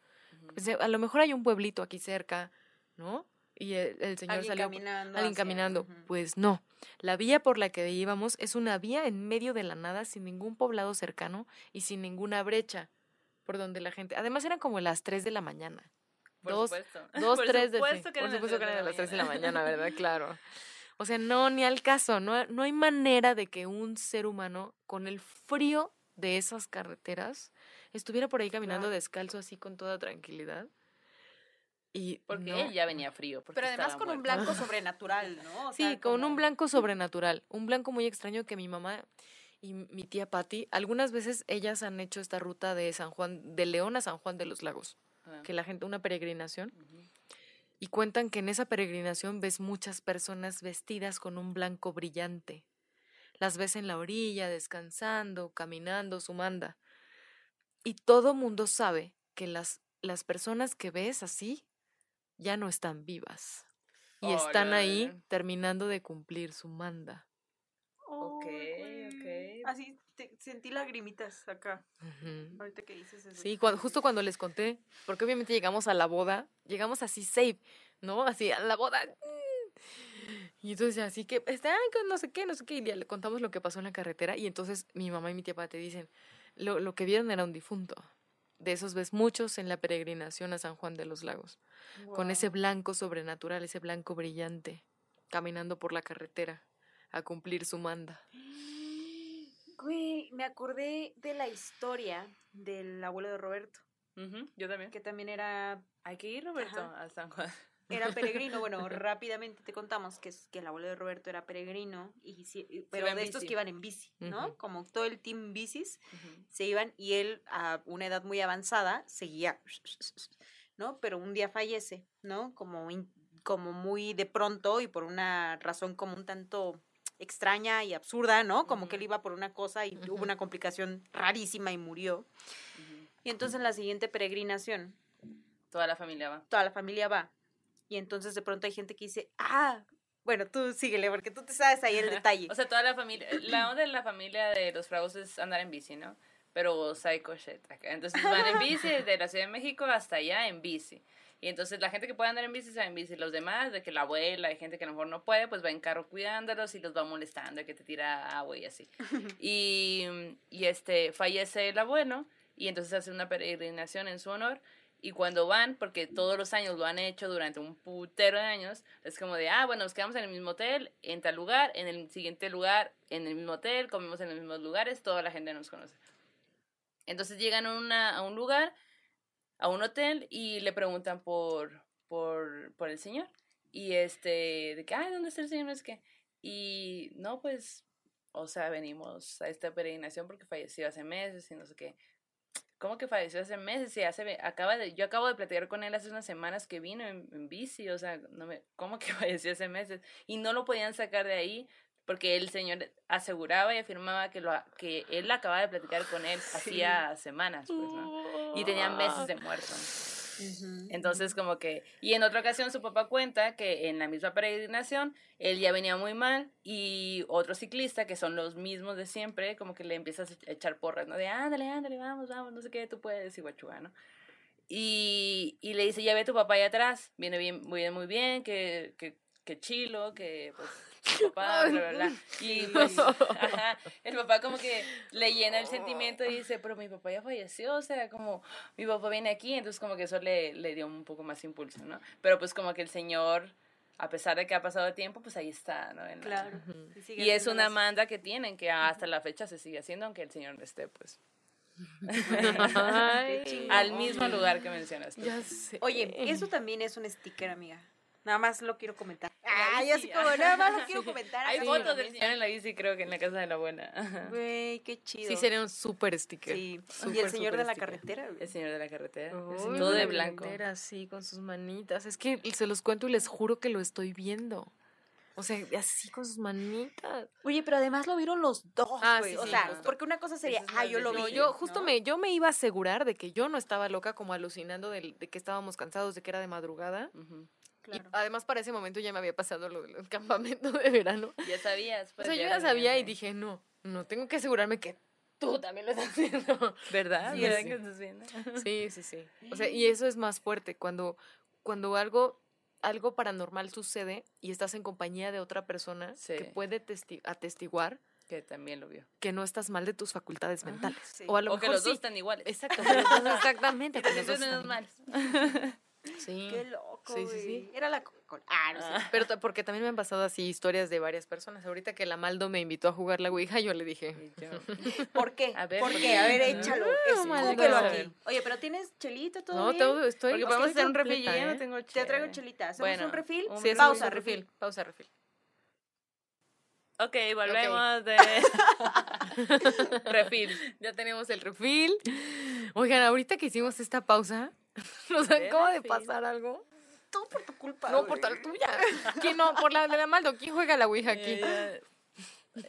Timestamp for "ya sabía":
292.44-292.98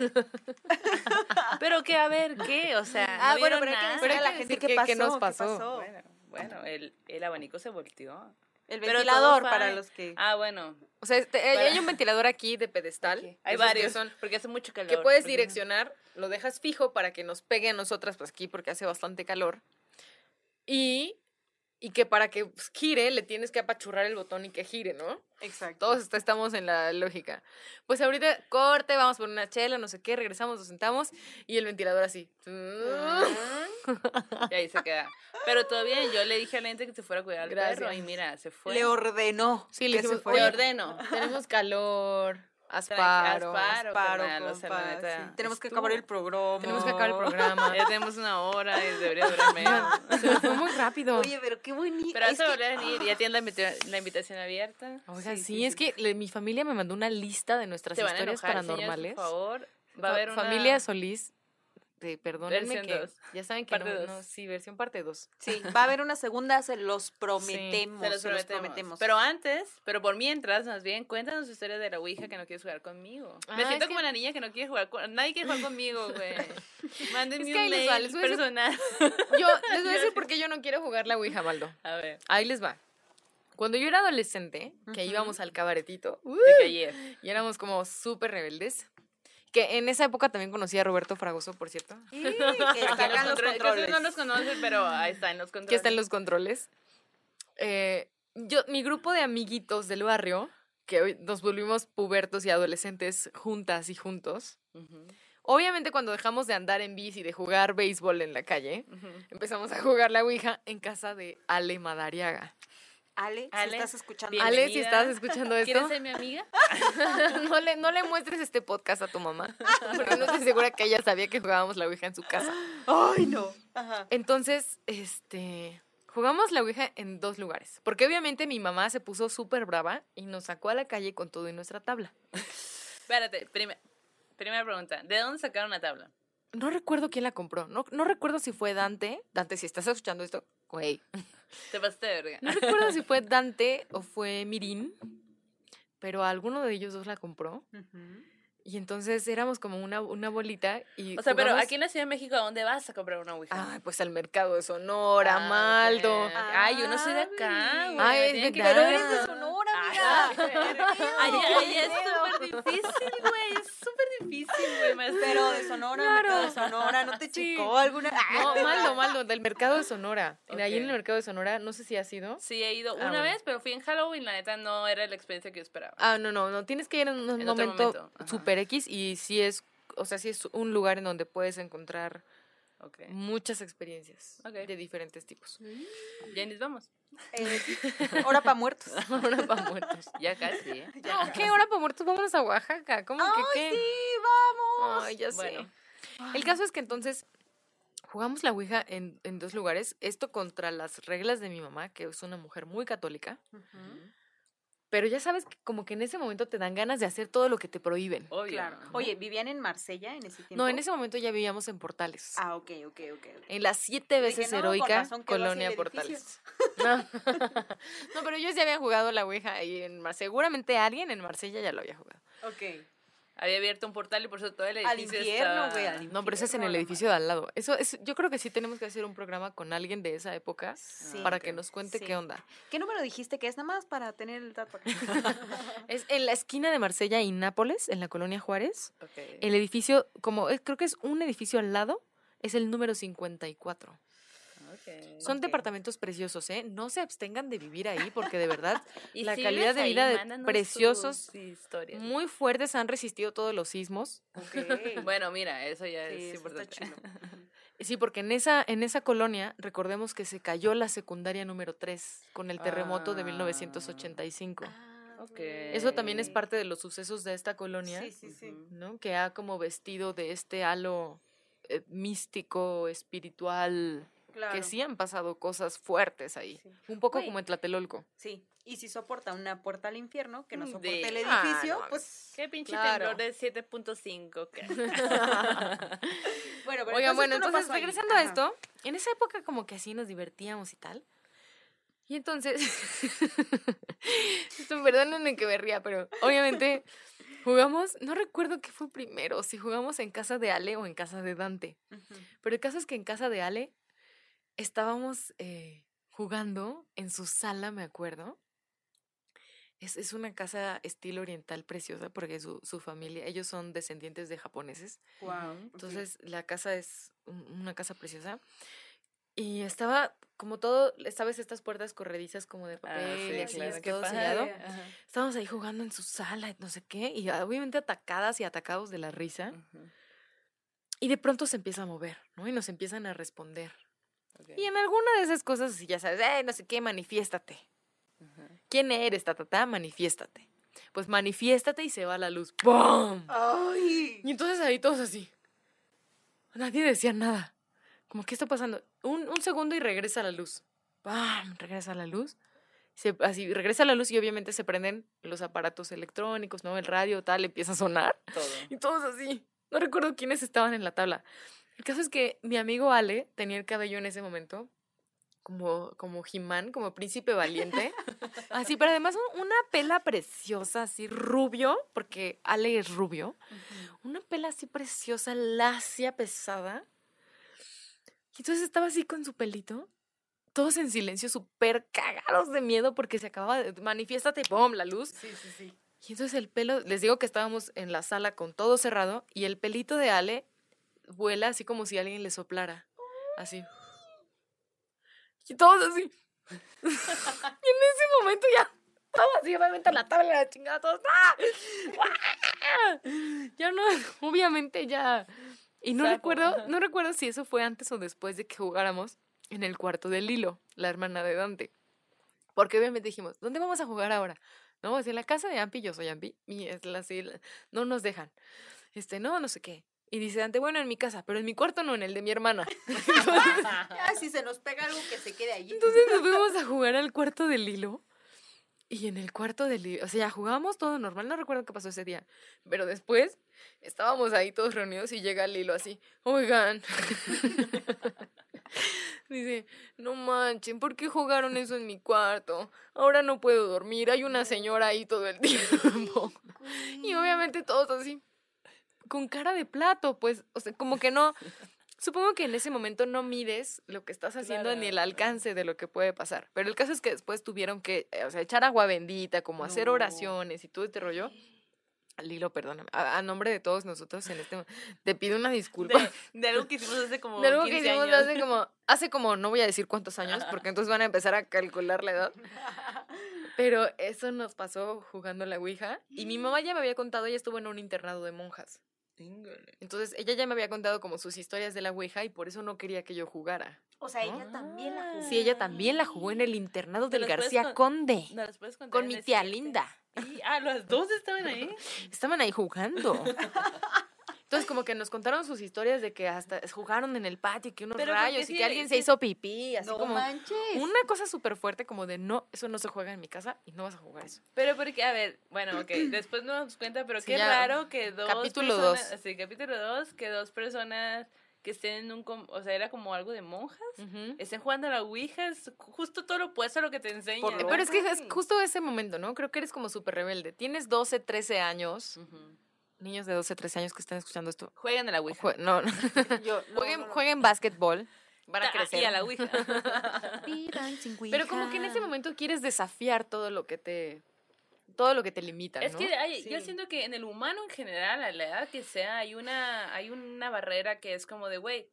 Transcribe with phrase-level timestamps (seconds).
[1.59, 2.77] Pero que, a ver, ¿qué?
[2.77, 3.95] O sea, Ah, ¿no bueno, pero hay que nada?
[3.95, 4.87] decirle Pero a hay la gente qué qué- pasó.
[4.87, 5.77] qué nos qué pasó.
[5.77, 8.35] Bueno, bueno, el, el abanico se volteó.
[8.69, 10.15] El ventilador para los que...
[10.17, 10.77] Ah, bueno.
[11.01, 13.37] O sea, este, Para- hay un ventilador aquí de pedestal.
[13.43, 13.93] Hay varios.
[13.93, 14.89] son- porque hace mucho calor.
[14.89, 18.47] que puedes porque- direccionar, lo dejas fijo para que nos pegue a nosotras, pues aquí
[18.47, 19.61] porque hace bastante calor.
[20.67, 21.17] Y,
[21.81, 24.93] y que para que pues, gire le tienes que apachurrar el botón y que gire,
[24.95, 25.21] ¿no?
[25.41, 25.87] Exacto.
[25.87, 27.43] Todos est- estamos en la lógica.
[27.87, 31.09] Pues ahorita corte, vamos por una chela, no sé qué, regresamos, nos sentamos
[31.47, 32.31] y el ventilador así.
[34.51, 35.09] Y ahí se queda.
[35.47, 37.49] Pero todo bien, yo le dije a la gente que se fuera a cuidar al
[37.49, 37.95] perro Gracias.
[37.97, 38.75] y mira, se fue.
[38.75, 39.67] Le ordenó.
[39.73, 40.35] Sí, le que se dijimos.
[40.35, 40.99] Le "Oye, ordeno.
[41.11, 42.39] Tenemos calor,
[42.71, 43.53] asparo.
[43.57, 45.33] Asparo, Paro, carnal, o sea, la compa, neta, sí.
[45.37, 46.59] Tenemos que acabar el programa.
[46.61, 47.73] Tenemos que acabar el programa.
[47.77, 50.01] Ya tenemos una hora y debería durar menos.
[50.21, 51.19] Se fue muy rápido.
[51.19, 52.11] Oye, pero qué bonito.
[52.13, 55.01] Pero Es vas a que- volver a venir, ya tienes la, invita- la invitación abierta.
[55.07, 58.51] Oiga, sí, es que le- mi familia me mandó una lista de nuestras historias enojar,
[58.53, 59.15] señores, paranormales.
[59.15, 59.69] por favor.
[60.03, 60.43] Va a haber una...
[60.43, 61.33] Familia Solís,
[62.01, 63.11] de, perdónenme que dos.
[63.35, 64.09] ya saben que Parte no, dos.
[64.09, 65.29] no, sí, versión parte 2.
[65.39, 68.01] Sí, va a haber una segunda, se los prometemos.
[68.21, 68.99] Se los prometemos.
[68.99, 72.47] Pero antes, pero por mientras, más bien, cuéntanos su historia de la Ouija que no
[72.47, 73.39] quieres jugar conmigo.
[73.49, 75.15] Ah, Me siento como que- la niña que no quiere jugar con...
[75.15, 76.35] Nadie quiere jugar conmigo, güey.
[77.13, 78.79] Mándenme Es que un les va, mail les voy a decir- personal.
[79.39, 81.71] Yo les voy a decir por qué yo no quiero jugar la Ouija, Maldo.
[81.83, 82.77] A ver, Ahí les va.
[83.57, 85.11] Cuando yo era adolescente, que Ujú.
[85.11, 86.95] íbamos al cabaretito de que ayer.
[87.23, 88.87] y éramos como súper rebeldes,
[89.53, 92.33] que en esa época también conocí a Roberto Fragoso, por cierto, Sí, que
[92.89, 93.53] sacan los controles.
[93.59, 93.91] controles.
[93.91, 95.69] No los conocen, pero ahí está, en los controles.
[95.69, 96.71] que está en los controles.
[97.57, 100.49] Eh, yo, mi grupo de amiguitos del barrio,
[100.87, 104.59] que hoy nos volvimos pubertos y adolescentes juntas y juntos,
[105.43, 108.85] Obviamente cuando dejamos de andar en bici y de jugar béisbol en la calle,
[109.31, 112.55] empezamos a jugar la Ouija en casa de Ale Madariaga.
[113.25, 114.31] Ale, si estás escuchando.
[114.33, 114.43] bien.
[114.47, 115.01] Ale, si Bienvenida.
[115.03, 116.47] estás escuchando esto, ¿Quieres ser mi amiga?
[117.49, 119.57] no, le, no le muestres este podcast a tu mamá,
[119.97, 122.53] porque no estoy segura que ella sabía que jugábamos la Ouija en su casa.
[122.87, 123.49] Ay, no.
[123.75, 124.07] Ajá.
[124.11, 129.67] Entonces, este, jugamos la Ouija en dos lugares, porque obviamente mi mamá se puso súper
[129.67, 132.13] brava y nos sacó a la calle con todo y nuestra tabla.
[132.33, 133.79] Espérate, prime-
[134.37, 135.03] primera pregunta.
[135.05, 136.11] ¿De dónde sacaron la tabla?
[136.53, 140.25] No recuerdo quién la compró, no, no recuerdo si fue Dante, Dante, si estás escuchando
[140.25, 141.01] esto, güey,
[141.71, 142.39] Te pasaste de verga.
[142.43, 144.95] No recuerdo si fue Dante o fue Mirin,
[145.99, 147.65] pero alguno de ellos dos la compró.
[148.71, 151.89] Y entonces éramos como una, una bolita y O sea, pero jugamos- aquí en la
[151.89, 153.73] Ciudad de México, ¿a dónde vas a comprar una Ouija?
[153.73, 156.27] Ay, pues al mercado de Sonora, Ah, Maldo.
[156.27, 156.33] ok.
[156.55, 157.99] Ay, yo no soy de acá, güey.
[157.99, 158.71] Ay, es verdad.
[158.75, 159.27] Pero eres de.
[159.27, 160.87] Sonora, Ay, amiga.
[161.19, 163.53] Ay, ay, es súper difícil, güey.
[163.61, 165.11] Es súper difícil, güey.
[165.21, 166.15] Pero de Sonora, Claro.
[166.23, 167.57] mercado de Sonora, ¿no te Sí.
[167.57, 168.11] checó alguna?
[168.33, 170.39] No, Maldo, Maldo, del mercado de Sonora.
[170.47, 172.39] En Ahí en el mercado de Sonora, no sé si ha sido.
[172.39, 173.23] Sí, he ido Ah, una bueno.
[173.25, 174.25] vez, pero fui en Halloween.
[174.25, 175.95] La neta no era la experiencia que yo esperaba.
[175.99, 176.65] Ah, no, no, no.
[176.67, 178.27] Tienes que ir en un En otro momento, momento, ajá.
[178.61, 179.65] X y sí es,
[179.97, 182.25] o sea, sí es un lugar en donde puedes encontrar
[183.09, 185.59] muchas experiencias de diferentes tipos.
[186.35, 186.89] Janis, vamos.
[187.33, 187.61] Eh,
[188.25, 188.93] hora para muertos.
[189.11, 190.07] Hora para muertos.
[190.21, 190.89] Ya casi, ¿eh?
[191.05, 192.07] No, ¿qué hora para muertos?
[192.07, 193.05] Vámonos a Oaxaca.
[193.05, 193.71] ¿Cómo que qué?
[193.73, 193.83] Sí,
[194.23, 195.05] vamos.
[195.05, 195.37] Ay, ya sé.
[195.37, 195.71] Bueno.
[196.35, 197.27] El caso es que entonces
[198.09, 199.97] jugamos la Ouija en, en dos lugares.
[200.01, 203.39] Esto contra las reglas de mi mamá, que es una mujer muy católica.
[204.91, 207.49] Pero ya sabes que como que en ese momento te dan ganas de hacer todo
[207.49, 208.27] lo que te prohíben.
[208.29, 208.55] Obvio.
[208.55, 208.79] Claro.
[208.93, 210.57] Oye, ¿vivían en Marsella en ese tiempo?
[210.57, 212.35] No, en ese momento ya vivíamos en Portales.
[212.37, 213.27] Ah, ok, ok, ok.
[213.39, 213.45] ok.
[213.49, 216.41] En la siete veces no, con heroica colonia Portales.
[216.79, 216.97] No.
[218.15, 220.27] no, pero ellos ya habían jugado la Ouija ahí en Marsella.
[220.27, 222.21] Seguramente alguien en Marsella ya lo había jugado.
[222.43, 222.85] Ok.
[223.37, 226.13] Había abierto un portal y por eso todo el Al edificio infierno, está- güey, al
[226.13, 227.49] No, pero ese es en el Infierno, edificio de al lado.
[227.55, 230.35] Eso es, yo creo que sí tenemos que hacer un programa con alguien de esa
[230.35, 231.19] época Sí.
[231.23, 232.05] para que nos cuente Sí.
[232.05, 232.45] qué onda.
[232.71, 234.79] ¿Qué número dijiste que es nada más para tener el dato?
[235.89, 238.93] Es en la esquina de Marsella y Nápoles, en la colonia Juárez.
[239.01, 239.11] Ok.
[239.41, 242.03] El edificio, como eh, creo que es un edificio al lado,
[242.43, 243.99] es el número 54.
[245.19, 246.65] Son departamentos preciosos, ¿eh?
[246.65, 248.83] No se abstengan de vivir ahí porque de verdad
[249.15, 252.01] Y la si calidad de ahí, vida de preciosos, historias.
[252.01, 254.23] muy fuertes han resistido todos los sismos.
[255.05, 256.77] Bueno, mira, eso ya Sí, es eso importante.
[257.81, 262.25] Sí, porque en esa, en esa colonia, recordemos que se cayó la secundaria número 3
[262.35, 263.25] con el terremoto de Ah.
[263.25, 264.65] 1985.
[264.67, 265.31] Ah, Ok.
[265.39, 265.75] güey.
[265.77, 268.49] Eso también es parte de los sucesos de esta colonia, Sí, sí, sí.
[268.51, 268.67] Ujú.
[268.75, 268.99] ¿no?
[268.99, 271.21] Que ha como vestido de este halo
[271.71, 274.53] eh, místico, espiritual, Claro.
[274.55, 276.59] que sí han pasado cosas fuertes ahí.
[276.63, 276.71] Sí.
[276.89, 278.05] Un poco como en Tlatelolco.
[278.17, 278.45] Sí.
[278.65, 281.79] Y si soporta una puerta al infierno, que no Mm, soporte de- el Ah, edificio,
[281.81, 282.33] no, pues.
[282.37, 283.09] Qué pinche Claro.
[283.09, 284.49] temblor de 7.5.
[284.53, 284.61] ¿qué?
[286.67, 287.81] Bueno, pero Oigan, bueno, no entonces ahí.
[287.81, 288.29] regresando a Ajá.
[288.29, 288.55] esto,
[288.85, 291.03] en esa época como que así nos divertíamos y tal.
[292.07, 292.61] Y entonces,
[294.69, 296.85] perdónenme que me ría, pero obviamente
[297.45, 301.23] jugamos, no recuerdo qué fue primero, si jugamos en casa de Ale o en casa
[301.23, 301.77] de Dante.
[302.41, 303.73] Pero el caso es que en casa de Ale
[304.61, 308.39] estábamos eh, jugando en su sala, me acuerdo.
[309.79, 314.37] Es, es una casa estilo oriental preciosa porque su, su familia, ellos son descendientes de
[314.37, 315.01] japoneses.
[315.23, 315.73] Ok.
[315.75, 318.41] Entonces la casa es un- una casa preciosa.
[319.37, 321.39] Y estaba como todo, ¿sabes?
[321.39, 324.45] Estas puertas corredizas como de papel Ah, y sí, así, claro, es todo sellado.
[325.07, 328.91] Estábamos ahí jugando en su sala, y no sé qué, y obviamente atacadas y atacados
[328.91, 329.53] de la risa.
[330.99, 332.47] Y de pronto se empieza a mover, ¿no?
[332.47, 333.73] Y nos empiezan a responder.
[334.41, 334.51] Ok.
[334.57, 337.59] Y en alguna de esas cosas, así, ya sabes, eh, no sé qué, manifiéstate.
[338.21, 338.43] Ujú.
[338.69, 339.67] ¿Quién eres, ta, ta, ta?
[339.67, 340.49] Manifiéstate.
[340.93, 342.55] Pues manifiéstate y se va la luz.
[342.63, 343.25] ¡Bum!
[343.29, 344.21] ¡Ay!
[344.25, 345.31] Y entonces ahí todos así.
[346.55, 347.55] Nadie decía nada.
[348.09, 348.83] Como, ¿qué está pasando?
[349.03, 350.65] Un, un segundo y regresa la luz.
[351.03, 351.57] ¡Pam!
[351.59, 352.37] Regresa la luz.
[352.95, 356.77] Se, así, regresa la luz y obviamente se prenden los aparatos electrónicos, ¿no?
[356.77, 358.21] El radio, tal, empieza a sonar.
[358.35, 358.45] Todo.
[358.69, 359.47] Y todos así.
[359.71, 361.23] No recuerdo quiénes estaban en la tabla.
[361.81, 364.69] El caso es que mi amigo Ale tenía el cabello en ese momento
[365.43, 367.95] como, como Jimán, como príncipe valiente.
[368.51, 373.35] Así, pero además un- una pela preciosa, así rubio, porque Ale es rubio.
[374.03, 376.85] Una pela así preciosa, lacia, pesada.
[378.37, 379.89] Y entonces estaba así con su pelito,
[380.53, 384.73] todos en silencio, súper cagados de miedo porque se acababa de manifiéstate, ¡pum!
[384.75, 385.15] la luz.
[385.19, 385.75] Sí, sí, sí.
[386.07, 389.45] Y entonces el pelo, les digo que estábamos en la sala con todo cerrado y
[389.45, 390.47] el pelito de Ale
[391.15, 392.87] vuela así como si alguien le soplara.
[393.37, 393.65] Así.
[395.49, 396.03] Y todos así.
[396.83, 398.71] y en ese momento ya,
[399.13, 401.01] todos así, obviamente la tabla, la chingada, todos.
[401.09, 401.37] ¡ah!
[402.01, 403.01] ¡Ah!
[403.59, 403.83] Ya no,
[404.21, 405.27] obviamente ya.
[405.81, 409.19] Y no Sapo, recuerdo, no recuerdo si eso fue antes o después de que jugáramos
[409.49, 411.73] en el cuarto de Lilo, la hermana de Dante.
[412.55, 414.41] Porque obviamente dijimos, ¿dónde vamos a jugar ahora?
[414.83, 417.25] No, es en la casa de Ampi, yo soy Ampi, y es la, así,
[417.71, 418.31] no nos dejan.
[418.93, 419.85] Este, no, no sé qué.
[420.13, 422.23] Y dice Dante, bueno, en mi casa, pero en mi cuarto no, en el de
[422.23, 422.67] mi hermana.
[422.89, 425.73] Ya, si se nos pega algo que se quede allí.
[425.73, 428.03] Entonces nos fuimos a jugar al cuarto del hilo.
[428.89, 431.73] Y en el cuarto del hilo, o sea, ya jugábamos todo normal, no recuerdo qué
[431.73, 432.27] pasó ese día.
[432.69, 433.39] Pero después
[433.83, 436.83] estábamos ahí todos reunidos y llega el hilo así, oigan.
[439.29, 439.65] Dice,
[439.97, 442.73] no manchen, ¿por qué jugaron eso en mi cuarto?
[442.95, 446.33] Ahora no puedo dormir, hay una señora ahí todo el tiempo.
[447.05, 448.21] Y obviamente todos así.
[449.11, 451.35] Con cara de plato, pues, o sea, como que no,
[451.99, 455.05] supongo que en ese momento no mides lo que estás haciendo ni el Claro.
[455.11, 456.49] alcance de lo que puede pasar.
[456.55, 459.65] Pero el caso es que después tuvieron que, eh, o sea, echar agua bendita, como
[459.65, 461.31] hacer oraciones y todo este rollo.
[462.23, 462.89] Lilo, perdóname.
[462.93, 464.65] A, a nombre de todos nosotros en este
[465.05, 465.99] te pido una disculpa.
[465.99, 468.17] De, de algo que hicimos hace como De algo que 15 hicimos años.
[468.17, 471.35] hace como, hace como, no voy a decir cuántos años, porque entonces van a empezar
[471.35, 472.33] a calcular la edad.
[473.57, 476.01] Pero eso nos pasó jugando la Ouija.
[476.11, 478.81] Y mi mamá ya me había contado, ella estuvo en un internado de monjas.
[479.81, 482.63] Entonces ella ya me había contado como sus historias de la Ouija y por eso
[482.63, 483.81] no quería que yo jugara.
[483.99, 485.29] O sea, ella también la jugó.
[485.29, 488.25] Sí, ella también la jugó en el internado ¿Te del García con- Conde.
[488.33, 489.87] ¿No las puedes contar Con mi este- tía Linda.
[490.17, 491.71] Y- ah, las dos estaban ahí.
[492.11, 493.13] Estaban ahí jugando.
[494.51, 497.73] Entonces, como que nos contaron sus historias de que hasta jugaron en el patio, y
[497.73, 500.57] que unos Pero rayos y sí, que alguien se hizo pipí, así No como manches.
[500.75, 503.71] una cosa súper fuerte como de no, eso no se juega en mi casa y
[503.71, 504.43] no vas a jugar eso.
[504.55, 507.89] Pero porque, a ver, bueno, ok, después nos damos cuenta, pero Sí, qué ya, raro
[507.89, 509.21] que dos capítulo personas, dos.
[509.21, 511.29] sí, capítulo dos, que dos personas
[511.63, 514.35] que estén en un, o sea, era como algo de monjas, Ujú.
[514.39, 517.53] estén jugando a la Ouija, es justo todo lo opuesto a lo que te enseñan.
[517.69, 519.33] Pero es que es justo ese momento, ¿no?
[519.35, 520.51] Creo que eres como súper rebelde.
[520.53, 522.57] Tienes 12, 13 años, Ujú.
[523.01, 524.73] Niños de 12, 13 años que están escuchando esto.
[524.77, 525.41] Juegan a la Ouija.
[525.41, 525.91] jue- no, no.
[526.45, 527.13] Yo, no, jueguen, no, no.
[527.13, 528.07] jueguen básquetbol,
[528.47, 529.01] van a crecer.
[529.03, 529.49] Y a la Ouija.
[531.31, 534.23] Pero como que en ese momento quieres desafiar todo lo que te
[534.97, 535.99] todo lo que te limita, Es ¿no?
[535.99, 539.19] que hay- yo siento que en el humano en general, a la edad que sea,
[539.19, 541.89] hay una, hay una barrera que es como de, güey,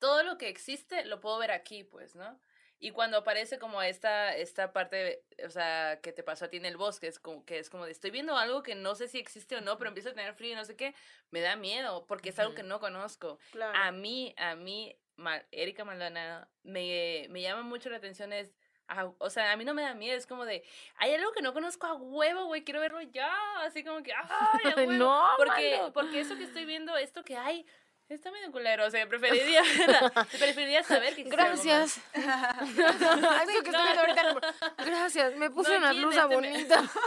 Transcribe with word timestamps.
todo 0.00 0.24
lo 0.24 0.36
que 0.38 0.48
existe 0.48 1.04
lo 1.04 1.20
puedo 1.20 1.38
ver 1.38 1.52
aquí, 1.52 1.84
pues, 1.84 2.16
¿no? 2.16 2.40
Y 2.80 2.92
cuando 2.92 3.18
aparece 3.18 3.58
como 3.58 3.82
esta, 3.82 4.36
esta 4.36 4.72
parte, 4.72 5.24
o 5.44 5.50
sea, 5.50 5.98
que 6.00 6.12
te 6.12 6.22
pasó 6.22 6.44
a 6.44 6.48
ti 6.48 6.58
en 6.58 6.64
el 6.64 6.76
bosque, 6.76 7.08
es 7.08 7.18
como 7.18 7.44
que 7.44 7.58
es 7.58 7.70
como 7.70 7.84
de, 7.86 7.90
estoy 7.92 8.10
viendo 8.10 8.36
algo 8.36 8.62
que 8.62 8.74
no 8.76 8.94
sé 8.94 9.08
si 9.08 9.18
existe 9.18 9.56
o 9.56 9.60
no, 9.60 9.78
pero 9.78 9.88
empiezo 9.88 10.10
a 10.10 10.14
tener 10.14 10.32
frío 10.34 10.52
y 10.52 10.56
no 10.56 10.64
sé 10.64 10.76
qué, 10.76 10.94
me 11.30 11.40
da 11.40 11.56
miedo, 11.56 12.06
porque 12.06 12.28
es 12.28 12.38
algo 12.38 12.54
que 12.54 12.62
no 12.62 12.78
conozco. 12.78 13.38
Claro. 13.50 13.76
A 13.76 13.90
mí, 13.90 14.32
a 14.36 14.54
mí, 14.54 14.96
Ma- 15.16 15.42
Erika 15.50 15.84
Maldonado, 15.84 16.46
me, 16.62 17.26
me 17.30 17.42
llama 17.42 17.62
mucho 17.62 17.90
la 17.90 17.96
atención 17.96 18.32
es, 18.32 18.54
ah, 18.86 19.10
o 19.18 19.28
sea, 19.28 19.50
a 19.50 19.56
mí 19.56 19.64
no 19.64 19.74
me 19.74 19.82
da 19.82 19.94
miedo, 19.94 20.16
es 20.16 20.28
como 20.28 20.44
de, 20.44 20.62
hay 20.98 21.12
algo 21.14 21.32
que 21.32 21.42
no 21.42 21.52
conozco 21.52 21.86
a 21.88 21.94
huevo, 21.94 22.44
güey, 22.46 22.62
quiero 22.62 22.78
verlo 22.80 23.00
ya, 23.02 23.34
así 23.62 23.82
como 23.82 24.04
que, 24.04 24.12
ay, 24.12 24.70
a 24.72 24.76
huevo. 24.76 24.92
No, 24.92 25.28
porque, 25.36 25.78
mano. 25.78 25.92
porque 25.92 26.20
eso 26.20 26.36
que 26.36 26.44
estoy 26.44 26.64
viendo, 26.64 26.96
esto 26.96 27.24
que 27.24 27.36
hay, 27.36 27.66
está 28.14 28.30
medio 28.30 28.50
culero, 28.50 28.86
o 28.86 28.90
sea, 28.90 29.06
preferiría, 29.06 29.62
preferiría 30.38 30.82
saber 30.82 31.14
que. 31.14 31.24
Gracias. 31.24 32.00
Eso 32.14 33.62
que 33.62 33.70
estoy 33.70 33.82
viendo 33.84 34.00
ahorita. 34.00 34.22
no- 34.32 34.40
Gracias, 34.84 35.36
me 35.36 35.50
puse 35.50 35.72
No, 35.72 35.78
una 35.78 35.92
blusa 35.92 36.22
este 36.22 36.34
bonita. 36.34 36.82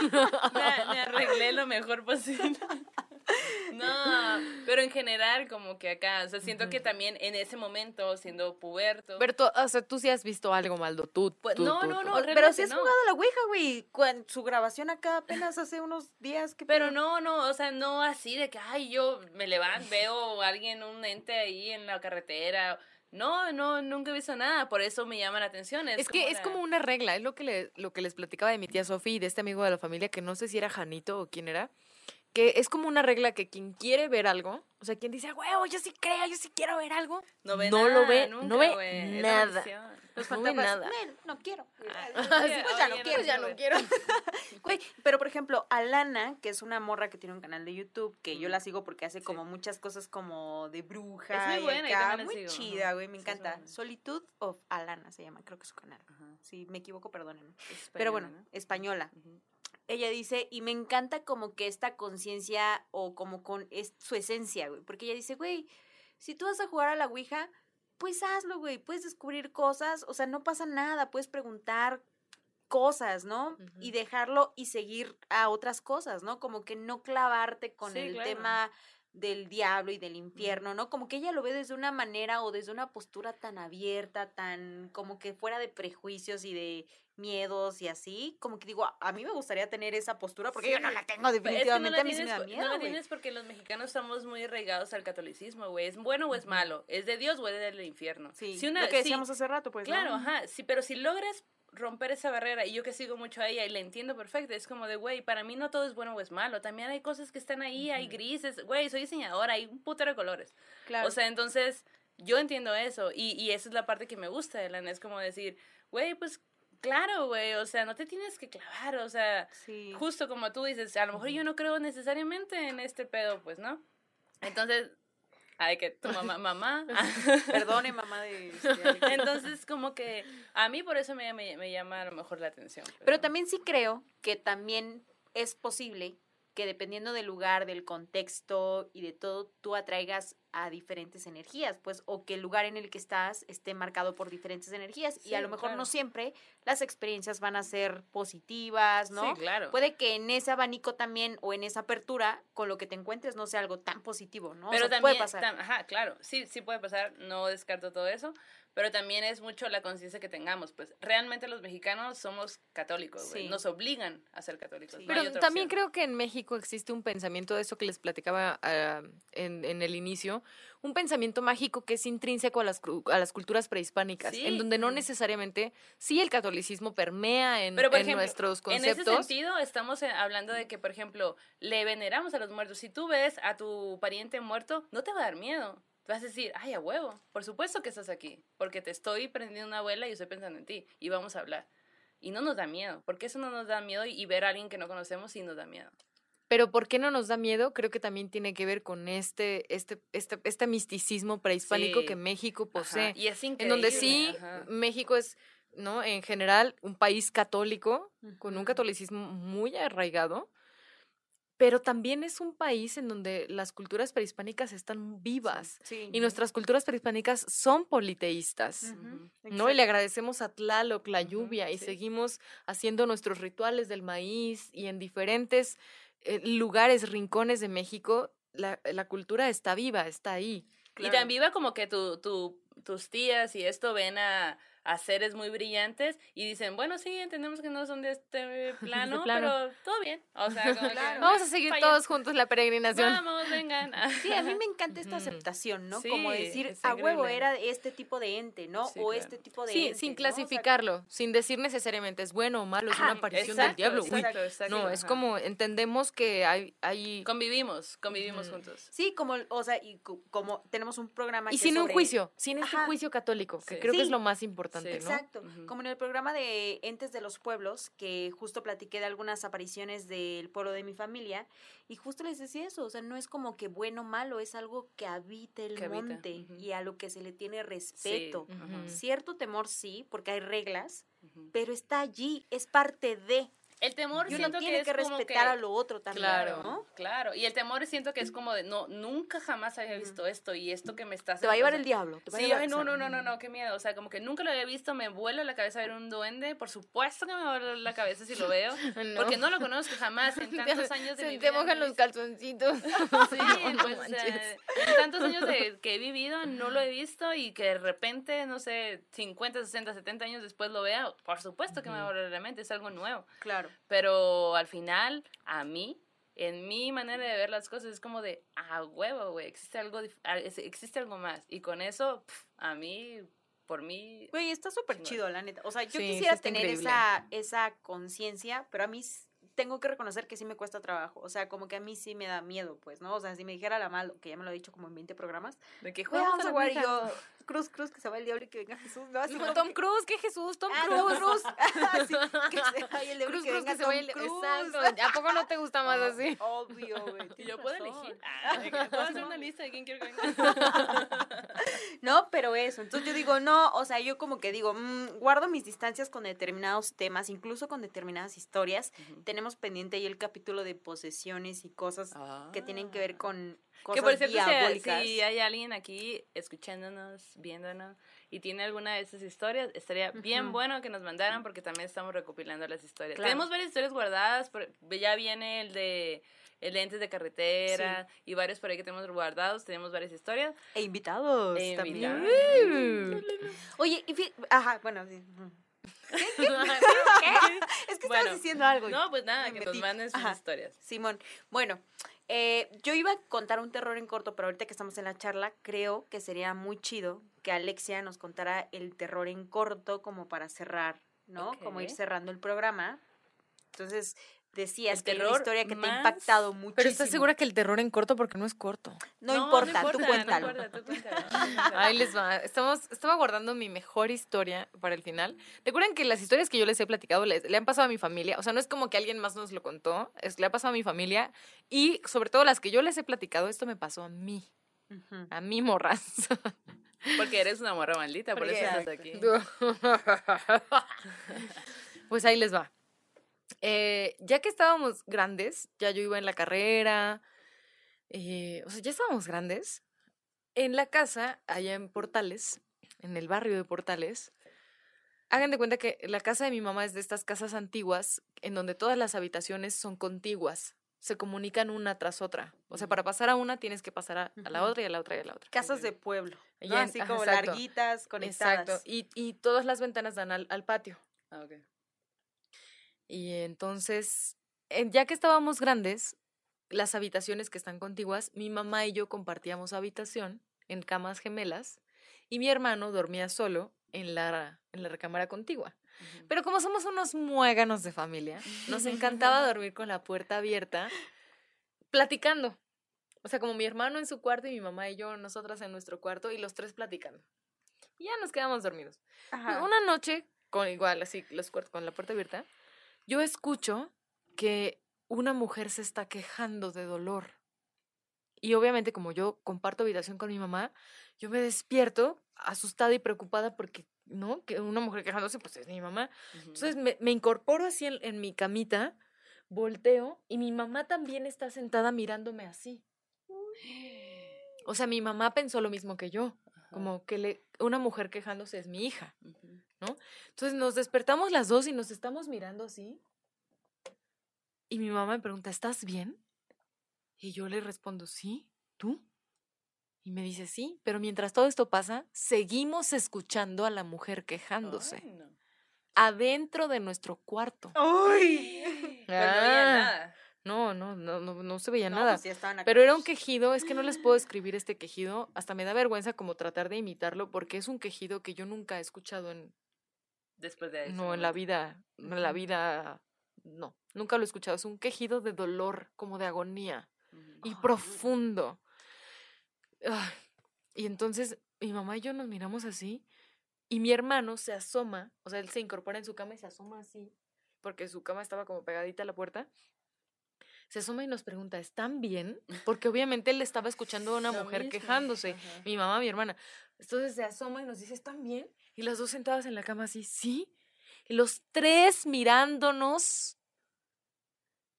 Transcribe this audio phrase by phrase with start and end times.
[0.54, 2.56] me, me arreglé lo mejor posible.
[3.72, 8.16] No, pero en general como que acá, o sea, siento que también en ese momento,
[8.16, 11.06] siendo puberto, Pero tú, o sea, tú sí has visto algo, Maldo.
[11.06, 12.06] Tú, Pues, tú, no, tú, no, tú.
[12.08, 12.76] no, Pero si has no.
[12.76, 13.86] jugado a la Ouija, güey.
[14.26, 16.54] Su grabación acá apenas hace unos días.
[16.54, 20.42] ¿qué Pero no, no, o sea, no así de que, ay, yo me levanto, veo
[20.42, 22.78] a alguien, un ente ahí en la carretera.
[23.10, 25.86] No, no, nunca he visto nada, por eso me llama la atención.
[25.88, 28.14] Es, Es que es la- como una regla, es lo que, le, lo que les
[28.14, 30.48] platicaba de mi tía Sofía y de este amigo de la familia, que no sé
[30.48, 31.70] si era Janito o quién era,
[32.32, 35.66] que es como una regla que quien quiere ver algo, o sea, quien dice, huevo,
[35.66, 38.46] yo sí creo, yo sí quiero ver algo, no, ve no nada, lo ve, nunca,
[38.46, 39.64] no ve la nada.
[40.14, 40.64] Los no ve fantasmas.
[40.80, 40.90] nada.
[40.90, 41.64] "Men, no quiero.
[41.78, 43.76] Sí, pues ya no quiero, ya no quiero.
[44.62, 48.16] Güey, pero por ejemplo, Alana, que es una morra que tiene un canal de YouTube,
[48.22, 49.24] que yo la sigo porque hace Sí.
[49.24, 51.34] como muchas cosas como de bruja.
[51.34, 53.52] Es muy y buena, yo acá, muy sigo, chida, güey, me Sí, encanta.
[53.52, 53.66] buena.
[53.66, 56.00] Solitude of Alana se llama, creo que es su canal.
[56.08, 57.54] Ajá, Si me equivoco, perdónenme.
[57.94, 59.10] Pero bueno, española.
[59.88, 64.68] Ella dice, y me encanta como que esta conciencia o como con es, su esencia,
[64.68, 64.80] güey.
[64.82, 65.68] Porque ella dice, güey,
[66.18, 67.50] si tú vas a jugar a la Ouija,
[67.98, 68.78] pues hazlo, güey.
[68.78, 71.10] Puedes descubrir cosas, o sea, no pasa nada.
[71.10, 72.02] Puedes preguntar
[72.68, 73.58] cosas, ¿no?
[73.80, 76.40] Y dejarlo y seguir a otras cosas, ¿no?
[76.40, 78.30] Como que no clavarte con Sí, el claro.
[78.30, 78.70] tema
[79.12, 80.88] del diablo y del infierno, ¿no?
[80.88, 84.88] Como que ella lo ve desde una manera o desde una postura tan abierta, tan
[84.92, 86.86] como que fuera de prejuicios y de
[87.16, 90.80] miedos y así, como que digo, a, mí me gustaría tener esa postura porque yo
[90.80, 92.72] no la tengo Es que no definitivamente, la a mí sí me da miedo, no
[92.72, 95.86] la tienes porque los mexicanos estamos muy arraigados al catolicismo, güey.
[95.86, 96.84] ¿Es bueno o es malo?
[96.88, 98.30] ¿Es de Dios o es del infierno?
[98.32, 99.94] Sí, Si una- lo que decíamos hace rato, pues, ¿no?
[99.94, 103.48] Claro, ajá, sí, pero si logras romper esa barrera, y yo que sigo mucho a
[103.48, 106.14] ella y la entiendo perfecto, es como de, güey, para mí no todo es bueno
[106.14, 109.66] o es malo, también hay cosas que están ahí, hay grises, güey, soy diseñadora, hay
[109.66, 110.54] un putero de colores.
[110.86, 111.08] Claro.
[111.08, 111.84] O sea, entonces,
[112.18, 115.00] yo entiendo eso, y, y esa es la parte que me gusta de Lana, es
[115.00, 115.56] como decir,
[115.90, 116.40] güey, pues,
[116.80, 119.94] claro, güey, o sea, no te tienes que clavar, o sea, sí.
[119.98, 123.58] justo como tú dices, a lo mejor yo no creo necesariamente en este pedo, pues,
[123.58, 123.82] ¿no?
[124.42, 124.90] Entonces,
[125.64, 126.86] ay, que tu mamá, mamá,
[127.46, 128.48] Perdone, mamá de...
[128.48, 132.40] este, entonces, como que a mí por eso me, me, me llama a lo mejor
[132.40, 132.86] la atención.
[133.04, 136.18] Pero también sí creo que también es posible
[136.54, 142.02] que dependiendo del lugar, del contexto y de todo, tú atraigas a diferentes energías, pues,
[142.06, 145.16] o que el lugar en el que estás esté marcado por diferentes energías.
[145.26, 145.76] y a Sí, lo mejor claro.
[145.76, 146.34] no siempre
[146.64, 149.34] las experiencias van a ser positivas, ¿no?
[149.34, 149.70] Sí, claro.
[149.70, 153.36] Puede que en ese abanico también o en esa apertura con lo que te encuentres
[153.36, 154.68] no sea algo tan positivo, ¿no?
[154.68, 155.42] O Pero sea, también, puede pasar.
[155.42, 158.34] tam- ajá, claro, sí, sí puede pasar, no descarto todo eso,
[158.74, 163.48] pero también es mucho la conciencia que tengamos, pues realmente los mexicanos somos católicos, Sí.
[163.48, 164.96] nos obligan a ser católicos.
[164.98, 165.04] Sí.
[165.06, 165.68] no Pero también opción.
[165.68, 169.02] creo que en México existe un pensamiento de eso que les platicaba ah,
[169.32, 170.41] en, en el inicio,
[170.82, 174.90] un pensamiento mágico que es intrínseco a las, a las culturas prehispánicas, en donde no
[174.90, 179.26] necesariamente, sí el catolicismo permea en, Pero, por en ejemplo, nuestros En ese conceptos.
[179.26, 182.78] sentido, estamos eh, hablando de que, por ejemplo, le veneramos a los muertos.
[182.78, 185.82] Si tú ves a tu pariente muerto, no te va a dar miedo.
[186.04, 189.28] Te vas a decir, ay, a huevo, por supuesto que estás aquí, porque te estoy
[189.28, 191.68] prendiendo una abuela y estoy pensando en ti, y vamos a hablar.
[192.20, 194.48] Y no nos da miedo, porque eso no nos da miedo y, y ver a
[194.48, 195.90] alguien que no conocemos sí nos da miedo.
[196.52, 197.72] Pero ¿por qué no nos da miedo?
[197.72, 202.06] Creo que también tiene que ver con este, este, este, este misticismo prehispánico Sí.
[202.06, 203.12] que México Ajá, posee.
[203.16, 204.66] Y es En donde sí, ajá.
[204.68, 205.38] México es,
[205.74, 206.04] ¿no?
[206.04, 210.50] En general, un país católico, con un catolicismo muy arraigado,
[211.56, 215.78] pero también es un país en donde las culturas prehispánicas están vivas.
[215.84, 216.10] Sí.
[216.12, 218.94] Y nuestras culturas prehispánicas son politeístas.
[219.44, 219.70] ¿no?
[219.70, 221.86] Y le agradecemos a Tlaloc la lluvia y sí.
[221.86, 225.78] seguimos haciendo nuestros rituales del maíz y en diferentes
[226.44, 230.66] lugares, rincones de México, la, la cultura está viva, está ahí.
[230.98, 235.34] Y tan viva como que tu, tu, tus tías y esto ven a, a seres
[235.34, 239.48] muy brillantes y dicen, bueno, sí, entendemos que no son de este plano, plano.
[239.48, 240.22] pero todo bien.
[240.34, 241.20] O sea, como que, Claro.
[241.20, 243.12] Vamos a seguir todos juntos la peregrinación.
[243.12, 243.92] Vamos, vengan.
[244.22, 246.00] Sí, a mí me encanta esta aceptación, ¿no?
[246.00, 248.86] Sí, Como decir, es a huevo era este tipo de ente, ¿no?
[248.86, 249.12] Sí, o claro.
[249.22, 250.14] este tipo de Sí, ente, sin ¿no?
[250.14, 253.68] O sea, clasificarlo, sin decir necesariamente es bueno o malo, es una Ajá, aparición Exacto,
[253.68, 254.02] del diablo.
[254.02, 255.08] Uy, exacto, exacto, no, es ajá.
[255.08, 256.74] como entendemos que hay...
[256.82, 258.56] hay Convivimos, convivimos Ujú.
[258.56, 258.88] juntos.
[258.90, 261.94] Sí, como, o sea, y co- como tenemos un programa y que sin un sobre-
[261.94, 263.80] juicio, sin este juicio católico, que Sí.
[263.80, 264.10] creo que es Sí.
[264.12, 264.88] lo más importante, Sí.
[264.88, 264.94] ¿no?
[264.94, 269.44] Exacto, como en el programa de Entes de los Pueblos, que justo platiqué de algunas
[269.44, 271.46] apariciones del pueblo de mi familia,
[271.88, 274.54] y justo les decía eso, o sea, no es como que bueno o malo, es
[274.54, 278.46] algo que habita el Que habita, monte y a lo que se le tiene respeto.
[278.48, 278.90] Sí.
[278.90, 281.04] Cierto temor sí, porque hay reglas,
[281.52, 283.50] pero está allí, es parte de.
[283.82, 286.00] El temor Y uno siento tiene que, que, es como respetar que- a lo otro
[286.00, 286.86] también, Claro, ¿no?
[286.94, 287.34] claro.
[287.34, 290.70] Y el temor siento que es como de, no, nunca jamás había visto esto y
[290.70, 291.40] esto que me estás...
[291.40, 292.20] Te va a llevar el diablo.
[292.24, 293.74] Te va a Sí, llevar- ay, no, no, no, no, no, qué miedo.
[293.74, 296.54] O sea, como que nunca lo había visto, me vuela la cabeza ver un duende.
[296.54, 298.72] Por supuesto que me va a volar la cabeza si lo veo.
[299.16, 302.78] Porque no lo conozco jamás en tantos años de Se mi te mojan los calzoncitos.
[303.30, 307.50] Sí, No, pues, en tantos años de, que he vivido, no lo he visto y
[307.52, 311.90] que de repente, no sé, 50, 60, 70 años después lo vea, por supuesto que
[311.90, 313.24] me va a volar la mente, es algo nuevo.
[313.40, 313.68] Claro.
[313.86, 316.00] Pero al final, a mí,
[316.34, 320.00] en mi manera de ver las cosas, es como de, a huevo, güey, existe algo,
[320.24, 321.44] ah, existe algo más.
[321.48, 322.24] Y con eso,
[322.56, 323.20] a mí,
[323.66, 325.62] por mí, Güey, está súper chido, la neta.
[325.64, 326.84] O sea, yo Sí, quisiera tener increíble.
[326.88, 329.02] esa, esa conciencia, pero a mí
[329.54, 331.20] tengo que reconocer que sí me cuesta trabajo.
[331.20, 333.14] O sea, como que a mí sí me da miedo, pues, ¿no?
[333.14, 334.94] O sea, si me dijera la mal, que ya me lo he dicho como en
[334.94, 337.10] 20 programas, de que jugamos vamos a jugar y yo,
[337.44, 339.02] cruz, cruz, que se va el diablo y que venga Jesús.
[339.10, 340.58] No, así Tom que- Cruise, ¿qué Jesús?
[340.58, 340.86] Tom Ah.
[340.88, 341.42] Tom Cruise.
[341.92, 342.14] Así,
[342.50, 344.10] que se vaya el diablo Cruz, y que Cruz, venga que se vaya el...
[344.10, 345.02] Exacto.
[345.02, 346.36] ¿A poco no te gusta más así?
[346.40, 347.28] Obvio, güey.
[347.38, 348.18] Y yo puedo elegir.
[348.44, 351.08] Ah, que puedo hacer una lista de quién quiero que venga.
[352.00, 352.82] No, pero eso.
[352.82, 356.24] Entonces yo digo, no, o sea, yo como que digo, mm, guardo mis distancias con
[356.24, 358.92] determinados temas, incluso con determinadas historias.
[359.24, 362.14] Tenemos pendiente ahí el capítulo de posesiones y cosas
[362.52, 365.02] que tienen que ver con cosas Que por cierto, diabólicas.
[365.02, 367.96] si hay alguien aquí escuchándonos, viéndonos
[368.30, 370.52] y tiene alguna de esas historias, estaría bien Ujú.
[370.52, 373.16] bueno que nos mandaran porque también estamos recopilando las historias.
[373.16, 373.28] Claro.
[373.30, 376.22] Tenemos varias historias guardadas, por- ya viene el de
[376.60, 380.54] el de entes de carretera y varios por ahí que tenemos guardados, tenemos varias historias.
[380.76, 382.24] E invitados E también.
[382.24, 383.54] invitados.
[383.78, 384.14] Oye, y
[384.48, 385.24] ajá, bueno, sí.
[386.12, 386.42] Ujú.
[387.88, 388.88] Es que Bueno, estabas diciendo algo.
[388.88, 389.80] No, pues nada, Me que nos metí.
[389.80, 390.32] manden sus Ajá.
[390.32, 390.74] historias.
[390.80, 391.18] Simón,
[391.50, 391.78] bueno,
[392.28, 395.14] eh, yo iba a contar un terror en corto, pero ahorita que estamos en la
[395.16, 400.28] charla, creo que sería muy chido que Alexia nos contara el terror en corto como
[400.28, 401.52] para cerrar, ¿no?
[401.62, 402.98] Como ir cerrando el programa.
[403.72, 404.16] Entonces,
[404.54, 406.74] decías El que una terror historia que te ha impactado muchísimo.
[406.76, 408.96] Pero estás segura que el terror en corto porque no es corto.
[409.20, 410.50] No, importa, tú no cuéntalo.
[410.50, 411.16] importa, tú cuéntalo.
[411.78, 412.36] Ahí les va.
[412.36, 415.36] Estamos, estaba guardando mi mejor historia para el final.
[415.64, 417.98] Recuerden que las historias que yo les he platicado les- le han pasado a mi
[417.98, 418.36] familia.
[418.38, 420.12] O sea, no es como que alguien más nos lo contó.
[420.20, 421.32] Es, le ha pasado a mi familia.
[421.70, 424.50] Y sobre todo las que yo les he platicado, esto me pasó a mí.
[425.30, 426.28] A mí, morras.
[427.16, 429.12] Porque eres una morra maldita, por eso estás aquí.
[432.08, 432.70] pues ahí les va.
[433.60, 437.22] Eh, ya que estábamos grandes, ya yo iba en la carrera,
[438.10, 439.82] eh, o sea, ya estábamos grandes.
[440.54, 442.60] En la casa, allá en Portales,
[443.00, 444.32] en el barrio de Portales,
[445.30, 448.54] hagan de cuenta que la casa de mi mamá es de estas casas antiguas en
[448.54, 452.54] donde todas las habitaciones son contiguas, se comunican una tras otra.
[452.68, 454.90] O sea, para pasar a una tienes que pasar a, a la otra y a
[454.90, 455.50] la otra y a la otra.
[455.50, 456.36] Casas de pueblo.
[456.60, 456.76] ¿no?
[456.76, 457.46] Así como exacto.
[457.46, 458.60] larguitas, conectadas.
[458.60, 458.82] Exacto.
[458.84, 460.98] Y, y todas las ventanas dan al, al patio.
[461.30, 461.54] Ah, ok.
[463.12, 464.38] Y entonces,
[464.86, 466.16] ya que estábamos grandes,
[466.70, 471.78] las habitaciones que están contiguas, mi mamá y yo compartíamos habitación en camas gemelas
[472.30, 475.76] y mi hermano dormía solo en la, en la recámara contigua.
[476.26, 480.88] Pero como somos unos muéganos de familia, nos encantaba dormir con la puerta abierta,
[481.90, 482.56] platicando.
[483.20, 485.70] O sea, como mi hermano en su cuarto y mi mamá y yo, nosotras en
[485.70, 487.22] nuestro cuarto y los tres platicando.
[487.98, 488.98] Y ya nos quedamos dormidos.
[489.32, 489.62] Ajá.
[489.62, 492.46] Una noche, con igual, así, los cuartos con la puerta abierta,
[493.06, 493.92] yo escucho
[494.36, 497.38] que una mujer se está quejando de dolor.
[498.40, 500.72] Y obviamente, como yo comparto habitación con mi mamá,
[501.18, 504.44] yo me despierto asustada y preocupada porque, ¿no?
[504.44, 506.10] Que una mujer quejándose, pues es mi mamá.
[506.34, 508.96] Entonces me, me incorporo así en, en mi camita,
[509.48, 512.82] volteo y mi mamá también está sentada mirándome así.
[514.66, 516.36] O sea, mi mamá pensó lo mismo que yo.
[516.72, 519.14] Como que le, una mujer quejándose es mi hija.
[519.24, 519.62] Ujú.
[520.30, 523.00] Entonces nos despertamos las dos y nos estamos mirando así.
[524.68, 526.16] Y mi mamá me pregunta, ¿estás bien?
[527.18, 529.00] Y yo le respondo, sí, ¿tú?
[530.04, 534.96] Y me dice, sí, pero mientras todo esto pasa, seguimos escuchando a la mujer quejándose
[535.02, 535.26] Ay, no.
[535.94, 537.72] adentro de nuestro cuarto.
[539.08, 540.14] No había Ah, nada.
[540.44, 542.14] No, no, no, no, no se veía No, nada.
[542.14, 545.54] pues estaban Pero era un quejido, es que no les puedo escribir este quejido, hasta
[545.54, 548.80] me da vergüenza como tratar de imitarlo porque es un quejido que yo nunca he
[548.80, 549.52] escuchado en,
[550.36, 550.92] Después de eso.
[550.94, 553.00] no, en la vida, en la vida,
[553.44, 556.88] no, nunca lo he escuchado, es un quejido de dolor, como de agonía
[557.44, 558.58] y profundo.
[559.84, 560.10] Ay,
[560.74, 563.04] Y entonces mi mamá y yo nos miramos así
[563.68, 566.46] y mi hermano se asoma, o sea, él se incorpora en su cama y se
[566.46, 567.12] asoma así,
[567.60, 569.46] porque su cama estaba como pegadita a la puerta.
[570.72, 572.40] Se asoma y nos pregunta, ¿están bien?
[572.64, 574.70] Porque obviamente él estaba escuchando a una Lo mujer mismo.
[574.70, 575.62] quejándose, Ajá.
[575.66, 576.34] mi mamá, mi hermana.
[576.78, 578.48] Entonces se asoma y nos dice, ¿están bien?
[578.74, 580.48] Y las dos sentadas en la cama así, sí.
[581.06, 583.36] Y los tres mirándonos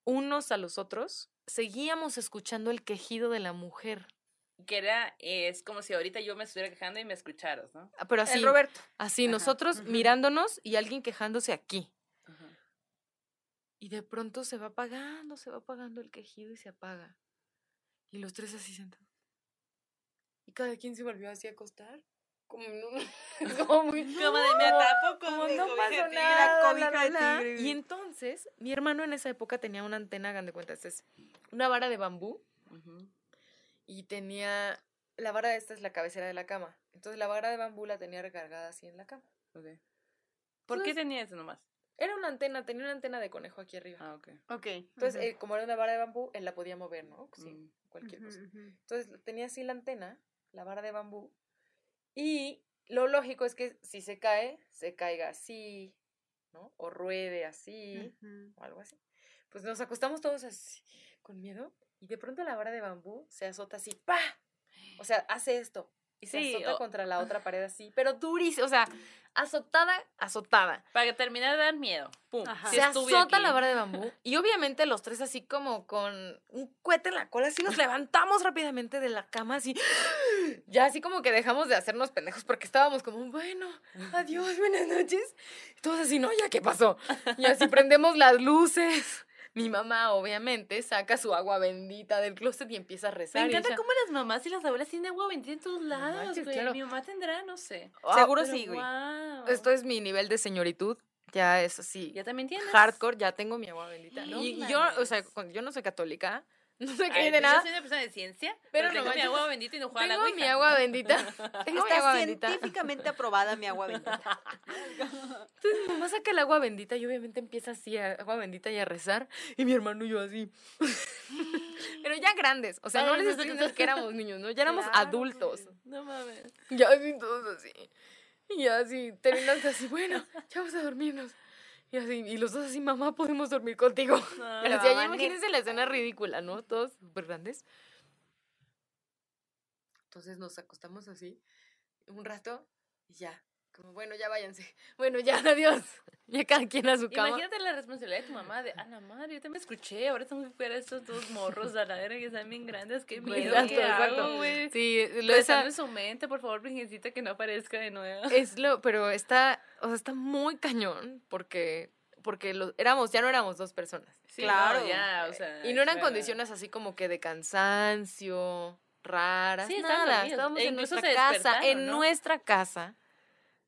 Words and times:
unos 0.03 0.52
a 0.52 0.57
los 0.57 0.80
otros, 0.80 1.30
seguíamos 1.45 2.18
escuchando 2.18 2.72
el 2.72 2.84
quejido 2.84 3.30
de 3.30 3.40
la 3.40 3.53
mujer. 3.53 4.07
Que 4.65 4.80
era, 4.80 5.15
es 5.20 5.61
como 5.61 5.84
si 5.84 5.94
ahorita 5.94 6.22
yo 6.22 6.36
me 6.36 6.45
estuviera 6.45 6.72
quejando 6.72 6.99
y 7.02 7.06
me 7.06 7.14
escucharas, 7.14 7.72
¿no? 7.76 7.91
Ah, 7.99 8.07
Pero 8.07 8.24
así, 8.24 8.40
El 8.40 8.45
Roberto. 8.45 8.80
así, 8.98 9.26
Ajá, 9.26 9.32
nosotros 9.34 9.84
mirándonos 9.84 10.60
y 10.64 10.76
alguien 10.76 11.03
quejándose 11.03 11.53
aquí. 11.53 11.88
Y 13.79 13.89
de 13.89 14.01
pronto 14.03 14.43
se 14.45 14.57
va 14.57 14.67
apagando, 14.67 15.35
se 15.37 15.49
va 15.49 15.57
apagando 15.57 15.99
el 16.01 16.09
quejido 16.09 16.51
y 16.51 16.57
se 16.57 16.69
apaga. 16.69 17.17
Y 18.11 18.19
los 18.19 18.33
tres 18.33 18.53
así 18.53 18.73
sentados. 18.73 19.07
Y 20.45 20.51
cada 20.51 20.75
quien 20.77 20.95
se 20.95 21.03
volvió 21.03 21.29
así 21.29 21.47
a 21.47 21.51
acostar. 21.51 22.01
Como, 22.47 22.63
en 22.65 22.83
un- 22.83 23.07
como 23.67 23.83
muy... 23.85 24.03
Como 24.15 24.37
de 24.37 24.55
me 24.57 24.71
como 25.19 25.47
no 25.47 25.75
pasó 25.75 25.89
tigre. 25.89 26.15
nada, 26.15 26.73
La 26.73 26.91
de 26.91 27.39
tigre. 27.41 27.61
Y 27.61 27.71
entonces, 27.71 28.49
mi 28.59 28.71
hermano 28.71 29.03
en 29.03 29.13
esa 29.13 29.29
época 29.29 29.57
tenía 29.57 29.83
una 29.83 29.97
antena, 29.97 30.29
hagan 30.29 30.45
de 30.45 30.53
cuenta, 30.53 30.73
esta 30.73 30.87
es 30.87 31.03
una 31.51 31.67
vara 31.67 31.89
de 31.89 31.97
bambú 31.97 32.41
y 33.85 34.03
tenía, 34.03 34.81
la 35.17 35.31
vara 35.31 35.49
de 35.49 35.57
esta 35.57 35.73
es 35.73 35.81
la 35.81 35.91
cabecera 35.91 36.27
de 36.27 36.33
la 36.33 36.45
cama. 36.45 36.77
Entonces 36.93 37.17
la 37.17 37.27
vara 37.27 37.49
de 37.49 37.57
bambú 37.57 37.85
la 37.85 37.97
tenía 37.97 38.21
recargada 38.21 38.69
así 38.69 38.87
en 38.87 38.97
la 38.97 39.05
cama. 39.05 39.23
Ok. 39.55 39.65
¿Por 40.65 40.83
qué 40.83 40.93
tenía 40.93 41.21
eso 41.21 41.35
nomás? 41.35 41.59
Era 41.98 42.15
una 42.15 42.28
antena, 42.28 42.65
tenía 42.65 42.84
una 42.84 42.91
antena 42.94 43.20
de 43.20 43.30
conejo 43.30 43.61
aquí 43.61 43.78
arriba. 43.78 43.99
Ah, 44.02 44.15
ok. 44.15 44.30
Ok. 44.49 44.65
Entonces, 44.68 45.22
eh, 45.22 45.38
como 45.38 45.56
era 45.56 45.64
una 45.65 45.76
vara 45.76 45.91
de 45.94 45.98
bambú, 45.99 46.32
él 46.34 46.44
la 46.45 46.53
podía 46.56 46.76
mover, 46.76 47.06
¿no? 47.06 47.30
Sin 47.36 47.65
Mm. 47.65 47.72
cualquier 47.90 48.22
Ujú, 48.22 48.30
cosa. 48.30 48.41
ujú. 48.41 48.57
Entonces 48.82 49.24
tenía 49.24 49.45
así 49.45 49.64
la 49.64 49.74
antena, 49.74 50.20
la 50.52 50.64
vara 50.64 50.82
de 50.82 50.91
bambú. 50.91 51.32
Y 52.15 52.64
lo 52.88 53.07
lógico 53.07 53.45
es 53.45 53.56
que 53.56 53.78
si 53.82 54.02
se 54.02 54.20
cae, 54.20 54.60
se 54.72 54.95
caiga 54.95 55.30
así, 55.30 55.95
¿no? 56.52 56.74
O 56.78 56.90
ruede 56.90 57.45
así, 57.45 58.15
o 58.56 58.64
algo 58.64 58.82
así. 58.82 58.99
Pues 59.49 59.64
nos 59.64 59.80
acostamos 59.82 60.22
todos 60.22 60.44
así, 60.44 60.82
con 61.22 61.40
miedo. 61.40 61.74
Y 61.99 62.07
de 62.07 62.18
pronto 62.18 62.44
la 62.44 62.56
vara 62.56 62.72
de 62.72 62.82
bambú 62.82 63.26
se 63.30 63.45
azota 63.45 63.78
así, 63.78 63.91
¡pa! 64.06 64.20
O 64.98 65.03
sea, 65.06 65.20
hace 65.30 65.57
esto. 65.57 65.91
Y 66.20 66.28
se 66.28 66.40
Sí, 66.40 66.56
azota 66.56 66.74
o- 66.76 66.78
contra 66.78 67.06
la 67.06 67.20
otra 67.20 67.44
pared 67.44 67.61
así, 67.64 67.91
pero 67.95 68.14
durísimo. 68.20 68.65
O 68.65 68.70
sea, 68.70 68.88
azotada, 69.35 69.93
azotada. 70.18 70.84
Para 70.93 71.05
que 71.05 71.14
termine 71.14 71.49
de 71.49 71.57
dar 71.57 71.76
miedo. 71.76 72.10
Pum. 72.30 72.43
Se 72.69 72.81
azota 72.81 73.38
aquí. 73.38 73.43
la 73.43 73.51
vara 73.51 73.68
de 73.68 73.76
bambú. 73.76 74.11
Y 74.23 74.35
obviamente 74.38 74.85
los 74.85 75.01
tres 75.01 75.22
así 75.22 75.41
como 75.41 75.85
con 75.85 76.14
un 76.49 76.73
cohete 76.81 77.10
en 77.10 77.15
la 77.15 77.30
cola, 77.30 77.47
así 77.47 77.64
nos 77.64 77.77
levantamos 77.77 78.43
rápidamente 78.43 78.99
de 78.99 79.10
la 79.10 79.27
cama, 79.27 79.55
así. 79.55 79.76
Ya 80.68 80.85
así 80.85 81.01
como 81.01 81.22
que 81.22 81.31
dejamos 81.31 81.68
de 81.68 81.76
hacernos 81.76 82.11
pendejos 82.11 82.43
porque 82.43 82.65
estábamos 82.65 83.03
como, 83.03 83.23
bueno, 83.31 83.68
adiós, 84.14 84.57
buenas 84.57 84.88
noches. 84.88 85.35
Y 85.77 85.81
todos 85.81 85.99
así, 85.99 86.19
no, 86.19 86.30
ya 86.31 86.49
qué 86.49 86.61
pasó. 86.61 86.97
Y 87.38 87.45
así 87.45 87.68
prendemos 87.68 88.18
las 88.18 88.41
luces. 88.41 89.26
Mi 89.55 89.69
mamá, 89.69 90.13
obviamente, 90.13 90.81
saca 90.81 91.15
su 91.17 91.34
agua 91.35 91.59
bendita 91.59 92.19
del 92.21 92.34
closet 92.34 92.69
y 92.71 92.75
empieza 92.75 93.09
a 93.09 93.11
rezar. 93.11 93.43
Me 93.43 93.49
encanta 93.49 93.69
ella, 93.69 93.77
cómo 93.77 93.89
las 94.03 94.11
mamás 94.11 94.45
y 94.45 94.49
las 94.49 94.65
abuelas 94.65 94.88
tienen 94.88 95.11
agua 95.11 95.27
bendita 95.27 95.53
en 95.53 95.59
todos 95.59 95.81
lados, 95.84 96.25
manches, 96.25 96.43
güey. 96.43 96.55
claro. 96.55 96.71
Mi 96.73 96.81
mamá 96.81 97.01
tendrá, 97.03 97.43
no 97.43 97.55
sé. 97.57 97.91
"Ah, 98.03 98.15
Seguro 98.15 98.45
sí, 98.45 98.65
güey. 98.65 98.80
guau. 98.80 99.47
Esto 99.47 99.69
es 99.69 99.84
mi 99.84 100.01
nivel 100.01 100.27
de 100.27 100.38
señoritud. 100.39 100.97
Ya 101.34 101.61
es 101.63 101.80
así. 101.80 102.11
¿Ya 102.13 102.23
también 102.23 102.47
tienes? 102.47 102.67
hardcore, 102.69 103.17
ya 103.17 103.31
tengo 103.31 103.57
mi 103.57 103.67
agua 103.69 103.88
bendita. 103.88 104.25
No 104.25 104.41
y 104.41 104.59
yo, 104.67 104.81
o 104.99 105.05
sea, 105.05 105.23
yo 105.51 105.61
no 105.61 105.71
soy 105.71 105.81
católica, 105.84 106.43
no 106.79 106.95
sé 106.95 107.03
Ay, 107.05 107.11
qué 107.11 107.23
de 107.25 107.29
pues 107.31 107.41
nada. 107.41 107.55
Yo 107.55 107.61
soy 107.61 107.69
una 107.71 107.79
persona 107.81 108.01
de 108.01 108.09
ciencia, 108.09 108.57
Pero 108.71 108.89
pero, 108.89 109.03
no 109.03 109.11
tengo 109.11 109.15
mi 109.15 109.21
agua 109.21 109.47
bendita 109.47 109.75
y 109.75 109.79
no 109.79 109.89
juego 109.89 109.99
a 109.99 110.07
la 110.07 110.13
Tengo 110.15 110.23
ouija. 110.25 110.35
mi 110.35 110.43
agua 110.43 110.77
bendita. 110.77 111.17
Tengo 111.65 111.85
mi 111.85 111.91
agua 111.91 111.95
Está 111.97 112.13
bendita. 112.13 112.47
científicamente 112.47 113.09
aprobada 113.09 113.55
mi 113.55 113.65
agua 113.67 113.87
bendita. 113.87 114.21
Entonces 114.67 115.81
mi 115.81 115.93
mamá 115.93 116.09
saca 116.09 116.31
el 116.31 116.39
agua 116.39 116.59
bendita 116.59 116.95
y 116.97 117.05
obviamente 117.05 117.39
empieza 117.39 117.71
así 117.71 117.97
a 117.97 118.13
agua 118.13 118.35
bendita 118.35 118.69
y 118.71 118.77
a 118.79 118.85
rezar. 118.85 119.27
Y 119.55 119.65
mi 119.65 119.73
hermano 119.73 120.03
y 120.05 120.09
yo 120.09 120.19
así. 120.19 120.49
Pero 122.01 122.15
ya 122.15 122.33
grandes. 122.33 122.79
O 122.83 122.89
sea, 122.89 123.03
no 123.05 123.15
les 123.15 123.27
estoy 123.27 123.49
diciendo 123.49 123.73
que 123.73 123.83
éramos 123.83 124.13
niños, 124.13 124.39
¿no? 124.39 124.51
Ya 124.51 124.63
éramos 124.63 124.85
Claro, 124.85 124.99
adultos. 125.07 125.61
No 125.85 126.03
mames. 126.03 126.53
Ya 126.69 126.89
así 126.89 127.17
todos 127.19 127.57
así. 127.57 127.71
Y 128.49 128.63
ya 128.63 128.79
así, 128.79 129.13
terminando 129.21 129.69
así, 129.69 129.87
bueno, 129.87 130.23
ya 130.49 130.59
vamos 130.61 130.73
a 130.75 130.83
dormirnos. 130.83 131.31
Y 131.94 131.98
así, 131.98 132.14
y 132.26 132.38
los 132.38 132.53
dos 132.53 132.65
así, 132.65 132.82
mamá, 132.82 133.14
podemos 133.15 133.52
dormir 133.52 133.78
contigo. 133.78 134.18
No. 134.40 134.60
Pero 134.64 134.70
la 134.76 134.82
así, 134.82 134.88
mamá 134.90 135.06
imagínense 135.06 135.48
la 135.49 135.60
escena 135.60 135.86
ridícula, 135.86 136.41
¿no? 136.41 136.64
Todos 136.64 136.94
súper 136.94 137.28
grandes. 137.28 137.64
Entonces 140.06 140.40
nos 140.40 140.57
acostamos 140.57 141.07
así 141.07 141.40
un 142.07 142.26
rato 142.26 142.65
y 143.07 143.14
ya. 143.14 143.44
Como, 143.76 143.94
bueno, 143.94 144.15
ya 144.15 144.28
váyanse. 144.28 144.64
Bueno, 144.98 145.20
ya, 145.20 145.36
adiós. 145.45 145.84
Ya 146.26 146.45
cada 146.45 146.65
quien 146.68 146.88
a 146.90 146.98
su 146.98 147.10
cama. 147.11 147.30
Imagínate 147.30 147.60
la 147.60 147.74
responsabilidad 147.74 148.22
de 148.22 148.28
tu 148.28 148.34
mamá 148.34 148.64
de, 148.64 148.72
a 148.72 148.86
la 148.86 148.99
madre, 149.02 149.34
yo 149.36 149.41
también 149.41 149.60
escuché, 149.61 150.07
ahora 150.07 150.26
tengo 150.26 150.41
que 150.44 150.49
cuidar 150.52 150.72
a 150.72 150.78
estos 150.78 151.06
dos 151.06 151.30
morros 151.32 151.76
a 151.76 151.86
la 151.86 151.95
verga 151.95 152.18
que 152.18 152.26
están 152.28 152.49
bien 152.49 152.65
grandes, 152.65 153.03
qué 153.06 153.20
miedo, 153.20 153.49
exacto, 153.49 153.68
¿qué 153.70 153.82
exacto. 153.82 154.24
hago? 154.24 154.44
Sí, 154.72 155.06
lo 155.22 155.36
esa- 155.36 155.65
en 155.65 155.74
su 155.74 155.86
mente, 155.88 156.28
por 156.30 156.40
favor, 156.40 156.61
virgencita, 156.61 157.11
que 157.11 157.22
no 157.22 157.32
aparezca 157.32 157.78
de 157.78 157.91
nuevo. 157.91 158.24
es 158.32 158.57
lo, 158.57 158.82
pero 158.82 159.11
está, 159.11 159.61
o 159.84 159.88
sea, 159.88 159.95
está 159.95 160.14
muy 160.14 160.57
cañón 160.57 161.22
porque, 161.27 161.91
porque 162.22 162.53
lo, 162.53 162.73
éramos, 162.77 163.11
ya 163.11 163.22
no 163.22 163.27
éramos 163.27 163.57
dos 163.57 163.73
personas. 163.73 164.18
Sí, 164.30 164.43
Claro. 164.43 164.80
no, 164.80 164.88
ya, 164.88 165.27
o 165.30 165.34
sea, 165.34 165.65
Y 165.65 165.73
no 165.73 165.81
eran 165.81 165.95
claro. 165.95 166.07
condiciones 166.07 166.49
así 166.51 166.69
como 166.69 166.95
que 166.95 167.10
de 167.10 167.19
cansancio, 167.19 168.80
raras, 169.03 169.68
Sí, 169.68 169.81
nada. 169.81 170.26
Estábamos 170.26 170.60
E 170.60 170.68
en 170.68 170.76
nuestra 170.76 171.01
casa, 171.01 171.60
en 171.68 171.85
¿no? 171.85 171.97
nuestra 171.97 172.39
casa, 172.39 172.95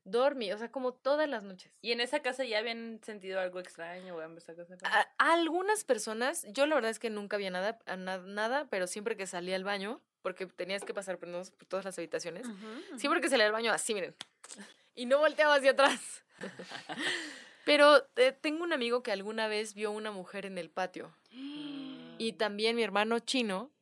dormí, 0.05 0.53
o 0.53 0.57
sea, 0.57 0.71
como 0.71 0.93
todas 0.93 1.27
las 1.27 1.43
noches. 1.43 1.77
Y 1.81 1.91
en 1.91 1.99
esa 1.99 2.21
casa 2.21 2.45
ya 2.45 2.59
habían 2.59 3.01
sentido 3.03 3.41
algo 3.41 3.59
extraño, 3.59 4.21
en 4.23 4.37
esa 4.37 4.55
casa. 4.55 4.77
A, 4.83 5.33
algunas 5.33 5.83
personas, 5.83 6.45
yo 6.49 6.65
la 6.65 6.75
verdad 6.75 6.91
es 6.91 6.99
que 6.99 7.09
nunca 7.09 7.35
había 7.35 7.51
nada, 7.51 7.77
nada, 7.97 8.67
pero 8.69 8.87
siempre 8.87 9.17
que 9.17 9.27
salía 9.27 9.57
al 9.57 9.65
baño, 9.65 9.99
porque 10.21 10.45
tenías 10.45 10.85
que 10.85 10.93
pasar 10.93 11.17
por, 11.17 11.29
todas 11.67 11.83
las 11.83 11.97
habitaciones, 11.97 12.47
siempre 12.95 13.19
que 13.19 13.29
salía 13.29 13.47
al 13.47 13.51
baño 13.51 13.73
así, 13.73 13.93
miren, 13.93 14.15
y 14.95 15.05
no 15.05 15.19
volteaba 15.19 15.55
hacia 15.55 15.71
atrás. 15.71 16.23
pero 17.65 18.07
eh, 18.15 18.31
tengo 18.31 18.63
un 18.63 18.73
amigo 18.73 19.03
que 19.03 19.11
alguna 19.11 19.47
vez 19.47 19.73
vio 19.73 19.91
una 19.91 20.11
mujer 20.11 20.45
en 20.45 20.57
el 20.57 20.69
patio. 20.69 21.15
Y 22.17 22.31
también 22.31 22.77
mi 22.77 22.81
hermano 22.83 23.19
chino, 23.19 23.73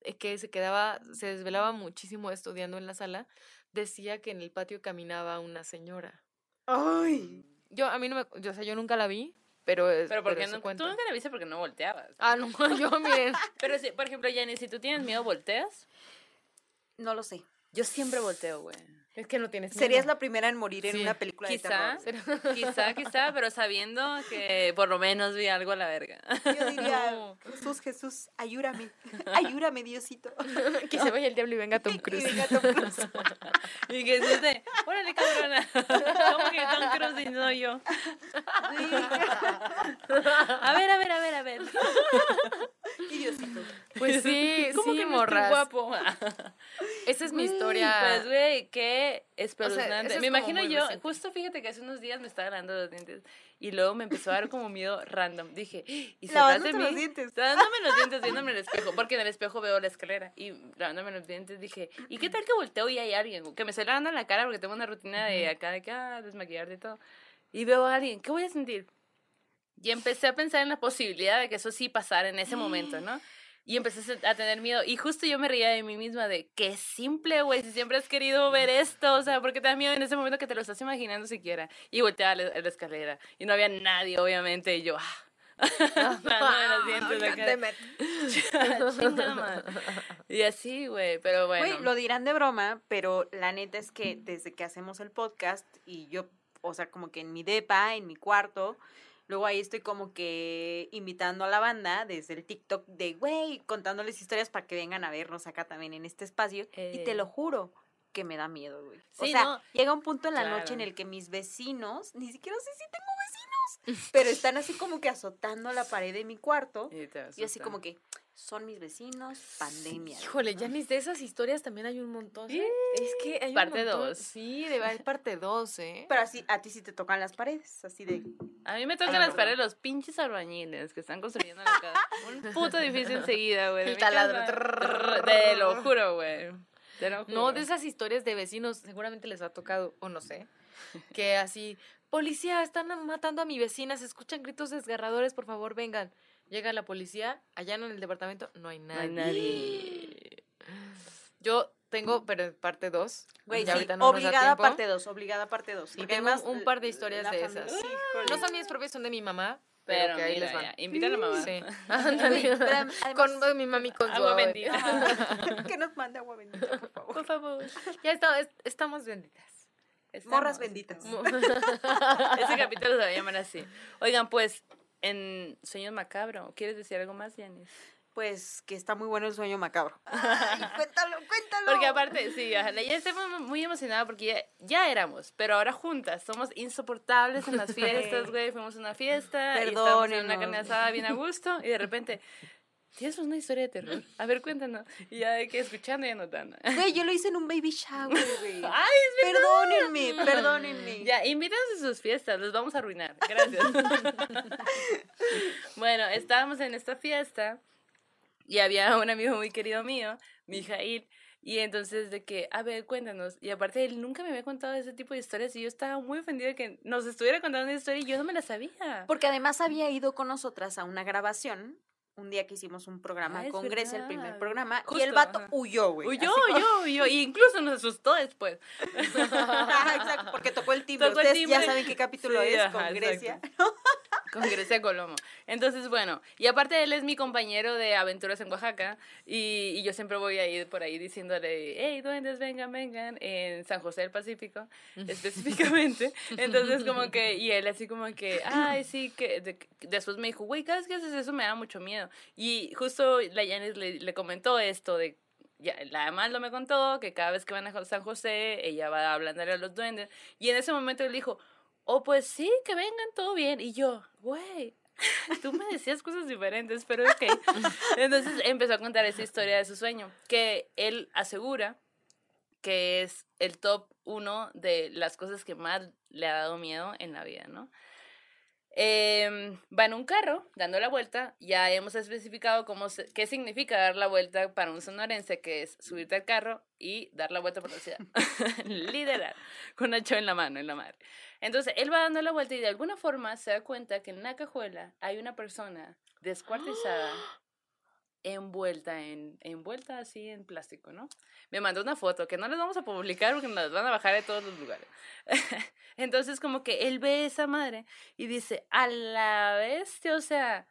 eh, 0.00 0.16
que 0.16 0.36
se 0.38 0.50
quedaba, 0.50 0.98
se 1.14 1.26
desvelaba 1.26 1.70
muchísimo 1.70 2.32
estudiando 2.32 2.78
en 2.78 2.86
la 2.88 2.94
sala, 2.94 3.28
decía 3.70 4.20
que 4.20 4.32
en 4.32 4.42
el 4.42 4.50
patio 4.50 4.82
caminaba 4.82 5.38
una 5.38 5.62
señora. 5.62 6.24
Ay. 6.66 7.46
Yo, 7.68 7.86
a 7.86 7.96
mí 8.00 8.08
no 8.08 8.16
me, 8.16 8.26
yo, 8.40 8.50
o 8.50 8.54
sea, 8.54 8.64
yo 8.64 8.74
nunca 8.74 8.96
la 8.96 9.06
vi, 9.06 9.36
pero, 9.64 9.88
es- 9.88 10.08
Pero 10.08 10.24
porque 10.24 10.42
eso 10.42 10.56
no, 10.58 10.62
tú 10.76 10.84
nunca 10.84 11.04
la 11.06 11.12
viste 11.12 11.30
porque 11.30 11.44
no 11.46 11.58
volteabas. 11.58 12.08
Ah, 12.18 12.34
no, 12.34 12.48
yo, 12.76 12.90
miren. 12.98 13.34
Pero, 13.60 13.78
si, 13.78 13.92
por 13.92 14.06
ejemplo, 14.08 14.28
Jenny, 14.28 14.56
si 14.56 14.66
tú 14.66 14.80
tienes 14.80 15.04
miedo, 15.06 15.22
¿volteas? 15.22 15.86
No 16.96 17.14
lo 17.14 17.22
sé. 17.22 17.44
Yo 17.70 17.84
siempre 17.84 18.18
volteo, 18.18 18.62
güey. 18.62 18.76
Es 19.16 19.26
que 19.26 19.40
no 19.40 19.50
tienes 19.50 19.72
Serías 19.74 20.04
miedo. 20.04 20.14
la 20.14 20.18
primera 20.20 20.48
en 20.48 20.56
morir 20.56 20.86
en 20.86 20.92
Sí. 20.92 21.02
una 21.02 21.14
película 21.14 21.48
Quizá. 21.48 21.98
de 22.04 22.12
terror. 22.12 22.40
Quizá, 22.54 22.94
quizá, 22.94 23.32
pero 23.34 23.50
sabiendo 23.50 24.02
que 24.28 24.72
por 24.76 24.88
lo 24.88 24.98
menos 25.00 25.34
vi 25.34 25.48
algo 25.48 25.72
a 25.72 25.76
la 25.76 25.88
verga. 25.88 26.18
Yo 26.44 26.70
diría, 26.70 27.10
No. 27.10 27.36
Jesús, 27.50 27.80
Jesús, 27.80 28.30
ayúdame. 28.36 28.88
Ayúdame, 29.34 29.82
Diosito. 29.82 30.32
que 30.88 30.98
se 31.00 31.10
vaya 31.10 31.26
el 31.26 31.34
diablo 31.34 31.54
y 31.54 31.58
venga 31.58 31.80
Tom 31.80 31.94
Y 31.94 31.98
Cruise. 31.98 32.24
venga 32.24 32.46
Tom 32.46 32.60
Cruise. 32.72 33.08
Y 33.88 34.04
que 34.04 34.22
se 34.22 34.28
dice, 34.36 34.64
órale, 34.86 35.12
cabrona. 35.14 35.68
¿Cómo 35.72 36.50
que 36.50 36.60
Tom 36.60 36.90
Cruise 36.96 37.26
y 37.26 37.30
no 37.30 37.52
yo? 37.52 37.80
A 40.62 40.74
ver, 40.74 40.90
a 40.90 40.98
ver, 40.98 41.10
a 41.12 41.18
ver, 41.20 41.34
a 41.34 41.42
ver. 41.42 41.62
Y 43.10 43.18
Diosito. 43.18 43.60
Pues 43.98 44.22
sí, 44.22 44.68
¿Cómo 44.74 44.92
sí, 44.92 44.98
que 44.98 45.06
morras. 45.06 45.50
guapo? 45.50 45.92
Esa 47.06 47.24
es 47.24 47.32
mi 47.32 47.42
Pues, 47.44 47.52
historia. 47.52 48.22
güey, 48.24 48.68
qué 48.70 48.99
espeluznante. 49.36 50.06
eso 50.06 50.14
es 50.16 50.20
me 50.20 50.26
imagino 50.26 50.62
yo, 50.62 50.80
reciente. 50.80 51.02
justo 51.02 51.32
fíjate 51.32 51.62
que 51.62 51.68
hace 51.68 51.80
unos 51.80 52.00
días 52.00 52.20
me 52.20 52.26
estaba 52.26 52.50
lavando 52.50 52.74
los 52.74 52.90
dientes 52.90 53.22
y 53.58 53.72
luego 53.72 53.94
me 53.94 54.04
empezó 54.04 54.30
a 54.30 54.34
dar 54.34 54.48
como 54.48 54.68
miedo 54.68 55.04
random. 55.04 55.54
Dije, 55.54 55.84
¿y 55.86 56.28
se 56.28 56.34
de 56.34 56.72
mí? 56.72 56.82
los 56.82 56.94
dientes. 56.94 57.32
Lavándome 57.36 57.76
los 57.82 57.96
dientes, 57.96 58.22
viéndome 58.22 58.50
el 58.52 58.58
espejo, 58.58 58.92
porque 58.94 59.14
en 59.16 59.22
el 59.22 59.26
espejo 59.26 59.60
veo 59.60 59.80
la 59.80 59.86
escalera 59.86 60.32
y 60.36 60.52
lavándome 60.76 61.10
los 61.10 61.26
dientes 61.26 61.60
dije, 61.60 61.90
¿y 62.08 62.18
qué 62.18 62.30
tal 62.30 62.44
que 62.44 62.52
volteo 62.52 62.88
y 62.88 62.98
hay 62.98 63.12
alguien? 63.14 63.54
Que 63.54 63.64
me 63.64 63.70
estoy 63.70 63.84
lavando 63.84 64.08
en 64.08 64.14
la 64.14 64.26
cara 64.26 64.44
porque 64.44 64.58
tengo 64.58 64.74
una 64.74 64.86
rutina 64.86 65.26
de 65.26 65.48
acá, 65.48 65.70
de 65.70 65.78
acá, 65.78 66.22
desmaquillarte 66.22 66.74
y 66.74 66.78
todo. 66.78 66.98
Y 67.52 67.64
veo 67.64 67.84
a 67.86 67.96
alguien, 67.96 68.20
¿qué 68.20 68.30
voy 68.30 68.44
a 68.44 68.48
sentir? 68.48 68.86
Y 69.82 69.90
empecé 69.90 70.26
a 70.26 70.34
pensar 70.34 70.62
en 70.62 70.68
la 70.68 70.78
posibilidad 70.78 71.40
de 71.40 71.48
que 71.48 71.56
eso 71.56 71.72
sí 71.72 71.88
pasara 71.88 72.28
en 72.28 72.38
ese 72.38 72.56
momento, 72.56 73.00
¿no? 73.00 73.20
Y 73.64 73.76
empecé 73.76 74.18
a 74.26 74.34
tener 74.34 74.60
miedo. 74.60 74.82
Y 74.84 74.96
justo 74.96 75.26
yo 75.26 75.38
me 75.38 75.48
reía 75.48 75.68
de 75.68 75.82
mí 75.82 75.96
misma 75.96 76.26
de, 76.28 76.48
qué 76.54 76.76
simple, 76.76 77.42
güey, 77.42 77.62
si 77.62 77.72
siempre 77.72 77.98
has 77.98 78.08
querido 78.08 78.50
ver 78.50 78.68
esto, 78.68 79.14
o 79.14 79.22
sea, 79.22 79.40
¿por 79.40 79.52
qué 79.52 79.60
te 79.60 79.68
da 79.68 79.76
miedo 79.76 79.94
en 79.94 80.02
ese 80.02 80.16
momento 80.16 80.38
que 80.38 80.46
te 80.46 80.54
lo 80.54 80.60
estás 80.60 80.80
imaginando 80.80 81.26
siquiera? 81.26 81.68
Y 81.90 82.00
volteaba 82.00 82.32
a 82.32 82.34
la, 82.36 82.48
a 82.48 82.60
la 82.60 82.68
escalera. 82.68 83.18
Y 83.38 83.46
no 83.46 83.52
había 83.52 83.68
nadie, 83.68 84.18
obviamente, 84.18 84.76
y 84.76 84.82
yo, 84.82 84.96
ah. 84.98 85.30
Y 90.28 90.42
así, 90.42 90.86
güey, 90.86 91.18
pero 91.18 91.46
bueno. 91.46 91.66
Güey, 91.66 91.82
lo 91.82 91.94
dirán 91.94 92.24
de 92.24 92.32
broma, 92.32 92.80
pero 92.88 93.28
la 93.32 93.52
neta 93.52 93.78
es 93.78 93.92
que 93.92 94.16
desde 94.20 94.54
que 94.54 94.64
hacemos 94.64 95.00
el 95.00 95.10
podcast 95.10 95.66
y 95.84 96.08
yo, 96.08 96.26
o 96.62 96.74
sea, 96.74 96.90
como 96.90 97.10
que 97.10 97.20
en 97.20 97.32
mi 97.32 97.42
depa, 97.42 97.94
en 97.94 98.06
mi 98.06 98.16
cuarto, 98.16 98.78
luego 99.30 99.46
ahí 99.46 99.60
estoy 99.60 99.80
como 99.80 100.12
que 100.12 100.88
invitando 100.92 101.44
a 101.44 101.48
la 101.48 101.60
banda 101.60 102.04
desde 102.04 102.34
el 102.34 102.44
TikTok 102.44 102.84
de, 102.86 103.14
güey, 103.14 103.60
contándoles 103.64 104.20
historias 104.20 104.50
para 104.50 104.66
que 104.66 104.74
vengan 104.74 105.04
a 105.04 105.10
vernos 105.10 105.46
acá 105.46 105.64
también 105.64 105.94
en 105.94 106.04
este 106.04 106.24
espacio. 106.26 106.64
Y 106.64 106.98
te 107.04 107.12
Eh. 107.12 107.14
lo 107.14 107.24
juro 107.26 107.72
que 108.12 108.24
me 108.24 108.36
da 108.36 108.48
miedo, 108.48 108.84
güey. 108.84 108.98
o 109.18 109.26
sea, 109.26 109.44
no. 109.44 109.62
llega 109.72 109.92
un 109.92 110.02
punto 110.02 110.28
en 110.28 110.34
la 110.34 110.48
noche 110.48 110.74
en 110.74 110.80
el 110.80 110.94
que 110.94 111.04
mis 111.04 111.28
vecinos, 111.30 112.14
ni 112.14 112.30
siquiera 112.32 112.56
sé 112.58 112.70
si 112.74 112.84
tengo 112.90 113.92
vecinos, 113.94 114.08
pero 114.12 114.28
están 114.30 114.56
así 114.56 114.72
como 114.74 115.00
que 115.00 115.08
azotando 115.08 115.72
la 115.72 115.84
pared 115.84 116.12
de 116.12 116.24
mi 116.24 116.36
cuarto. 116.36 116.88
Y 116.92 117.06
te 117.06 117.26
Y 117.36 117.44
así 117.44 117.60
como 117.60 117.80
que 117.80 117.98
son 118.34 118.64
mis 118.64 118.80
vecinos, 118.80 119.38
pandemia. 119.58 120.18
Híjole, 120.18 120.54
ya 120.54 120.66
ni 120.66 120.82
de 120.82 120.96
esas 120.96 121.20
historias 121.20 121.62
también 121.62 121.86
hay 121.86 122.00
un 122.00 122.10
montón. 122.10 122.50
¿eh? 122.50 122.66
Es 122.94 123.10
que 123.22 123.38
hay 123.42 123.50
un 123.50 123.54
Parte 123.54 123.84
montón. 123.84 124.00
dos. 124.08 124.18
Sí, 124.18 124.64
debe 124.66 124.84
haber 124.86 125.04
parte 125.04 125.36
2, 125.36 125.78
¿eh? 125.80 126.06
Pero 126.08 126.22
así, 126.22 126.42
a 126.48 126.62
ti 126.62 126.70
sí 126.70 126.80
te 126.80 126.92
tocan 126.92 127.20
las 127.20 127.34
paredes, 127.34 127.84
así 127.84 128.06
de... 128.06 128.22
A 128.64 128.76
mí 128.76 128.86
me 128.86 128.96
tocan 128.96 129.16
Ay, 129.16 129.26
las 129.26 129.34
paredes 129.34 129.58
los 129.58 129.74
pinches 129.74 130.18
albañiles 130.18 130.94
que 130.94 131.00
están 131.00 131.20
construyendo 131.20 131.62
la 131.62 131.70
casa. 131.82 132.08
Un 132.28 132.52
puto 132.54 132.78
edificio 132.78 133.16
enseguida, 133.18 133.72
güey. 133.72 133.84
de 133.84 133.90
El 133.92 133.98
taladro. 133.98 135.22
Te 135.24 135.56
lo 135.56 135.82
juro, 135.82 136.14
güey. 136.14 136.50
Te 137.00 137.10
lo 137.10 137.24
juro. 137.24 137.36
No, 137.36 137.52
de 137.52 137.60
esas 137.60 137.82
historias 137.82 138.24
de 138.24 138.34
vecinos, 138.36 138.76
seguramente 138.78 139.26
les 139.26 139.42
ha 139.42 139.52
tocado, 139.52 139.96
o 139.98 140.08
no 140.08 140.20
sé, 140.20 140.46
que 141.12 141.36
así, 141.36 141.76
policía, 142.10 142.62
están 142.62 142.86
matando 143.06 143.42
a 143.42 143.44
mi 143.44 143.58
vecina, 143.58 143.96
se 143.96 144.04
escuchan 144.04 144.42
gritos 144.42 144.70
desgarradores, 144.70 145.34
por 145.34 145.46
favor, 145.46 145.74
vengan. 145.74 146.12
Llega 146.48 146.72
la 146.72 146.84
policía, 146.84 147.42
allá 147.54 147.76
en 147.76 147.84
el 147.84 148.00
departamento 148.00 148.50
no 148.54 148.68
hay 148.68 148.78
No 148.78 148.86
nadie. 148.94 149.00
hay 149.02 149.08
nadie. 149.10 150.44
Yo 151.38 151.72
tengo, 151.88 152.24
pero 152.24 152.44
en 152.44 152.54
parte 152.54 152.90
2. 152.90 153.26
Güey, 153.46 153.64
sí, 153.64 153.70
ahorita 153.70 153.96
no 153.96 154.08
obligada 154.08 154.56
parte 154.56 154.86
2, 154.86 155.06
obligada 155.06 155.48
parte 155.48 155.74
2. 155.74 155.96
Y 155.96 156.06
tengo 156.06 156.30
un 156.44 156.64
par 156.64 156.80
de 156.80 156.88
historias 156.88 157.30
de 157.30 157.44
esas. 157.44 157.72
No 157.72 158.24
No 158.28 158.38
son 158.38 158.52
mías 158.52 158.66
propias, 158.68 158.92
son 158.92 159.02
de 159.02 159.10
mi 159.10 159.22
mamá, 159.22 159.60
Pero, 159.84 160.04
pero, 160.04 160.16
que 160.16 160.22
ahí 160.22 160.34
mira, 160.34 160.46
les 160.46 160.54
van. 160.54 160.62
ya, 160.64 160.74
invita 160.76 161.06
a 161.06 161.08
la 161.10 161.16
mamá. 161.16 161.42
Sí. 161.42 161.60
Ándale. 161.88 162.58
con 163.16 163.56
mi 163.56 163.66
mami 163.66 163.90
con 163.92 164.08
su 164.08 164.14
Agua 164.14 164.34
bendita. 164.34 165.64
que 165.66 165.76
nos 165.76 165.96
mande 165.96 166.18
agua 166.18 166.36
bendita, 166.36 166.66
por 166.68 166.90
favor. 166.90 167.14
Por 167.14 167.24
favor. 167.24 167.64
Ya 168.04 168.12
está- 168.12 168.38
es- 168.40 168.50
estamos 168.64 169.04
benditas. 169.04 169.44
Morras 170.26 170.58
benditas. 170.58 171.04
Ese 171.04 172.56
capítulo 172.58 172.90
se 172.90 172.96
va 172.98 173.04
a 173.06 173.12
llamar 173.12 173.36
así. 173.36 173.64
Oigan, 174.00 174.28
pues, 174.28 174.64
en 175.02 175.56
Sueños 175.62 175.92
Macabro, 175.92 176.52
¿quieres 176.56 176.76
decir 176.76 176.98
algo 176.98 177.14
más, 177.14 177.36
Yanis? 177.36 177.70
Pues 178.14 178.62
que 178.62 178.74
está 178.74 178.96
muy 178.96 179.06
bueno 179.06 179.28
el 179.28 179.34
sueño 179.34 179.56
macabro. 179.56 180.00
Ay, 180.04 180.58
cuéntalo, 180.76 181.16
cuéntalo. 181.28 181.66
Porque 181.66 181.86
aparte, 181.86 182.32
sí, 182.32 182.52
ojalá, 182.56 182.82
ya 182.82 182.96
estoy 182.96 183.12
muy- 183.38 183.62
emocionada 183.62 184.04
porque 184.04 184.26
ya, 184.26 184.44
ya 184.58 184.90
éramos, 184.90 185.32
pero 185.36 185.54
ahora 185.54 185.72
juntas, 185.72 186.24
somos 186.24 186.48
insoportables 186.56 187.46
en 187.46 187.56
las 187.56 187.72
fiestas, 187.72 188.28
güey, 188.30 188.50
fuimos 188.50 188.74
a 188.74 188.78
una 188.80 188.94
fiesta, 188.94 189.62
estábamos 189.62 190.10
en 190.10 190.24
una 190.24 190.38
carne 190.38 190.58
asada 190.58 190.90
bien 190.90 191.06
a 191.06 191.12
gusto, 191.12 191.58
y 191.62 191.68
de 191.68 191.78
repente, 191.78 192.20
tienes 192.96 193.18
una 193.18 193.36
historia 193.36 193.62
de 193.64 193.68
terror, 193.68 194.02
a 194.18 194.26
ver, 194.26 194.42
cuéntanos, 194.42 194.84
y 195.08 195.18
ya 195.18 195.32
de 195.32 195.46
que 195.46 195.60
escuchando 195.60 196.06
y 196.06 196.10
anotando. 196.10 196.56
Güey, 196.64 196.92
yo 196.92 197.04
lo 197.04 197.12
hice 197.12 197.28
en 197.28 197.36
un 197.36 197.46
baby 197.46 197.70
shower, 197.70 198.26
güey. 198.40 198.62
¡Ay, 198.64 198.96
es 199.08 199.26
verdad! 199.26 199.40
Perdónenme, 199.40 200.24
perdónenme. 200.24 201.04
Ya, 201.04 201.24
invítanos 201.26 201.64
a 201.76 201.78
sus 201.80 202.00
fiestas, 202.00 202.40
los 202.40 202.52
vamos 202.52 202.74
a 202.74 202.78
arruinar. 202.78 203.14
Gracias. 203.28 203.64
bueno, 205.76 206.06
estábamos 206.08 206.58
en 206.60 206.74
esta 206.74 206.96
fiesta 206.96 207.60
y 208.46 208.58
había 208.58 208.96
un 208.98 209.10
amigo 209.10 209.36
muy 209.36 209.50
querido 209.50 209.82
mío, 209.84 210.16
Mijail, 210.46 211.08
y 211.42 211.58
entonces 211.60 212.10
de 212.10 212.22
que, 212.24 212.48
a 212.50 212.62
ver, 212.62 212.84
cuéntanos. 212.86 213.38
Y 213.40 213.50
aparte, 213.50 213.84
él 213.84 214.00
nunca 214.02 214.22
me 214.22 214.28
había 214.30 214.42
contado 214.42 214.74
ese 214.74 214.92
tipo 214.92 215.14
de 215.14 215.20
historias 215.20 215.56
y 215.56 215.62
yo 215.62 215.68
estaba 215.68 215.98
muy 216.00 216.18
ofendida 216.18 216.48
de 216.48 216.54
que 216.54 216.78
nos 216.82 217.06
estuviera 217.06 217.40
contando 217.40 217.64
una 217.68 217.74
historia 217.78 218.00
y 218.00 218.04
yo 218.04 218.18
no 218.18 218.24
me 218.24 218.32
la 218.32 218.42
sabía. 218.42 219.04
Porque 219.06 219.26
además 219.26 219.60
había 219.60 219.88
ido 219.90 220.14
con 220.14 220.28
nosotras 220.28 220.76
a 220.78 220.84
una 220.84 221.02
grabación 221.04 221.78
un 222.16 222.28
día 222.28 222.46
que 222.46 222.52
hicimos 222.52 222.86
un 222.86 223.00
programa 223.00 223.44
Ah, 223.46 223.48
con 223.50 223.66
Grecia, 223.70 223.98
el 224.00 224.06
primer 224.06 224.38
programa, 224.38 224.80
y 224.80 224.88
Justo, 224.88 225.04
el 225.04 225.12
vato 225.12 225.38
ajá. 225.38 225.48
huyó, 225.52 225.92
güey. 225.92 226.06
Huyó, 226.08 226.30
como- 226.30 226.54
huyó, 226.58 226.66
huyó, 226.84 227.06
y 227.06 227.22
incluso 227.22 227.62
nos 227.62 227.74
asustó 227.78 228.12
después. 228.12 228.58
Exacto, 228.98 230.30
porque 230.30 230.50
tocó 230.50 230.74
el 230.74 230.84
timbre. 230.84 231.08
Tocó 231.08 231.20
el 231.20 231.26
Ustedes 231.28 231.48
ya 231.48 231.56
timbre. 231.56 231.66
saben 231.66 231.86
qué 231.86 231.96
capítulo 231.96 232.42
Sí, 232.42 232.48
es 232.48 232.58
ajá, 232.60 232.72
con. 232.88 232.94
Grecia. 232.94 233.40
Con 234.32 234.42
Grecia 234.42 234.80
Colomo. 234.80 235.14
Entonces, 235.46 235.88
bueno, 235.88 236.20
y 236.38 236.46
aparte 236.46 236.82
él 236.82 236.92
es 236.92 237.02
mi 237.02 237.16
compañero 237.16 237.74
de 237.74 237.94
aventuras 237.96 238.40
en 238.40 238.50
Oaxaca 238.50 238.98
y, 239.26 239.74
y 239.76 239.82
yo 239.82 239.92
siempre 239.92 240.16
voy 240.16 240.38
a 240.38 240.46
ir 240.46 240.68
por 240.68 240.82
ahí 240.82 240.98
diciéndole, 240.98 241.74
hey, 241.76 242.00
duendes, 242.00 242.38
vengan, 242.38 242.70
vengan, 242.72 243.18
en 243.20 243.64
San 243.64 243.80
José 243.80 244.02
del 244.02 244.10
Pacífico, 244.10 244.68
específicamente. 244.96 246.12
Entonces, 246.36 246.84
como 246.84 247.10
que, 247.10 247.34
y 247.34 247.50
él 247.50 247.66
así 247.66 247.86
como 247.86 248.06
que, 248.14 248.40
ay, 248.44 248.84
sí, 248.84 249.10
que 249.10 249.40
de- 249.40 249.58
después 249.80 250.16
me 250.16 250.28
dijo, 250.28 250.44
güey, 250.44 250.64
cada 250.64 250.78
vez 250.78 250.86
que 250.88 250.94
haces 250.94 251.12
eso 251.12 251.32
me 251.32 251.44
da 251.44 251.54
mucho 251.54 251.80
miedo. 251.80 252.08
Y 252.36 252.72
justo 252.74 253.20
la 253.20 253.44
Yanis 253.44 253.76
le, 253.76 254.00
le 254.00 254.14
comentó 254.14 254.58
esto 254.58 254.96
de 254.96 255.16
ya, 255.62 255.76
la 255.90 256.10
lo 256.28 256.40
me 256.40 256.50
contó 256.50 256.98
que 257.00 257.12
cada 257.12 257.32
vez 257.32 257.44
que 257.44 257.52
van 257.54 257.66
a 257.66 257.84
San 257.84 258.02
José, 258.02 258.66
ella 258.66 258.88
va 258.88 259.12
hablándole 259.12 259.52
a 259.52 259.56
los 259.58 259.74
duendes. 259.74 260.08
Y 260.38 260.48
en 260.48 260.56
ese 260.56 260.72
momento 260.72 261.04
él 261.04 261.12
dijo, 261.12 261.38
oh, 261.92 262.02
pues 262.02 262.26
sí, 262.26 262.50
que 262.64 262.74
vengan, 262.74 263.08
todo 263.16 263.34
bien. 263.34 263.60
Y 263.60 263.72
yo, 263.72 264.02
güey, 264.20 264.76
tú 265.42 265.52
me 265.52 265.64
decías 265.72 266.02
cosas 266.02 266.28
diferentes, 266.28 266.84
pero 266.84 267.04
ok. 267.04 267.22
Entonces 267.96 268.40
empezó 268.44 268.74
a 268.74 268.78
contar 268.78 269.04
esa 269.06 269.22
historia 269.22 269.56
de 269.56 269.64
su 269.64 269.76
sueño, 269.76 270.10
que 270.28 270.70
él 270.76 271.08
asegura 271.14 271.78
que 272.62 273.02
es 273.02 273.26
el 273.38 273.58
top 273.58 273.88
uno 274.04 274.50
de 274.54 274.90
las 274.90 275.16
cosas 275.16 275.44
que 275.44 275.54
más 275.54 275.90
le 276.10 276.26
ha 276.26 276.34
dado 276.34 276.58
miedo 276.58 276.92
en 276.98 277.12
la 277.12 277.24
vida, 277.24 277.44
¿no? 277.48 277.70
Em, 278.72 279.58
va 279.76 279.86
en 279.86 279.94
un 279.94 280.04
carro 280.04 280.48
dando 280.54 280.78
la 280.78 280.88
vuelta. 280.88 281.34
Ya 281.40 281.70
hemos 281.72 281.94
especificado 281.96 282.64
cómo 282.64 282.88
se- 282.88 283.12
qué 283.12 283.26
significa 283.26 283.76
dar 283.78 283.96
la 283.96 284.06
vuelta 284.06 284.54
para 284.54 284.70
un 284.70 284.80
sonorense, 284.80 285.40
que 285.40 285.62
es 285.62 285.76
subirte 285.80 286.14
al 286.14 286.24
carro 286.24 286.62
y 286.78 287.10
dar 287.12 287.32
la 287.32 287.40
vuelta 287.40 287.60
por 287.60 287.70
la 287.70 287.78
ciudad. 287.78 287.98
Liderar, 288.66 289.34
con 289.74 289.88
una 289.88 290.02
chava 290.02 290.20
en 290.20 290.26
la 290.26 290.34
mano, 290.34 290.60
en 290.60 290.66
la 290.66 290.74
madre. 290.76 290.96
Entonces, 291.40 291.72
él 291.76 291.92
va 291.92 292.00
dando 292.00 292.20
la 292.22 292.32
vuelta 292.32 292.54
y 292.54 292.60
de 292.60 292.68
alguna 292.68 292.96
forma 292.96 293.36
se 293.36 293.50
da 293.50 293.62
cuenta 293.62 294.02
que 294.02 294.10
en 294.10 294.22
la 294.22 294.36
cajuela 294.36 294.94
hay 295.00 295.18
una 295.18 295.36
persona 295.36 295.96
descuartizada, 296.20 297.12
envuelta 298.22 299.00
en, 299.00 299.38
envuelta 299.40 299.98
así 299.98 300.28
en 300.28 300.44
plástico, 300.44 300.92
¿no? 300.92 301.08
Me 301.50 301.60
mandó 301.60 301.80
una 301.80 301.96
foto 301.96 302.28
que 302.28 302.36
no 302.36 302.48
les 302.48 302.58
vamos 302.58 302.76
a 302.76 302.82
publicar 302.82 303.32
porque 303.32 303.48
nos 303.48 303.72
van 303.72 303.86
a 303.86 303.90
bajar 303.90 304.14
de 304.14 304.22
todos 304.22 304.44
los 304.44 304.58
lugares. 304.58 304.86
Entonces, 305.96 306.40
como 306.40 306.62
que 306.62 306.88
él 306.88 306.98
ve 306.98 307.24
esa 307.24 307.46
madre 307.46 307.86
y 308.16 308.26
dice, 308.26 308.66
a 308.70 308.86
la 308.88 309.56
bestia, 309.56 310.16
o 310.16 310.20
sea, 310.20 310.66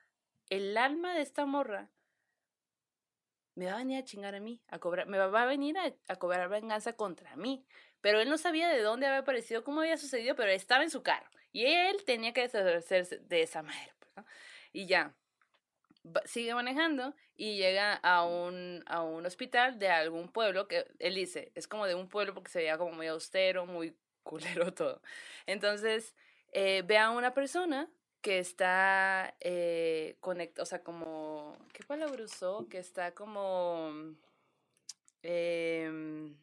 el 0.50 0.78
alma 0.78 1.16
de 1.16 1.22
esta 1.22 1.46
morra 1.46 1.90
me 3.56 3.66
va 3.66 3.74
a 3.74 3.78
venir 3.78 3.98
a 3.98 4.06
chingar 4.06 4.36
a 4.36 4.40
mí, 4.40 4.62
a 4.70 4.80
cobrar, 4.80 5.08
me 5.08 5.18
va 5.18 5.28
va 5.28 5.44
a 5.44 5.46
venir 5.46 5.78
a, 5.78 5.94
a 6.08 6.16
cobrar 6.16 6.48
venganza 6.48 6.94
contra 6.94 7.36
mí. 7.36 7.66
Pero 8.02 8.22
él 8.22 8.30
no 8.30 8.38
sabía 8.38 8.70
de 8.70 8.82
dónde 8.82 9.08
había 9.08 9.20
aparecido, 9.20 9.64
cómo 9.64 9.82
había 9.82 9.98
sucedido, 9.98 10.36
pero 10.36 10.52
estaba 10.52 10.84
en 10.84 10.90
su 10.90 11.04
carro. 11.04 11.30
Y 11.52 11.66
él 11.66 12.04
tenía 12.06 12.34
que 12.34 12.42
deshacerse 12.42 13.20
de 13.20 13.42
esa 13.42 13.62
madre, 13.64 13.94
pues. 14.00 14.26
Y 14.72 14.86
ya, 14.86 15.16
sigue 16.26 16.54
manejando 16.54 17.14
y 17.36 17.58
llega 17.58 17.96
a 17.96 18.26
un, 18.26 18.84
a 18.88 19.04
un 19.04 19.26
hospital 19.26 19.80
de 19.80 19.90
algún 19.90 20.30
pueblo 20.30 20.68
que 20.68 20.86
él 21.00 21.16
dice, 21.16 21.52
es 21.56 21.68
como 21.68 21.86
de 21.86 21.96
un 21.96 22.08
pueblo 22.10 22.34
porque 22.34 22.52
se 22.52 22.60
veía 22.60 22.78
como 22.78 22.92
muy 22.94 23.08
austero, 23.08 23.66
muy 23.66 23.96
culero 24.24 24.74
todo. 24.74 25.02
Entonces, 25.46 26.16
eh, 26.52 26.84
ve 26.86 26.98
a 26.98 27.12
una 27.12 27.34
persona 27.34 27.90
que 28.22 28.40
está 28.40 29.36
eh, 29.40 30.18
conectada, 30.20 30.64
o 30.64 30.66
sea, 30.66 30.84
como, 30.84 31.58
¿qué 31.74 31.84
palabra 31.84 32.24
usó? 32.24 32.68
Que 32.70 32.80
está 32.80 33.14
como, 33.14 33.92
em, 35.24 36.36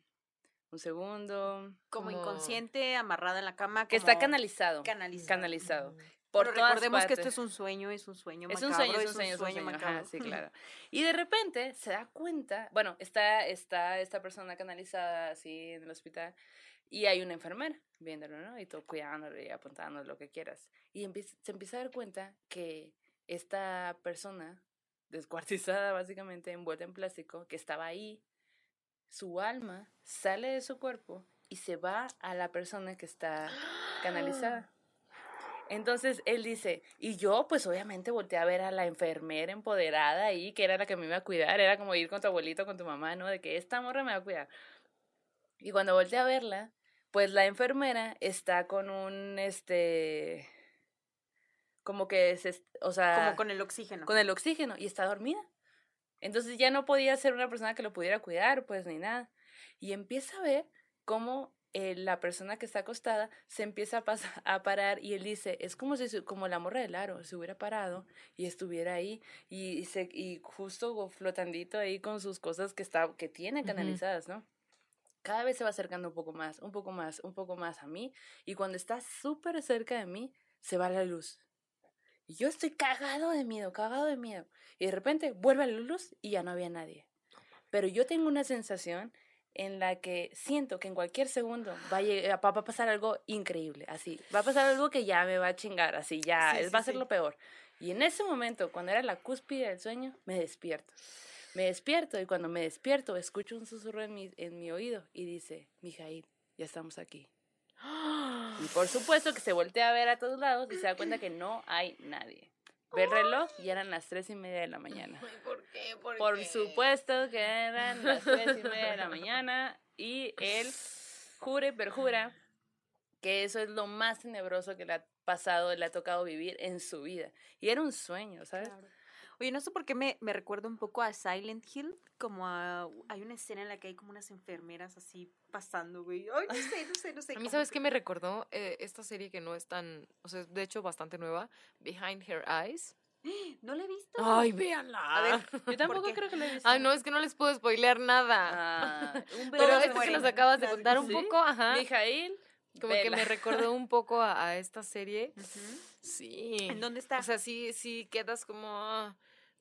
un 0.70 0.78
segundo, 0.78 1.72
Como, 1.90 2.06
Como- 2.06 2.10
inconsciente, 2.20 2.96
amarrada 2.96 3.38
en 3.38 3.44
la 3.44 3.56
cama. 3.56 3.86
que 3.88 3.96
está 3.96 4.18
canalizado, 4.18 4.82
canalizado. 4.82 5.28
canalizado. 5.28 5.96
Por 6.32 6.48
Pero 6.52 6.66
recordemos 6.66 7.00
que 7.02 7.08
partes. 7.08 7.18
esto 7.20 7.28
es 7.30 7.38
un 7.38 7.48
sueño, 7.50 7.90
es 7.90 8.08
un 8.08 8.14
sueño 8.14 8.48
Es 8.50 8.60
un 8.62 8.70
macabro, 8.70 8.92
sueño, 8.92 9.00
es 9.00 9.08
un 9.08 9.14
sueño, 9.14 9.34
es 9.34 9.40
un 9.40 9.46
sueño. 9.46 9.68
ajá, 9.68 9.70
macabro. 9.78 10.04
sí, 10.04 10.18
claro. 10.44 10.50
Y 10.90 11.02
de 11.02 11.12
repente 11.12 11.72
se 11.74 11.90
da 11.90 12.06
cuenta, 12.12 12.68
bueno, 12.72 12.96
está, 12.98 13.46
está 13.46 14.00
esta 14.00 14.20
persona 14.20 14.56
canalizada 14.56 15.30
así 15.30 15.70
en 15.72 15.84
el 15.84 15.90
hospital 15.90 16.34
y 16.90 17.06
hay 17.06 17.22
una 17.22 17.32
enfermera 17.32 17.80
viéndolo, 18.00 18.38
¿no? 18.38 18.58
Y 18.58 18.66
todo 18.66 18.84
cuidándolo 18.84 19.40
y 19.40 19.48
apuntándolo, 19.48 20.04
lo 20.04 20.18
que 20.18 20.28
quieras. 20.28 20.68
Y 20.92 21.04
empieza- 21.04 21.36
se 21.42 21.52
empieza 21.52 21.78
a 21.78 21.80
dar 21.84 21.90
cuenta 21.90 22.34
que 22.48 22.92
esta 23.28 23.96
persona, 24.02 24.62
descuartizada 25.08 25.92
básicamente, 25.92 26.50
envuelta 26.52 26.84
en 26.84 26.92
plástico, 26.92 27.46
que 27.46 27.56
estaba 27.56 27.86
ahí, 27.86 28.20
su 29.10 29.40
alma 29.40 29.90
sale 30.02 30.48
de 30.48 30.60
su 30.60 30.78
cuerpo 30.78 31.24
y 31.48 31.56
se 31.56 31.76
va 31.76 32.08
a 32.20 32.34
la 32.34 32.50
persona 32.52 32.96
que 32.96 33.06
está 33.06 33.48
canalizada. 34.02 34.72
Entonces 35.68 36.22
él 36.26 36.44
dice, 36.44 36.82
y 36.98 37.16
yo 37.16 37.46
pues 37.48 37.66
obviamente 37.66 38.10
volteé 38.12 38.38
a 38.38 38.44
ver 38.44 38.60
a 38.60 38.70
la 38.70 38.86
enfermera 38.86 39.52
empoderada 39.52 40.26
ahí, 40.26 40.52
que 40.52 40.64
era 40.64 40.78
la 40.78 40.86
que 40.86 40.96
me 40.96 41.06
iba 41.06 41.16
a 41.16 41.24
cuidar, 41.24 41.58
era 41.60 41.76
como 41.76 41.94
ir 41.94 42.08
con 42.08 42.20
tu 42.20 42.28
abuelito, 42.28 42.66
con 42.66 42.76
tu 42.76 42.84
mamá, 42.84 43.16
¿no? 43.16 43.26
De 43.26 43.40
que 43.40 43.56
esta 43.56 43.80
morra 43.80 44.04
me 44.04 44.12
va 44.12 44.18
a 44.18 44.24
cuidar. 44.24 44.48
Y 45.58 45.72
cuando 45.72 45.94
volteé 45.94 46.18
a 46.18 46.24
verla, 46.24 46.70
pues 47.10 47.30
la 47.32 47.46
enfermera 47.46 48.16
está 48.20 48.66
con 48.68 48.90
un, 48.90 49.38
este, 49.38 50.48
como 51.82 52.06
que, 52.06 52.36
se, 52.36 52.62
o 52.80 52.92
sea, 52.92 53.24
Como 53.24 53.36
con 53.36 53.50
el 53.50 53.60
oxígeno. 53.60 54.06
con 54.06 54.18
el 54.18 54.30
oxígeno 54.30 54.74
y 54.78 54.86
está 54.86 55.04
dormida. 55.06 55.40
Entonces 56.20 56.58
ya 56.58 56.70
no 56.70 56.84
podía 56.84 57.16
ser 57.16 57.34
una 57.34 57.48
persona 57.48 57.74
que 57.74 57.82
lo 57.82 57.92
pudiera 57.92 58.20
cuidar, 58.20 58.66
pues 58.66 58.86
ni 58.86 58.98
nada. 58.98 59.30
Y 59.80 59.92
empieza 59.92 60.38
a 60.38 60.42
ver 60.42 60.66
cómo 61.04 61.54
eh, 61.72 61.94
la 61.94 62.20
persona 62.20 62.58
que 62.58 62.64
está 62.66 62.78
acostada 62.80 63.28
se 63.48 63.62
empieza 63.62 63.98
a, 63.98 64.04
pas- 64.04 64.22
a 64.44 64.62
parar 64.62 64.98
y 65.04 65.14
él 65.14 65.22
dice, 65.24 65.58
es 65.60 65.76
como 65.76 65.96
si 65.96 66.22
como 66.22 66.48
la 66.48 66.58
morra 66.58 66.80
del 66.80 66.94
aro 66.94 67.22
se 67.24 67.36
hubiera 67.36 67.58
parado 67.58 68.06
y 68.36 68.46
estuviera 68.46 68.94
ahí 68.94 69.22
y, 69.48 69.72
y 69.78 69.84
se, 69.84 70.08
y 70.12 70.40
justo 70.42 71.08
flotandito 71.10 71.78
ahí 71.78 72.00
con 72.00 72.20
sus 72.20 72.38
cosas 72.40 72.72
que, 72.72 72.82
está, 72.82 73.14
que 73.16 73.28
tiene 73.28 73.64
canalizadas, 73.64 74.26
¿no? 74.28 74.46
Cada 75.22 75.44
vez 75.44 75.58
se 75.58 75.64
va 75.64 75.70
acercando 75.70 76.08
un 76.08 76.14
poco 76.14 76.32
más, 76.32 76.60
un 76.60 76.70
poco 76.72 76.92
más, 76.92 77.20
un 77.20 77.34
poco 77.34 77.56
más 77.56 77.82
a 77.82 77.86
mí 77.86 78.14
y 78.46 78.54
cuando 78.54 78.76
está 78.76 79.00
súper 79.00 79.60
cerca 79.62 79.98
de 79.98 80.06
mí, 80.06 80.32
se 80.60 80.78
va 80.78 80.88
la 80.88 81.04
luz. 81.04 81.38
Y 82.26 82.34
yo 82.34 82.48
estoy 82.48 82.70
cagado 82.70 83.30
de 83.30 83.44
miedo, 83.44 83.72
cagado 83.72 84.06
de 84.06 84.16
miedo. 84.16 84.46
Y 84.78 84.86
de 84.86 84.92
repente 84.92 85.32
vuelve 85.32 85.66
la 85.66 85.78
luz 85.78 86.14
y 86.22 86.30
ya 86.30 86.42
no 86.42 86.50
había 86.50 86.68
nadie. 86.68 87.06
Pero 87.70 87.86
yo 87.86 88.06
tengo 88.06 88.28
una 88.28 88.44
sensación 88.44 89.12
en 89.54 89.78
la 89.78 89.96
que 90.00 90.30
siento 90.34 90.78
que 90.78 90.88
en 90.88 90.94
cualquier 90.94 91.28
segundo 91.28 91.74
va 91.92 91.98
a, 91.98 92.36
va 92.36 92.48
a 92.50 92.64
pasar 92.64 92.88
algo 92.88 93.18
increíble, 93.26 93.86
así. 93.88 94.20
Va 94.34 94.40
a 94.40 94.42
pasar 94.42 94.66
algo 94.66 94.90
que 94.90 95.04
ya 95.04 95.24
me 95.24 95.38
va 95.38 95.48
a 95.48 95.56
chingar, 95.56 95.94
así, 95.96 96.20
ya, 96.20 96.56
Sí, 96.56 96.68
va 96.74 96.80
a 96.80 96.82
ser 96.82 96.94
sí. 96.94 96.98
lo 97.00 97.08
peor. 97.08 97.36
Y 97.80 97.90
en 97.90 98.02
ese 98.02 98.22
momento, 98.22 98.70
cuando 98.70 98.92
era 98.92 99.02
la 99.02 99.16
cúspide 99.16 99.68
del 99.68 99.80
sueño, 99.80 100.14
me 100.26 100.38
despierto. 100.38 100.92
Me 101.54 101.64
despierto 101.64 102.20
y 102.20 102.26
cuando 102.26 102.48
me 102.48 102.60
despierto 102.62 103.16
escucho 103.16 103.56
un 103.56 103.64
susurro 103.66 104.02
en 104.02 104.14
mi, 104.14 104.30
en 104.36 104.58
mi 104.58 104.70
oído 104.72 105.04
y 105.14 105.24
dice, 105.24 105.68
Mijail, 105.80 106.26
ya 106.58 106.66
estamos 106.66 106.98
aquí. 106.98 107.26
Y 108.62 108.66
por 108.68 108.88
supuesto 108.88 109.32
que 109.34 109.40
se 109.40 109.52
voltea 109.52 109.90
a 109.90 109.92
ver 109.92 110.08
a 110.08 110.18
todos 110.18 110.38
lados 110.38 110.68
y 110.70 110.76
se 110.76 110.82
da 110.86 110.96
cuenta 110.96 111.18
que 111.18 111.30
no 111.30 111.62
hay 111.66 111.96
nadie. 112.00 112.50
Ve 112.94 113.04
el 113.04 113.10
reloj 113.10 113.50
y 113.58 113.68
eran 113.68 113.90
las 113.90 114.06
tres 114.06 114.30
y 114.30 114.34
media 114.34 114.60
de 114.60 114.68
la 114.68 114.78
mañana. 114.78 115.20
¿Por 115.44 115.62
qué? 115.64 115.96
¿Por, 116.00 116.16
Por 116.16 116.36
qué? 116.38 116.44
supuesto 116.46 117.28
que 117.30 117.40
eran 117.40 118.04
las 118.04 118.22
tres 118.24 118.56
y 118.58 118.62
media 118.62 118.92
de 118.92 118.96
la 118.96 119.08
mañana 119.08 119.78
y 119.96 120.34
él 120.38 120.72
jure, 121.38 121.72
perjura 121.72 122.32
que 123.20 123.44
eso 123.44 123.58
es 123.58 123.68
lo 123.68 123.86
más 123.86 124.20
tenebroso 124.20 124.76
que 124.76 124.84
le 124.84 124.94
ha 124.94 125.04
pasado, 125.24 125.74
le 125.74 125.84
ha 125.84 125.90
tocado 125.90 126.24
vivir 126.24 126.56
en 126.60 126.80
su 126.80 127.02
vida. 127.02 127.30
Y 127.60 127.70
era 127.70 127.82
un 127.82 127.92
sueño, 127.92 128.44
¿sabes? 128.46 128.68
Claro. 128.68 128.88
Oye, 129.38 129.52
no 129.52 129.60
sé 129.60 129.70
por 129.70 129.84
qué 129.84 129.94
me, 129.94 130.16
me 130.20 130.32
recuerda 130.32 130.66
un 130.68 130.78
poco 130.78 131.02
a 131.02 131.12
Silent 131.12 131.64
Hill, 131.74 131.94
como 132.16 132.46
a... 132.46 132.88
Hay 133.08 133.20
una 133.20 133.34
escena 133.34 133.62
en 133.62 133.68
la 133.68 133.78
que 133.78 133.88
hay 133.88 133.94
como 133.94 134.10
unas 134.10 134.30
enfermeras 134.30 134.96
así 134.96 135.30
pasando, 135.50 136.04
güey. 136.04 136.26
Ay, 136.34 136.46
no 136.48 136.54
sé, 136.54 136.86
no 136.86 136.94
sé, 136.94 137.12
no 137.12 137.22
sé. 137.22 137.34
A 137.36 137.40
mí, 137.40 137.50
¿sabes 137.50 137.68
que- 137.68 137.74
qué 137.74 137.80
me 137.80 137.90
recordó? 137.90 138.46
Eh, 138.50 138.76
esta 138.80 139.02
serie 139.02 139.30
que 139.30 139.42
no 139.42 139.54
es 139.54 139.66
tan, 139.66 140.08
o 140.22 140.28
sea, 140.28 140.44
de 140.44 140.62
hecho 140.62 140.80
bastante 140.80 141.18
nueva, 141.18 141.50
Behind 141.80 142.22
Her 142.26 142.44
Eyes. 142.48 142.96
No 143.62 143.74
la 143.74 143.84
he 143.84 143.88
visto. 143.88 144.22
Ay, 144.24 144.52
véanla. 144.52 145.16
A 145.16 145.20
ver, 145.20 145.50
Yo 145.66 145.76
tampoco 145.76 146.12
creo 146.14 146.30
que 146.30 146.36
lo 146.36 146.44
he 146.44 146.54
visto. 146.54 146.68
Ay, 146.68 146.80
no, 146.80 146.92
es 146.92 147.02
que 147.02 147.10
no 147.10 147.18
les 147.20 147.34
puedo 147.34 147.54
spoilear 147.54 147.98
nada. 148.00 149.12
Ah, 149.12 149.24
un 149.42 149.50
Pero 149.50 149.66
todos 149.66 149.84
es 149.84 150.00
que 150.04 150.10
los 150.12 150.24
acabas 150.24 150.60
de 150.60 150.68
contar 150.70 150.98
un 150.98 151.08
poco, 151.10 151.36
ajá. 151.36 151.74
Mijail, 151.76 152.38
Como 152.80 152.94
que 152.94 153.10
me 153.10 153.24
recordó 153.24 153.72
un 153.72 153.88
poco 153.88 154.20
a, 154.22 154.46
a 154.46 154.56
esta 154.56 154.82
serie. 154.82 155.34
Ujú. 155.36 155.78
Sí. 156.00 156.56
¿En 156.60 156.80
dónde 156.80 157.00
está? 157.00 157.18
O 157.18 157.22
sea, 157.22 157.38
sí, 157.38 157.72
sí 157.72 158.06
quedas 158.10 158.44
como, 158.46 158.68
ah, 158.68 159.16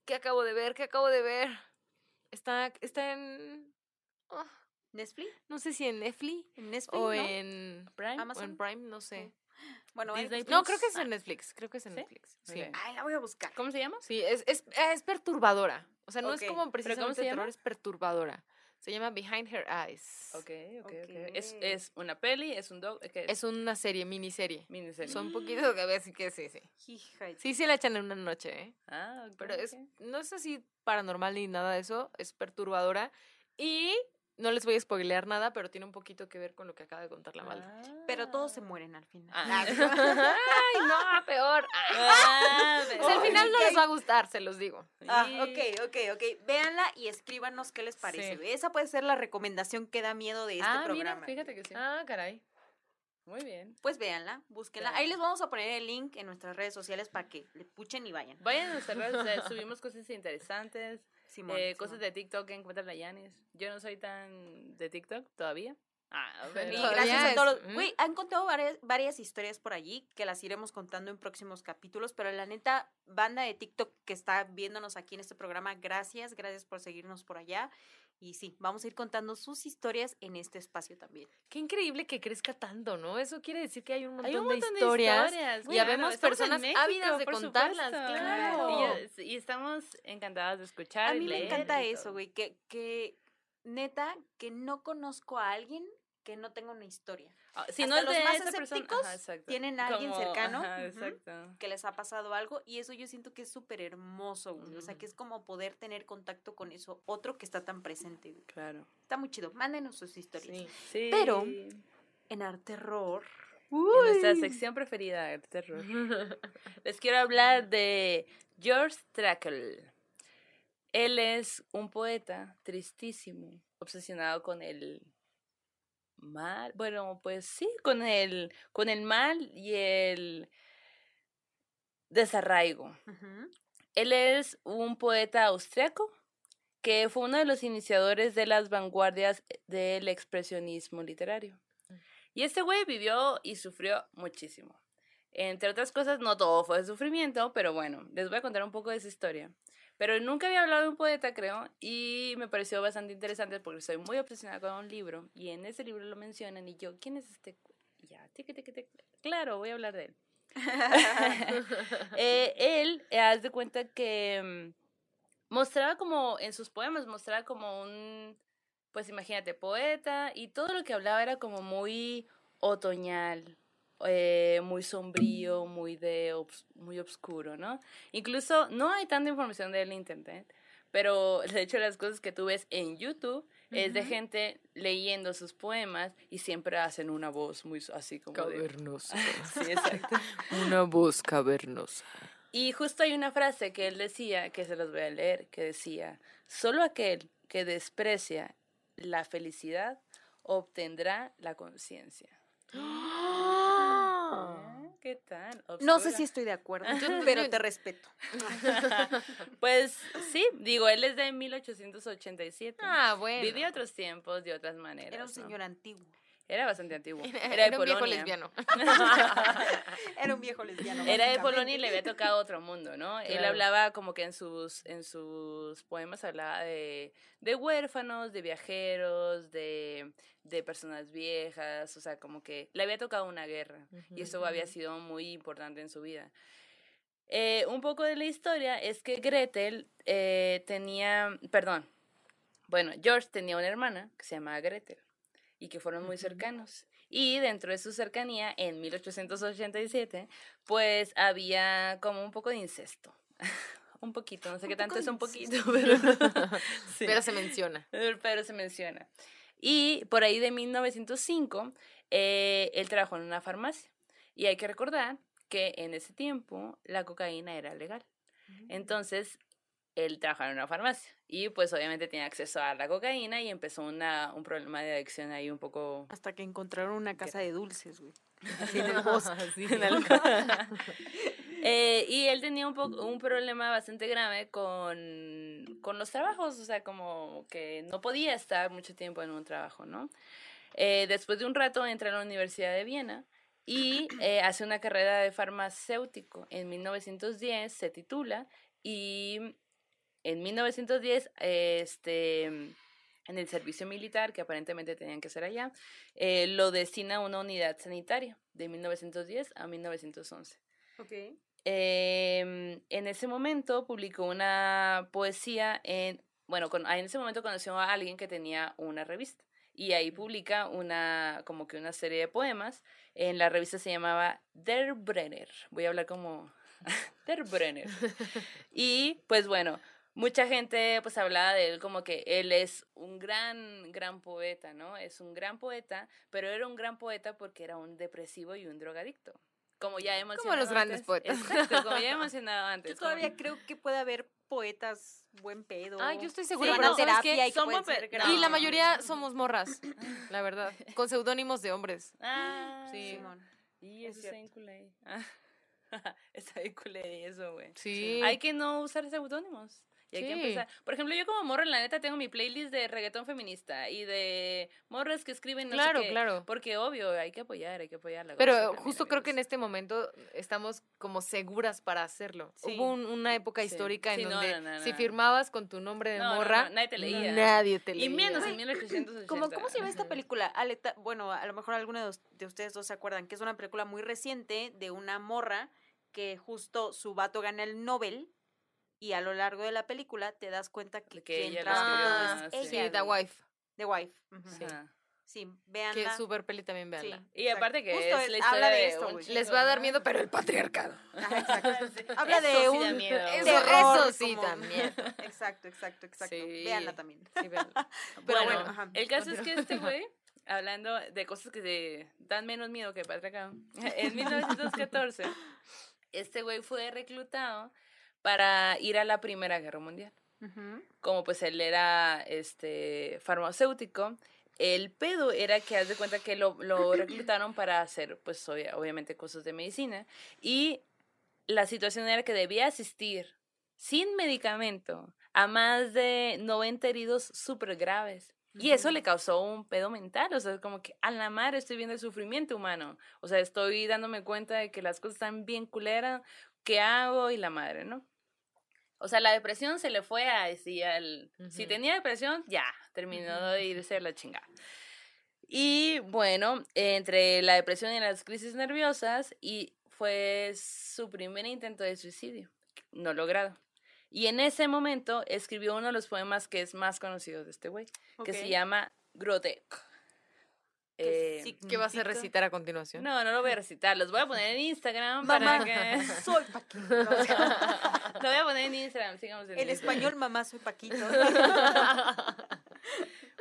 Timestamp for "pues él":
421.24-421.62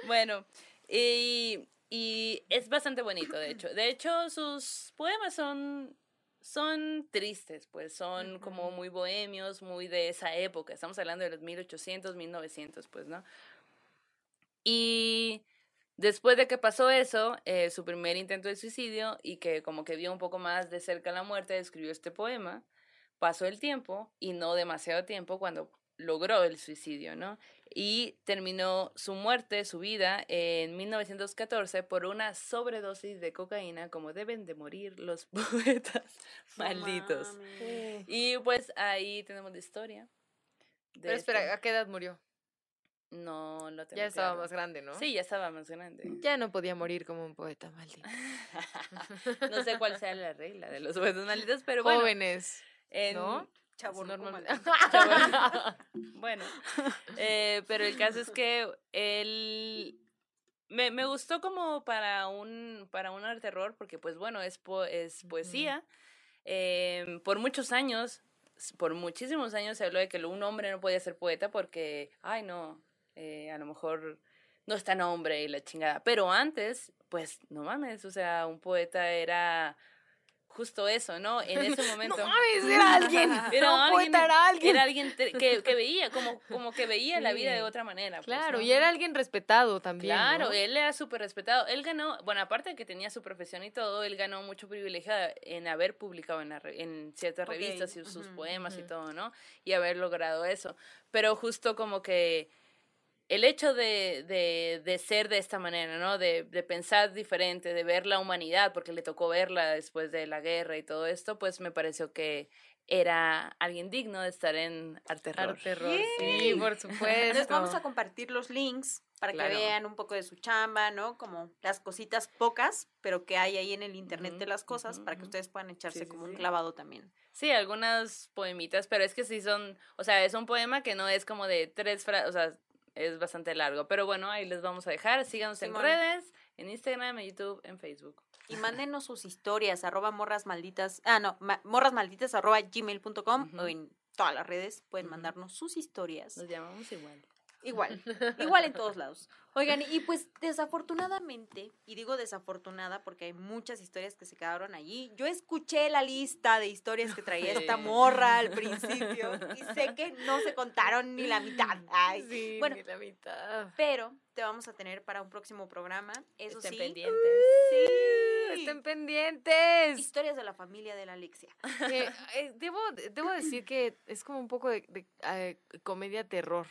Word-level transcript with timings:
Bueno, 0.06 0.44
y, 0.88 1.66
y 1.88 2.42
es 2.48 2.68
bastante 2.68 3.02
bonito, 3.02 3.36
de 3.36 3.50
hecho. 3.50 3.68
De 3.72 3.88
hecho, 3.88 4.28
sus 4.28 4.92
poemas 4.96 5.34
son, 5.34 5.96
son 6.42 7.08
tristes, 7.10 7.66
pues 7.66 7.94
son 7.94 8.38
como 8.38 8.70
muy 8.70 8.88
bohemios, 8.88 9.62
muy 9.62 9.88
de 9.88 10.08
esa 10.08 10.34
época. 10.34 10.74
Estamos 10.74 10.98
hablando 10.98 11.24
de 11.24 11.30
los 11.30 11.40
1800, 11.40 12.16
1900, 12.16 12.86
pues, 12.88 13.06
¿no? 13.06 13.24
Y 14.62 15.42
después 15.96 16.36
de 16.36 16.46
que 16.46 16.58
pasó 16.58 16.90
eso, 16.90 17.36
eh, 17.44 17.70
su 17.70 17.84
primer 17.84 18.16
intento 18.16 18.48
de 18.48 18.56
suicidio 18.56 19.18
y 19.22 19.36
que 19.36 19.62
como 19.62 19.84
que 19.84 19.96
vio 19.96 20.12
un 20.12 20.18
poco 20.18 20.38
más 20.38 20.70
de 20.70 20.80
cerca 20.80 21.12
la 21.12 21.22
muerte, 21.22 21.58
escribió 21.58 21.90
este 21.90 22.10
poema. 22.10 22.62
Pasó 23.18 23.46
el 23.46 23.58
tiempo 23.60 24.12
y 24.18 24.32
no 24.32 24.54
demasiado 24.54 25.04
tiempo 25.04 25.38
cuando 25.38 25.70
logró 25.96 26.42
el 26.42 26.58
suicidio, 26.58 27.14
¿no? 27.16 27.38
Y 27.72 28.18
terminó 28.24 28.92
su 28.96 29.14
muerte, 29.14 29.64
su 29.64 29.78
vida, 29.78 30.24
en 30.28 30.76
1914 30.76 31.82
por 31.84 32.04
una 32.04 32.34
sobredosis 32.34 33.20
de 33.20 33.32
cocaína, 33.32 33.88
como 33.90 34.12
deben 34.12 34.44
de 34.44 34.54
morir 34.54 34.98
los 34.98 35.26
poetas 35.26 36.18
malditos. 36.56 37.38
Y 38.06 38.36
pues 38.38 38.72
ahí 38.76 39.22
tenemos 39.22 39.52
la 39.52 39.58
historia. 39.58 40.08
Pero 40.94 41.14
este- 41.14 41.32
espera, 41.32 41.54
¿a 41.54 41.60
qué 41.60 41.70
edad 41.70 41.86
murió? 41.86 42.18
No 43.14 43.70
lo 43.70 43.86
tengo 43.86 43.96
Ya 43.98 44.06
estaba 44.06 44.28
claro. 44.30 44.40
más 44.42 44.52
grande, 44.52 44.82
¿no? 44.82 44.98
Sí, 44.98 45.12
ya 45.12 45.20
estaba 45.20 45.50
más 45.50 45.68
grande. 45.70 46.04
Ya 46.20 46.36
no 46.36 46.50
podía 46.50 46.74
morir 46.74 47.04
como 47.06 47.24
un 47.24 47.34
poeta 47.34 47.70
maldito. 47.70 48.02
no 49.50 49.62
sé 49.62 49.78
cuál 49.78 49.98
sea 49.98 50.14
la 50.14 50.32
regla 50.32 50.68
de 50.70 50.80
los 50.80 50.96
poetas 50.98 51.24
malditos, 51.26 51.62
pero 51.64 51.82
bueno. 51.82 52.00
Jóvenes, 52.00 52.62
en- 52.90 53.16
¿no? 53.16 53.46
Chavorruco 53.76 54.16
Normal-. 54.18 54.46
Bueno, 56.14 56.44
eh, 57.16 57.62
pero 57.66 57.84
el 57.84 57.96
caso 57.96 58.20
es 58.20 58.30
que 58.30 58.68
él 58.92 59.98
me, 60.68 60.90
me 60.90 61.04
gustó 61.04 61.40
como 61.40 61.84
para 61.84 62.28
un 62.28 62.88
para 62.90 63.10
un 63.10 63.24
arte 63.24 63.40
terror 63.42 63.74
porque 63.76 63.98
pues 63.98 64.16
bueno 64.16 64.40
es 64.42 64.58
po- 64.58 64.84
es 64.84 65.24
poesía. 65.24 65.84
Em, 66.44 67.20
por 67.20 67.38
muchos 67.38 67.72
años, 67.72 68.22
por 68.78 68.94
muchísimos 68.94 69.54
años 69.54 69.76
se 69.78 69.84
habló 69.84 69.98
de 69.98 70.08
que 70.08 70.24
un 70.24 70.42
hombre 70.42 70.70
no 70.70 70.80
podía 70.80 71.00
ser 71.00 71.16
poeta 71.18 71.50
porque 71.50 72.10
ay 72.22 72.42
no, 72.42 72.80
eh, 73.16 73.50
a 73.50 73.58
lo 73.58 73.66
mejor 73.66 74.18
no 74.66 74.74
es 74.74 74.84
tan 74.84 75.00
hombre 75.00 75.42
y 75.42 75.48
la 75.48 75.62
chingada. 75.62 76.02
Pero 76.02 76.30
antes, 76.30 76.92
pues 77.08 77.38
no 77.50 77.62
mames, 77.62 78.04
o 78.04 78.10
sea, 78.10 78.46
un 78.46 78.58
poeta 78.60 79.10
era 79.10 79.76
justo 80.48 80.86
eso, 80.86 81.18
¿no? 81.18 81.42
En 81.42 81.58
ese 81.64 81.82
momento. 81.82 82.16
No 82.16 82.26
mames, 82.28 82.64
era 82.64 82.94
alguien. 82.94 83.30
Era 83.52 83.66
no, 83.66 83.82
alguien- 83.82 83.90
poeta 84.12 84.24
era 84.24 84.46
alguien. 84.46 84.70
Era 84.76 84.82
alguien 84.84 85.14
que, 85.16 85.62
que 85.64 85.74
veía, 85.74 86.10
como, 86.10 86.40
como 86.48 86.72
que 86.72 86.86
veía 86.86 87.20
la 87.20 87.32
vida 87.32 87.50
Sí. 87.50 87.56
de 87.56 87.62
otra 87.62 87.82
manera. 87.82 88.18
pues, 88.18 88.26
Claro, 88.26 88.58
¿no? 88.58 88.64
y 88.64 88.70
era 88.70 88.88
alguien 88.88 89.14
respetado 89.16 89.80
también. 89.80 90.14
Claro, 90.14 90.46
¿no? 90.46 90.52
él 90.52 90.76
era 90.76 90.92
súper 90.92 91.20
respetado. 91.20 91.66
Él 91.66 91.82
ganó, 91.82 92.18
bueno, 92.22 92.40
aparte 92.40 92.70
de 92.70 92.76
que 92.76 92.84
tenía 92.84 93.10
su 93.10 93.20
profesión 93.20 93.64
y 93.64 93.72
todo, 93.72 94.04
él 94.04 94.14
ganó 94.16 94.42
mucho 94.44 94.68
privilegio 94.68 95.12
en 95.42 95.66
haber 95.66 95.98
publicado 95.98 96.40
en, 96.40 96.50
la 96.50 96.62
en 96.64 97.12
ciertas 97.16 97.48
Ok, 97.48 97.54
revistas 97.54 97.96
y 97.96 98.04
sus 98.04 98.26
ujú, 98.28 98.36
poemas 98.36 98.74
y 98.76 98.80
ujú. 98.80 98.86
todo, 98.88 99.12
¿no? 99.12 99.32
Y 99.64 99.72
haber 99.72 99.96
logrado 99.96 100.44
eso. 100.44 100.76
Pero 101.10 101.34
justo 101.34 101.74
como 101.74 102.00
que 102.00 102.48
el 103.28 103.44
hecho 103.44 103.74
de, 103.74 104.24
de, 104.26 104.82
de 104.84 104.98
ser 104.98 105.28
de 105.28 105.38
esta 105.38 105.58
manera, 105.58 105.98
¿no? 105.98 106.18
De, 106.18 106.42
de 106.44 106.62
pensar 106.62 107.12
diferente, 107.12 107.72
de 107.74 107.84
ver 107.84 108.06
la 108.06 108.18
humanidad, 108.18 108.72
porque 108.72 108.92
le 108.92 109.02
tocó 109.02 109.28
verla 109.28 109.70
después 109.70 110.10
de 110.12 110.26
la 110.26 110.40
guerra 110.40 110.76
y 110.76 110.82
todo 110.82 111.06
esto, 111.06 111.38
pues 111.38 111.60
me 111.60 111.70
pareció 111.70 112.12
que 112.12 112.48
era 112.86 113.48
alguien 113.60 113.88
digno 113.88 114.20
de 114.20 114.28
estar 114.28 114.54
en 114.54 115.00
Arte 115.08 115.32
Terror. 115.32 115.58
Sí, 115.58 116.54
por 116.58 116.76
supuesto. 116.78 117.32
Les 117.32 117.48
vamos 117.48 117.74
a 117.74 117.80
compartir 117.80 118.30
los 118.30 118.50
links 118.50 119.02
para 119.20 119.32
Claro. 119.32 119.54
que 119.54 119.56
vean 119.56 119.86
un 119.86 119.96
poco 119.96 120.14
de 120.14 120.22
su 120.22 120.36
chamba, 120.36 120.90
¿no? 120.90 121.16
Como 121.16 121.50
las 121.62 121.80
cositas 121.80 122.28
pocas, 122.28 122.90
pero 123.00 123.24
que 123.24 123.38
hay 123.38 123.56
ahí 123.56 123.72
en 123.72 123.82
el 123.82 123.96
internet 123.96 124.34
de 124.34 124.44
las 124.46 124.64
cosas 124.64 125.00
para 125.00 125.16
que 125.16 125.22
ustedes 125.24 125.48
puedan 125.48 125.70
echarse 125.70 126.00
Sí, 126.00 126.04
sí, 126.04 126.10
como 126.10 126.24
un 126.24 126.32
sí. 126.32 126.36
clavado 126.36 126.74
también. 126.74 127.10
Sí, 127.32 127.50
algunas 127.50 128.30
poemitas, 128.34 128.86
pero 128.86 129.02
es 129.02 129.14
que 129.14 129.24
sí 129.24 129.40
son, 129.40 129.78
o 129.96 130.04
sea, 130.04 130.22
es 130.22 130.34
un 130.34 130.44
poema 130.44 130.82
que 130.82 130.94
no 130.94 131.08
es 131.08 131.24
como 131.24 131.46
de 131.46 131.66
tres 131.68 132.04
frases, 132.04 132.28
o 132.28 132.32
sea, 132.32 132.58
es 132.94 133.18
bastante 133.18 133.54
largo. 133.54 133.86
Pero 133.88 134.06
bueno, 134.06 134.30
ahí 134.30 134.44
les 134.46 134.62
vamos 134.62 134.86
a 134.86 134.90
dejar. 134.90 135.24
Síganos 135.24 135.62
en 135.62 135.72
redes, 135.82 136.32
en 136.56 136.70
Instagram, 136.70 137.18
en 137.18 137.28
YouTube, 137.28 137.60
en 137.64 137.78
Facebook. 137.78 138.22
Y 138.48 138.56
mándenos 138.56 139.04
sus 139.04 139.24
historias, 139.24 139.84
arroba 139.84 140.10
morras 140.10 140.44
malditas, 140.46 141.00
ah, 141.04 141.18
no, 141.18 141.36
ma- 141.40 141.60
morrasmalditas 141.64 142.34
arroba 142.34 142.60
gmail.com 142.60 143.50
o 143.58 143.66
en 143.66 143.90
todas 144.16 144.34
las 144.34 144.46
redes 144.46 144.82
pueden 144.90 145.08
mandarnos 145.08 145.52
sus 145.52 145.76
historias. 145.76 146.36
Nos 146.36 146.48
llamamos 146.48 146.90
igual. 146.92 147.24
Igual, 147.64 148.00
igual 148.38 148.64
en 148.64 148.72
todos 148.72 148.96
lados. 148.96 149.28
Oigan, 149.54 149.82
y 149.82 150.00
pues 150.00 150.28
desafortunadamente, 150.40 151.70
y 151.86 151.94
digo 151.94 152.16
desafortunada 152.16 153.02
porque 153.04 153.26
hay 153.26 153.32
muchas 153.32 153.80
historias 153.80 154.16
que 154.16 154.26
se 154.26 154.36
quedaron 154.36 154.74
allí, 154.74 155.12
yo 155.16 155.26
escuché 155.26 155.88
la 155.90 156.02
lista 156.02 156.58
de 156.58 156.66
historias 156.68 157.14
que 157.14 157.22
traía 157.22 157.52
esta 157.52 157.76
morra 157.76 158.38
al 158.38 158.50
principio 158.50 159.30
y 159.56 159.62
sé 159.74 159.94
que 159.94 160.12
no 160.26 160.40
se 160.40 160.54
contaron 160.54 161.16
ni 161.16 161.26
la 161.26 161.40
mitad. 161.40 161.78
Ay, 161.88 162.22
Sí, 162.28 162.56
bueno. 162.58 162.76
ni 162.76 162.82
la 162.82 162.96
mitad. 162.98 163.68
pero 163.76 164.12
te 164.34 164.42
vamos 164.42 164.66
a 164.68 164.72
tener 164.74 165.02
para 165.04 165.22
un 165.22 165.30
próximo 165.30 165.68
programa, 165.68 166.12
eso 166.38 166.58
Estén 166.58 166.72
sí. 166.72 166.78
pendientes. 166.78 167.22
Sí. 167.70 168.60
Estén 168.60 168.82
pendientes. 168.82 169.98
Historias 169.98 170.36
de 170.36 170.44
la 170.44 170.54
familia 170.54 170.94
de 170.94 171.06
la 171.06 171.14
Alexia. 171.14 171.48
Eh, 171.90 172.52
debo, 172.56 172.78
debo 173.12 173.30
decir 173.32 173.64
que 173.64 173.98
es 174.06 174.22
como 174.24 174.38
un 174.38 174.48
poco 174.48 174.68
de, 174.70 174.84
de, 174.88 175.06
eh, 175.24 175.58
comedia 175.82 176.28
terror. 176.28 176.66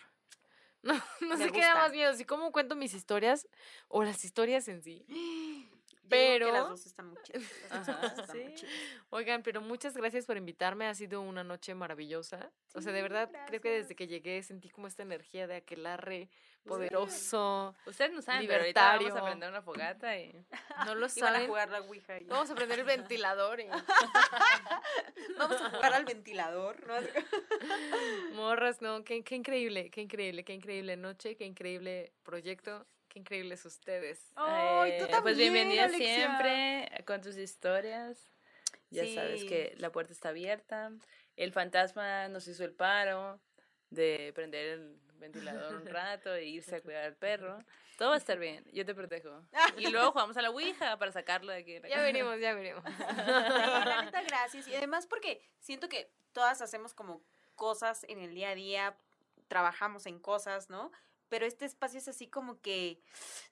No, 1.01 1.01
no 1.22 1.38
sé 1.38 1.51
qué 1.51 1.61
da 1.61 1.76
más 1.76 1.91
miedo, 1.91 2.14
si 2.14 2.26
cómo 2.26 2.51
cuento 2.51 2.76
mis 2.76 2.93
historias 2.93 3.47
o 3.88 4.03
las 4.03 4.23
historias 4.26 4.68
en 4.68 4.81
sí. 4.81 5.05
Yo 6.03 6.10
que 6.10 6.10
Pero- 6.10 6.51
las 6.51 6.69
dos 6.69 6.85
están 6.85 7.07
muy 7.07 7.18
chidas. 7.23 7.43
Ajá, 7.72 8.26
muy. 8.31 8.53
Oigan, 9.10 9.41
pero 9.41 9.61
muchas 9.61 9.95
gracias 9.95 10.26
por 10.26 10.35
invitarme, 10.38 10.85
ha 10.88 10.93
sido 10.93 11.22
una 11.22 11.43
noche 11.43 11.73
maravillosa. 11.73 12.51
o 12.76 12.81
sea, 12.81 12.91
de 12.91 13.01
verdad, 13.01 13.31
creo 13.47 13.61
que 13.61 13.69
desde 13.69 13.95
que 13.95 14.07
llegué 14.07 14.43
sentí 14.43 14.69
como 14.69 14.88
esta 14.88 15.01
energía 15.03 15.47
de 15.47 15.55
aquelarre 15.55 16.30
poderoso. 16.65 17.76
Ustedes 17.85 18.11
no 18.14 18.22
saben, 18.22 18.48
pero 18.48 18.60
ahorita 18.61 18.81
vamos 18.81 18.99
Libertario. 18.99 19.23
a 19.26 19.30
prender 19.30 19.49
una 19.49 19.61
fogata 19.61 20.18
y... 20.18 20.45
No 20.85 20.95
lo 20.95 21.07
Iban 21.15 21.30
a 21.30 21.34
saben. 21.34 21.48
jugar 21.48 21.69
la 21.69 21.81
Ouija. 21.81 22.18
y- 22.19 22.23
Vamos 22.26 22.49
a 22.49 22.56
prender 22.56 22.80
el 22.80 22.85
ventilador 22.85 23.60
y 23.60 23.68
Vamos 25.38 25.61
a 25.61 25.69
jugar 25.69 25.94
al 25.94 26.06
ventilador. 26.06 26.85
¿no? 26.88 26.94
morras, 28.35 28.81
no, 28.81 29.03
qué, 29.03 29.23
qué 29.23 29.35
increíble, 29.35 29.90
qué 29.90 30.02
increíble, 30.02 30.44
qué 30.44 30.53
increíble 30.53 30.98
noche, 30.98 31.35
qué 31.35 31.45
increíble 31.45 32.14
proyecto, 32.23 32.85
qué 33.10 33.19
increíbles 33.19 33.65
ustedes. 33.65 34.31
Ay, 34.35 34.98
tú 34.99 35.06
Eh, 35.06 35.07
Pues 35.07 35.11
también, 35.11 35.38
bienvenida 35.53 35.85
Alexia. 35.85 36.15
siempre 36.15 37.03
con 37.06 37.22
tus 37.22 37.38
historias. 37.38 38.30
Ya 38.90 39.06
sabes 39.14 39.44
que 39.45 39.73
la 39.77 39.91
puerta 39.91 40.14
está 40.14 40.30
abierta. 40.30 40.91
El 41.35 41.52
fantasma 41.52 42.27
nos 42.27 42.48
hizo 42.48 42.64
el 42.64 42.73
paro 42.73 43.41
de 43.90 44.31
prender 44.35 44.68
el 44.68 44.99
ventilador 45.23 45.75
un 45.75 45.85
rato 45.85 46.33
e 46.33 46.45
irse 46.45 46.75
a 46.75 46.81
cuidar 46.81 47.05
al 47.05 47.15
perro. 47.15 47.57
Todo 47.97 48.09
va 48.09 48.15
a 48.15 48.17
estar 48.17 48.37
bien, 48.37 48.65
yo 48.73 48.85
te 48.85 48.93
protejo. 48.93 49.41
Y 49.77 49.87
luego 49.87 50.11
jugamos 50.11 50.35
a 50.37 50.41
la 50.41 50.49
Ouija 50.49 50.97
para 50.97 51.11
sacarlo 51.11 51.51
de 51.51 51.59
aquí. 51.59 51.79
de 51.79 51.89
Ya 51.89 52.01
veremos, 52.01 52.39
ya 52.39 52.53
veremos. 52.53 52.83
Sí, 52.85 53.89
la 53.89 54.01
neta, 54.03 54.21
gracias. 54.23 54.67
Y 54.67 54.75
además 54.75 55.07
porque 55.07 55.41
siento 55.59 55.89
que 55.89 56.11
todas 56.33 56.61
hacemos 56.61 56.93
como 56.93 57.21
cosas 57.55 58.05
en 58.09 58.19
el 58.19 58.33
día 58.33 58.49
a 58.49 58.55
día, 58.55 58.97
trabajamos 59.47 60.05
en 60.05 60.19
cosas, 60.19 60.69
¿no? 60.69 60.91
Pero 61.29 61.45
este 61.45 61.65
espacio 61.65 61.99
es 61.99 62.07
así 62.07 62.27
como 62.27 62.59
que, 62.61 62.99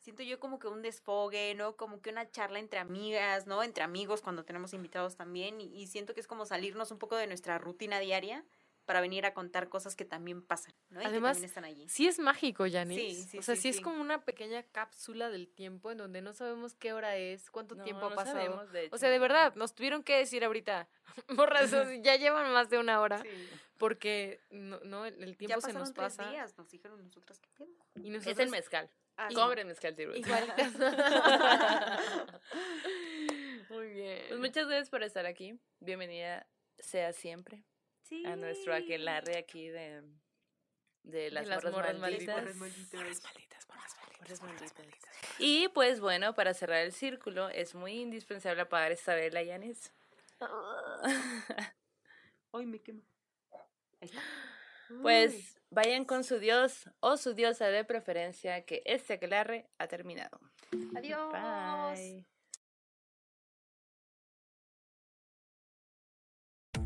siento 0.01 0.23
yo 0.23 0.39
como 0.39 0.59
que 0.59 0.67
un 0.67 0.81
desfogue, 0.81 1.55
¿no? 1.55 1.77
Como 1.77 2.01
que 2.01 2.09
una 2.09 2.29
charla 2.29 2.59
entre 2.59 2.79
amigas, 2.79 3.47
¿no? 3.47 3.63
Entre 3.63 3.83
amigos 3.83 4.21
cuando 4.21 4.43
tenemos 4.43 4.73
invitados 4.73 5.15
también. 5.15 5.61
Y, 5.61 5.65
y 5.81 5.87
siento 5.87 6.13
que 6.13 6.19
es 6.19 6.27
como 6.27 6.45
salirnos 6.45 6.91
un 6.91 6.99
poco 6.99 7.15
de 7.15 7.27
nuestra 7.27 7.57
rutina 7.57 7.99
diaria 7.99 8.43
para 8.85 8.99
venir 9.01 9.25
a 9.25 9.33
contar 9.33 9.69
cosas 9.69 9.95
que 9.95 10.05
también 10.05 10.41
pasan, 10.41 10.73
¿no? 10.89 11.01
Y 11.01 11.05
Además, 11.05 11.37
que 11.37 11.41
también 11.43 11.49
están 11.49 11.65
allí. 11.65 11.87
Sí 11.89 12.07
es 12.07 12.19
mágico, 12.19 12.65
Yanis. 12.65 12.97
Sí, 12.97 13.23
sí, 13.29 13.37
o 13.37 13.41
sea, 13.41 13.55
sí, 13.55 13.61
sí, 13.61 13.69
es 13.69 13.81
como 13.81 14.01
una 14.01 14.23
pequeña 14.25 14.63
cápsula 14.63 15.29
del 15.29 15.47
tiempo 15.47 15.91
en 15.91 15.97
donde 15.99 16.21
no 16.21 16.33
sabemos 16.33 16.73
qué 16.75 16.91
hora 16.93 17.15
es, 17.17 17.49
cuánto 17.51 17.75
No, 17.75 17.83
tiempo 17.83 18.07
ha 18.07 18.09
no 18.09 18.15
pasado. 18.15 18.37
sabemos, 18.37 18.71
de 18.71 18.89
O 18.91 18.97
sea, 18.97 19.09
de 19.09 19.15
hecho. 19.15 19.21
verdad, 19.21 19.55
nos 19.55 19.73
tuvieron 19.75 20.03
que 20.03 20.17
decir 20.17 20.43
ahorita, 20.43 20.89
morras, 21.29 21.71
ya 22.03 22.15
llevan 22.17 22.51
más 22.53 22.69
de 22.69 22.79
una 22.79 22.99
hora, 23.01 23.21
Sí. 23.21 23.29
porque 23.77 24.39
no, 24.49 24.79
no, 24.81 25.05
el 25.05 25.17
Ya 25.17 25.35
tiempo 25.37 25.61
se 25.61 25.67
pasaron 25.67 25.79
nos 25.81 25.93
tres 25.93 26.15
pasa. 26.17 26.29
días, 26.31 26.57
nos 26.57 26.69
dijeron 26.69 27.03
nosotras 27.03 27.39
que 27.39 27.49
pedo. 27.49 27.69
Y 27.95 28.07
Es 28.07 28.13
nosotros, 28.13 28.39
el 28.39 28.49
mezcal. 28.49 28.89
Ah, 29.17 29.27
sí. 29.29 29.35
Compren 29.35 29.67
mezcal. 29.67 29.95
Igualitas. 29.99 30.73
Muy 33.69 33.87
bien. 33.93 34.21
Pues 34.27 34.39
muchas 34.39 34.67
gracias 34.67 34.89
por 34.89 35.03
estar 35.03 35.25
aquí. 35.25 35.59
Bienvenida 35.79 36.47
sea 36.79 37.13
siempre 37.13 37.63
Sí. 38.11 38.25
a 38.25 38.35
nuestro 38.35 38.75
aquelarre 38.75 39.37
aquí 39.37 39.69
de, 39.69 40.03
de 41.03 41.31
las, 41.31 41.47
las 41.47 41.63
morras, 41.63 41.73
morras 41.73 41.97
malditas. 41.97 42.35
Morras 42.35 42.55
malditas. 42.57 42.93
Morras 42.93 43.23
malditas, 43.23 43.67
morras 43.69 43.95
malditas, 43.95 44.19
Morras 44.19 44.41
morras 44.41 44.73
malditas. 44.77 45.09
Y 45.39 45.69
pues 45.69 46.01
bueno, 46.01 46.35
para 46.35 46.53
cerrar 46.53 46.81
el 46.81 46.91
círculo, 46.91 47.47
es 47.47 47.73
muy 47.73 48.01
indispensable 48.01 48.63
apagar 48.63 48.91
esta 48.91 49.15
vela, 49.15 49.41
Yanis. 49.41 49.93
Ay, 52.51 52.65
me 52.65 52.81
quemo. 52.81 53.01
Ahí 54.01 54.09
está. 54.09 54.21
Pues 55.01 55.57
vayan 55.69 56.03
con 56.03 56.25
su 56.25 56.37
dios 56.37 56.89
o 56.99 57.15
su 57.15 57.33
diosa 57.33 57.67
de 57.67 57.85
preferencia, 57.85 58.65
que 58.65 58.81
este 58.85 59.13
aquelarre 59.13 59.69
ha 59.77 59.87
terminado. 59.87 60.37
Adiós. 60.97 61.31
Bye. 61.31 62.25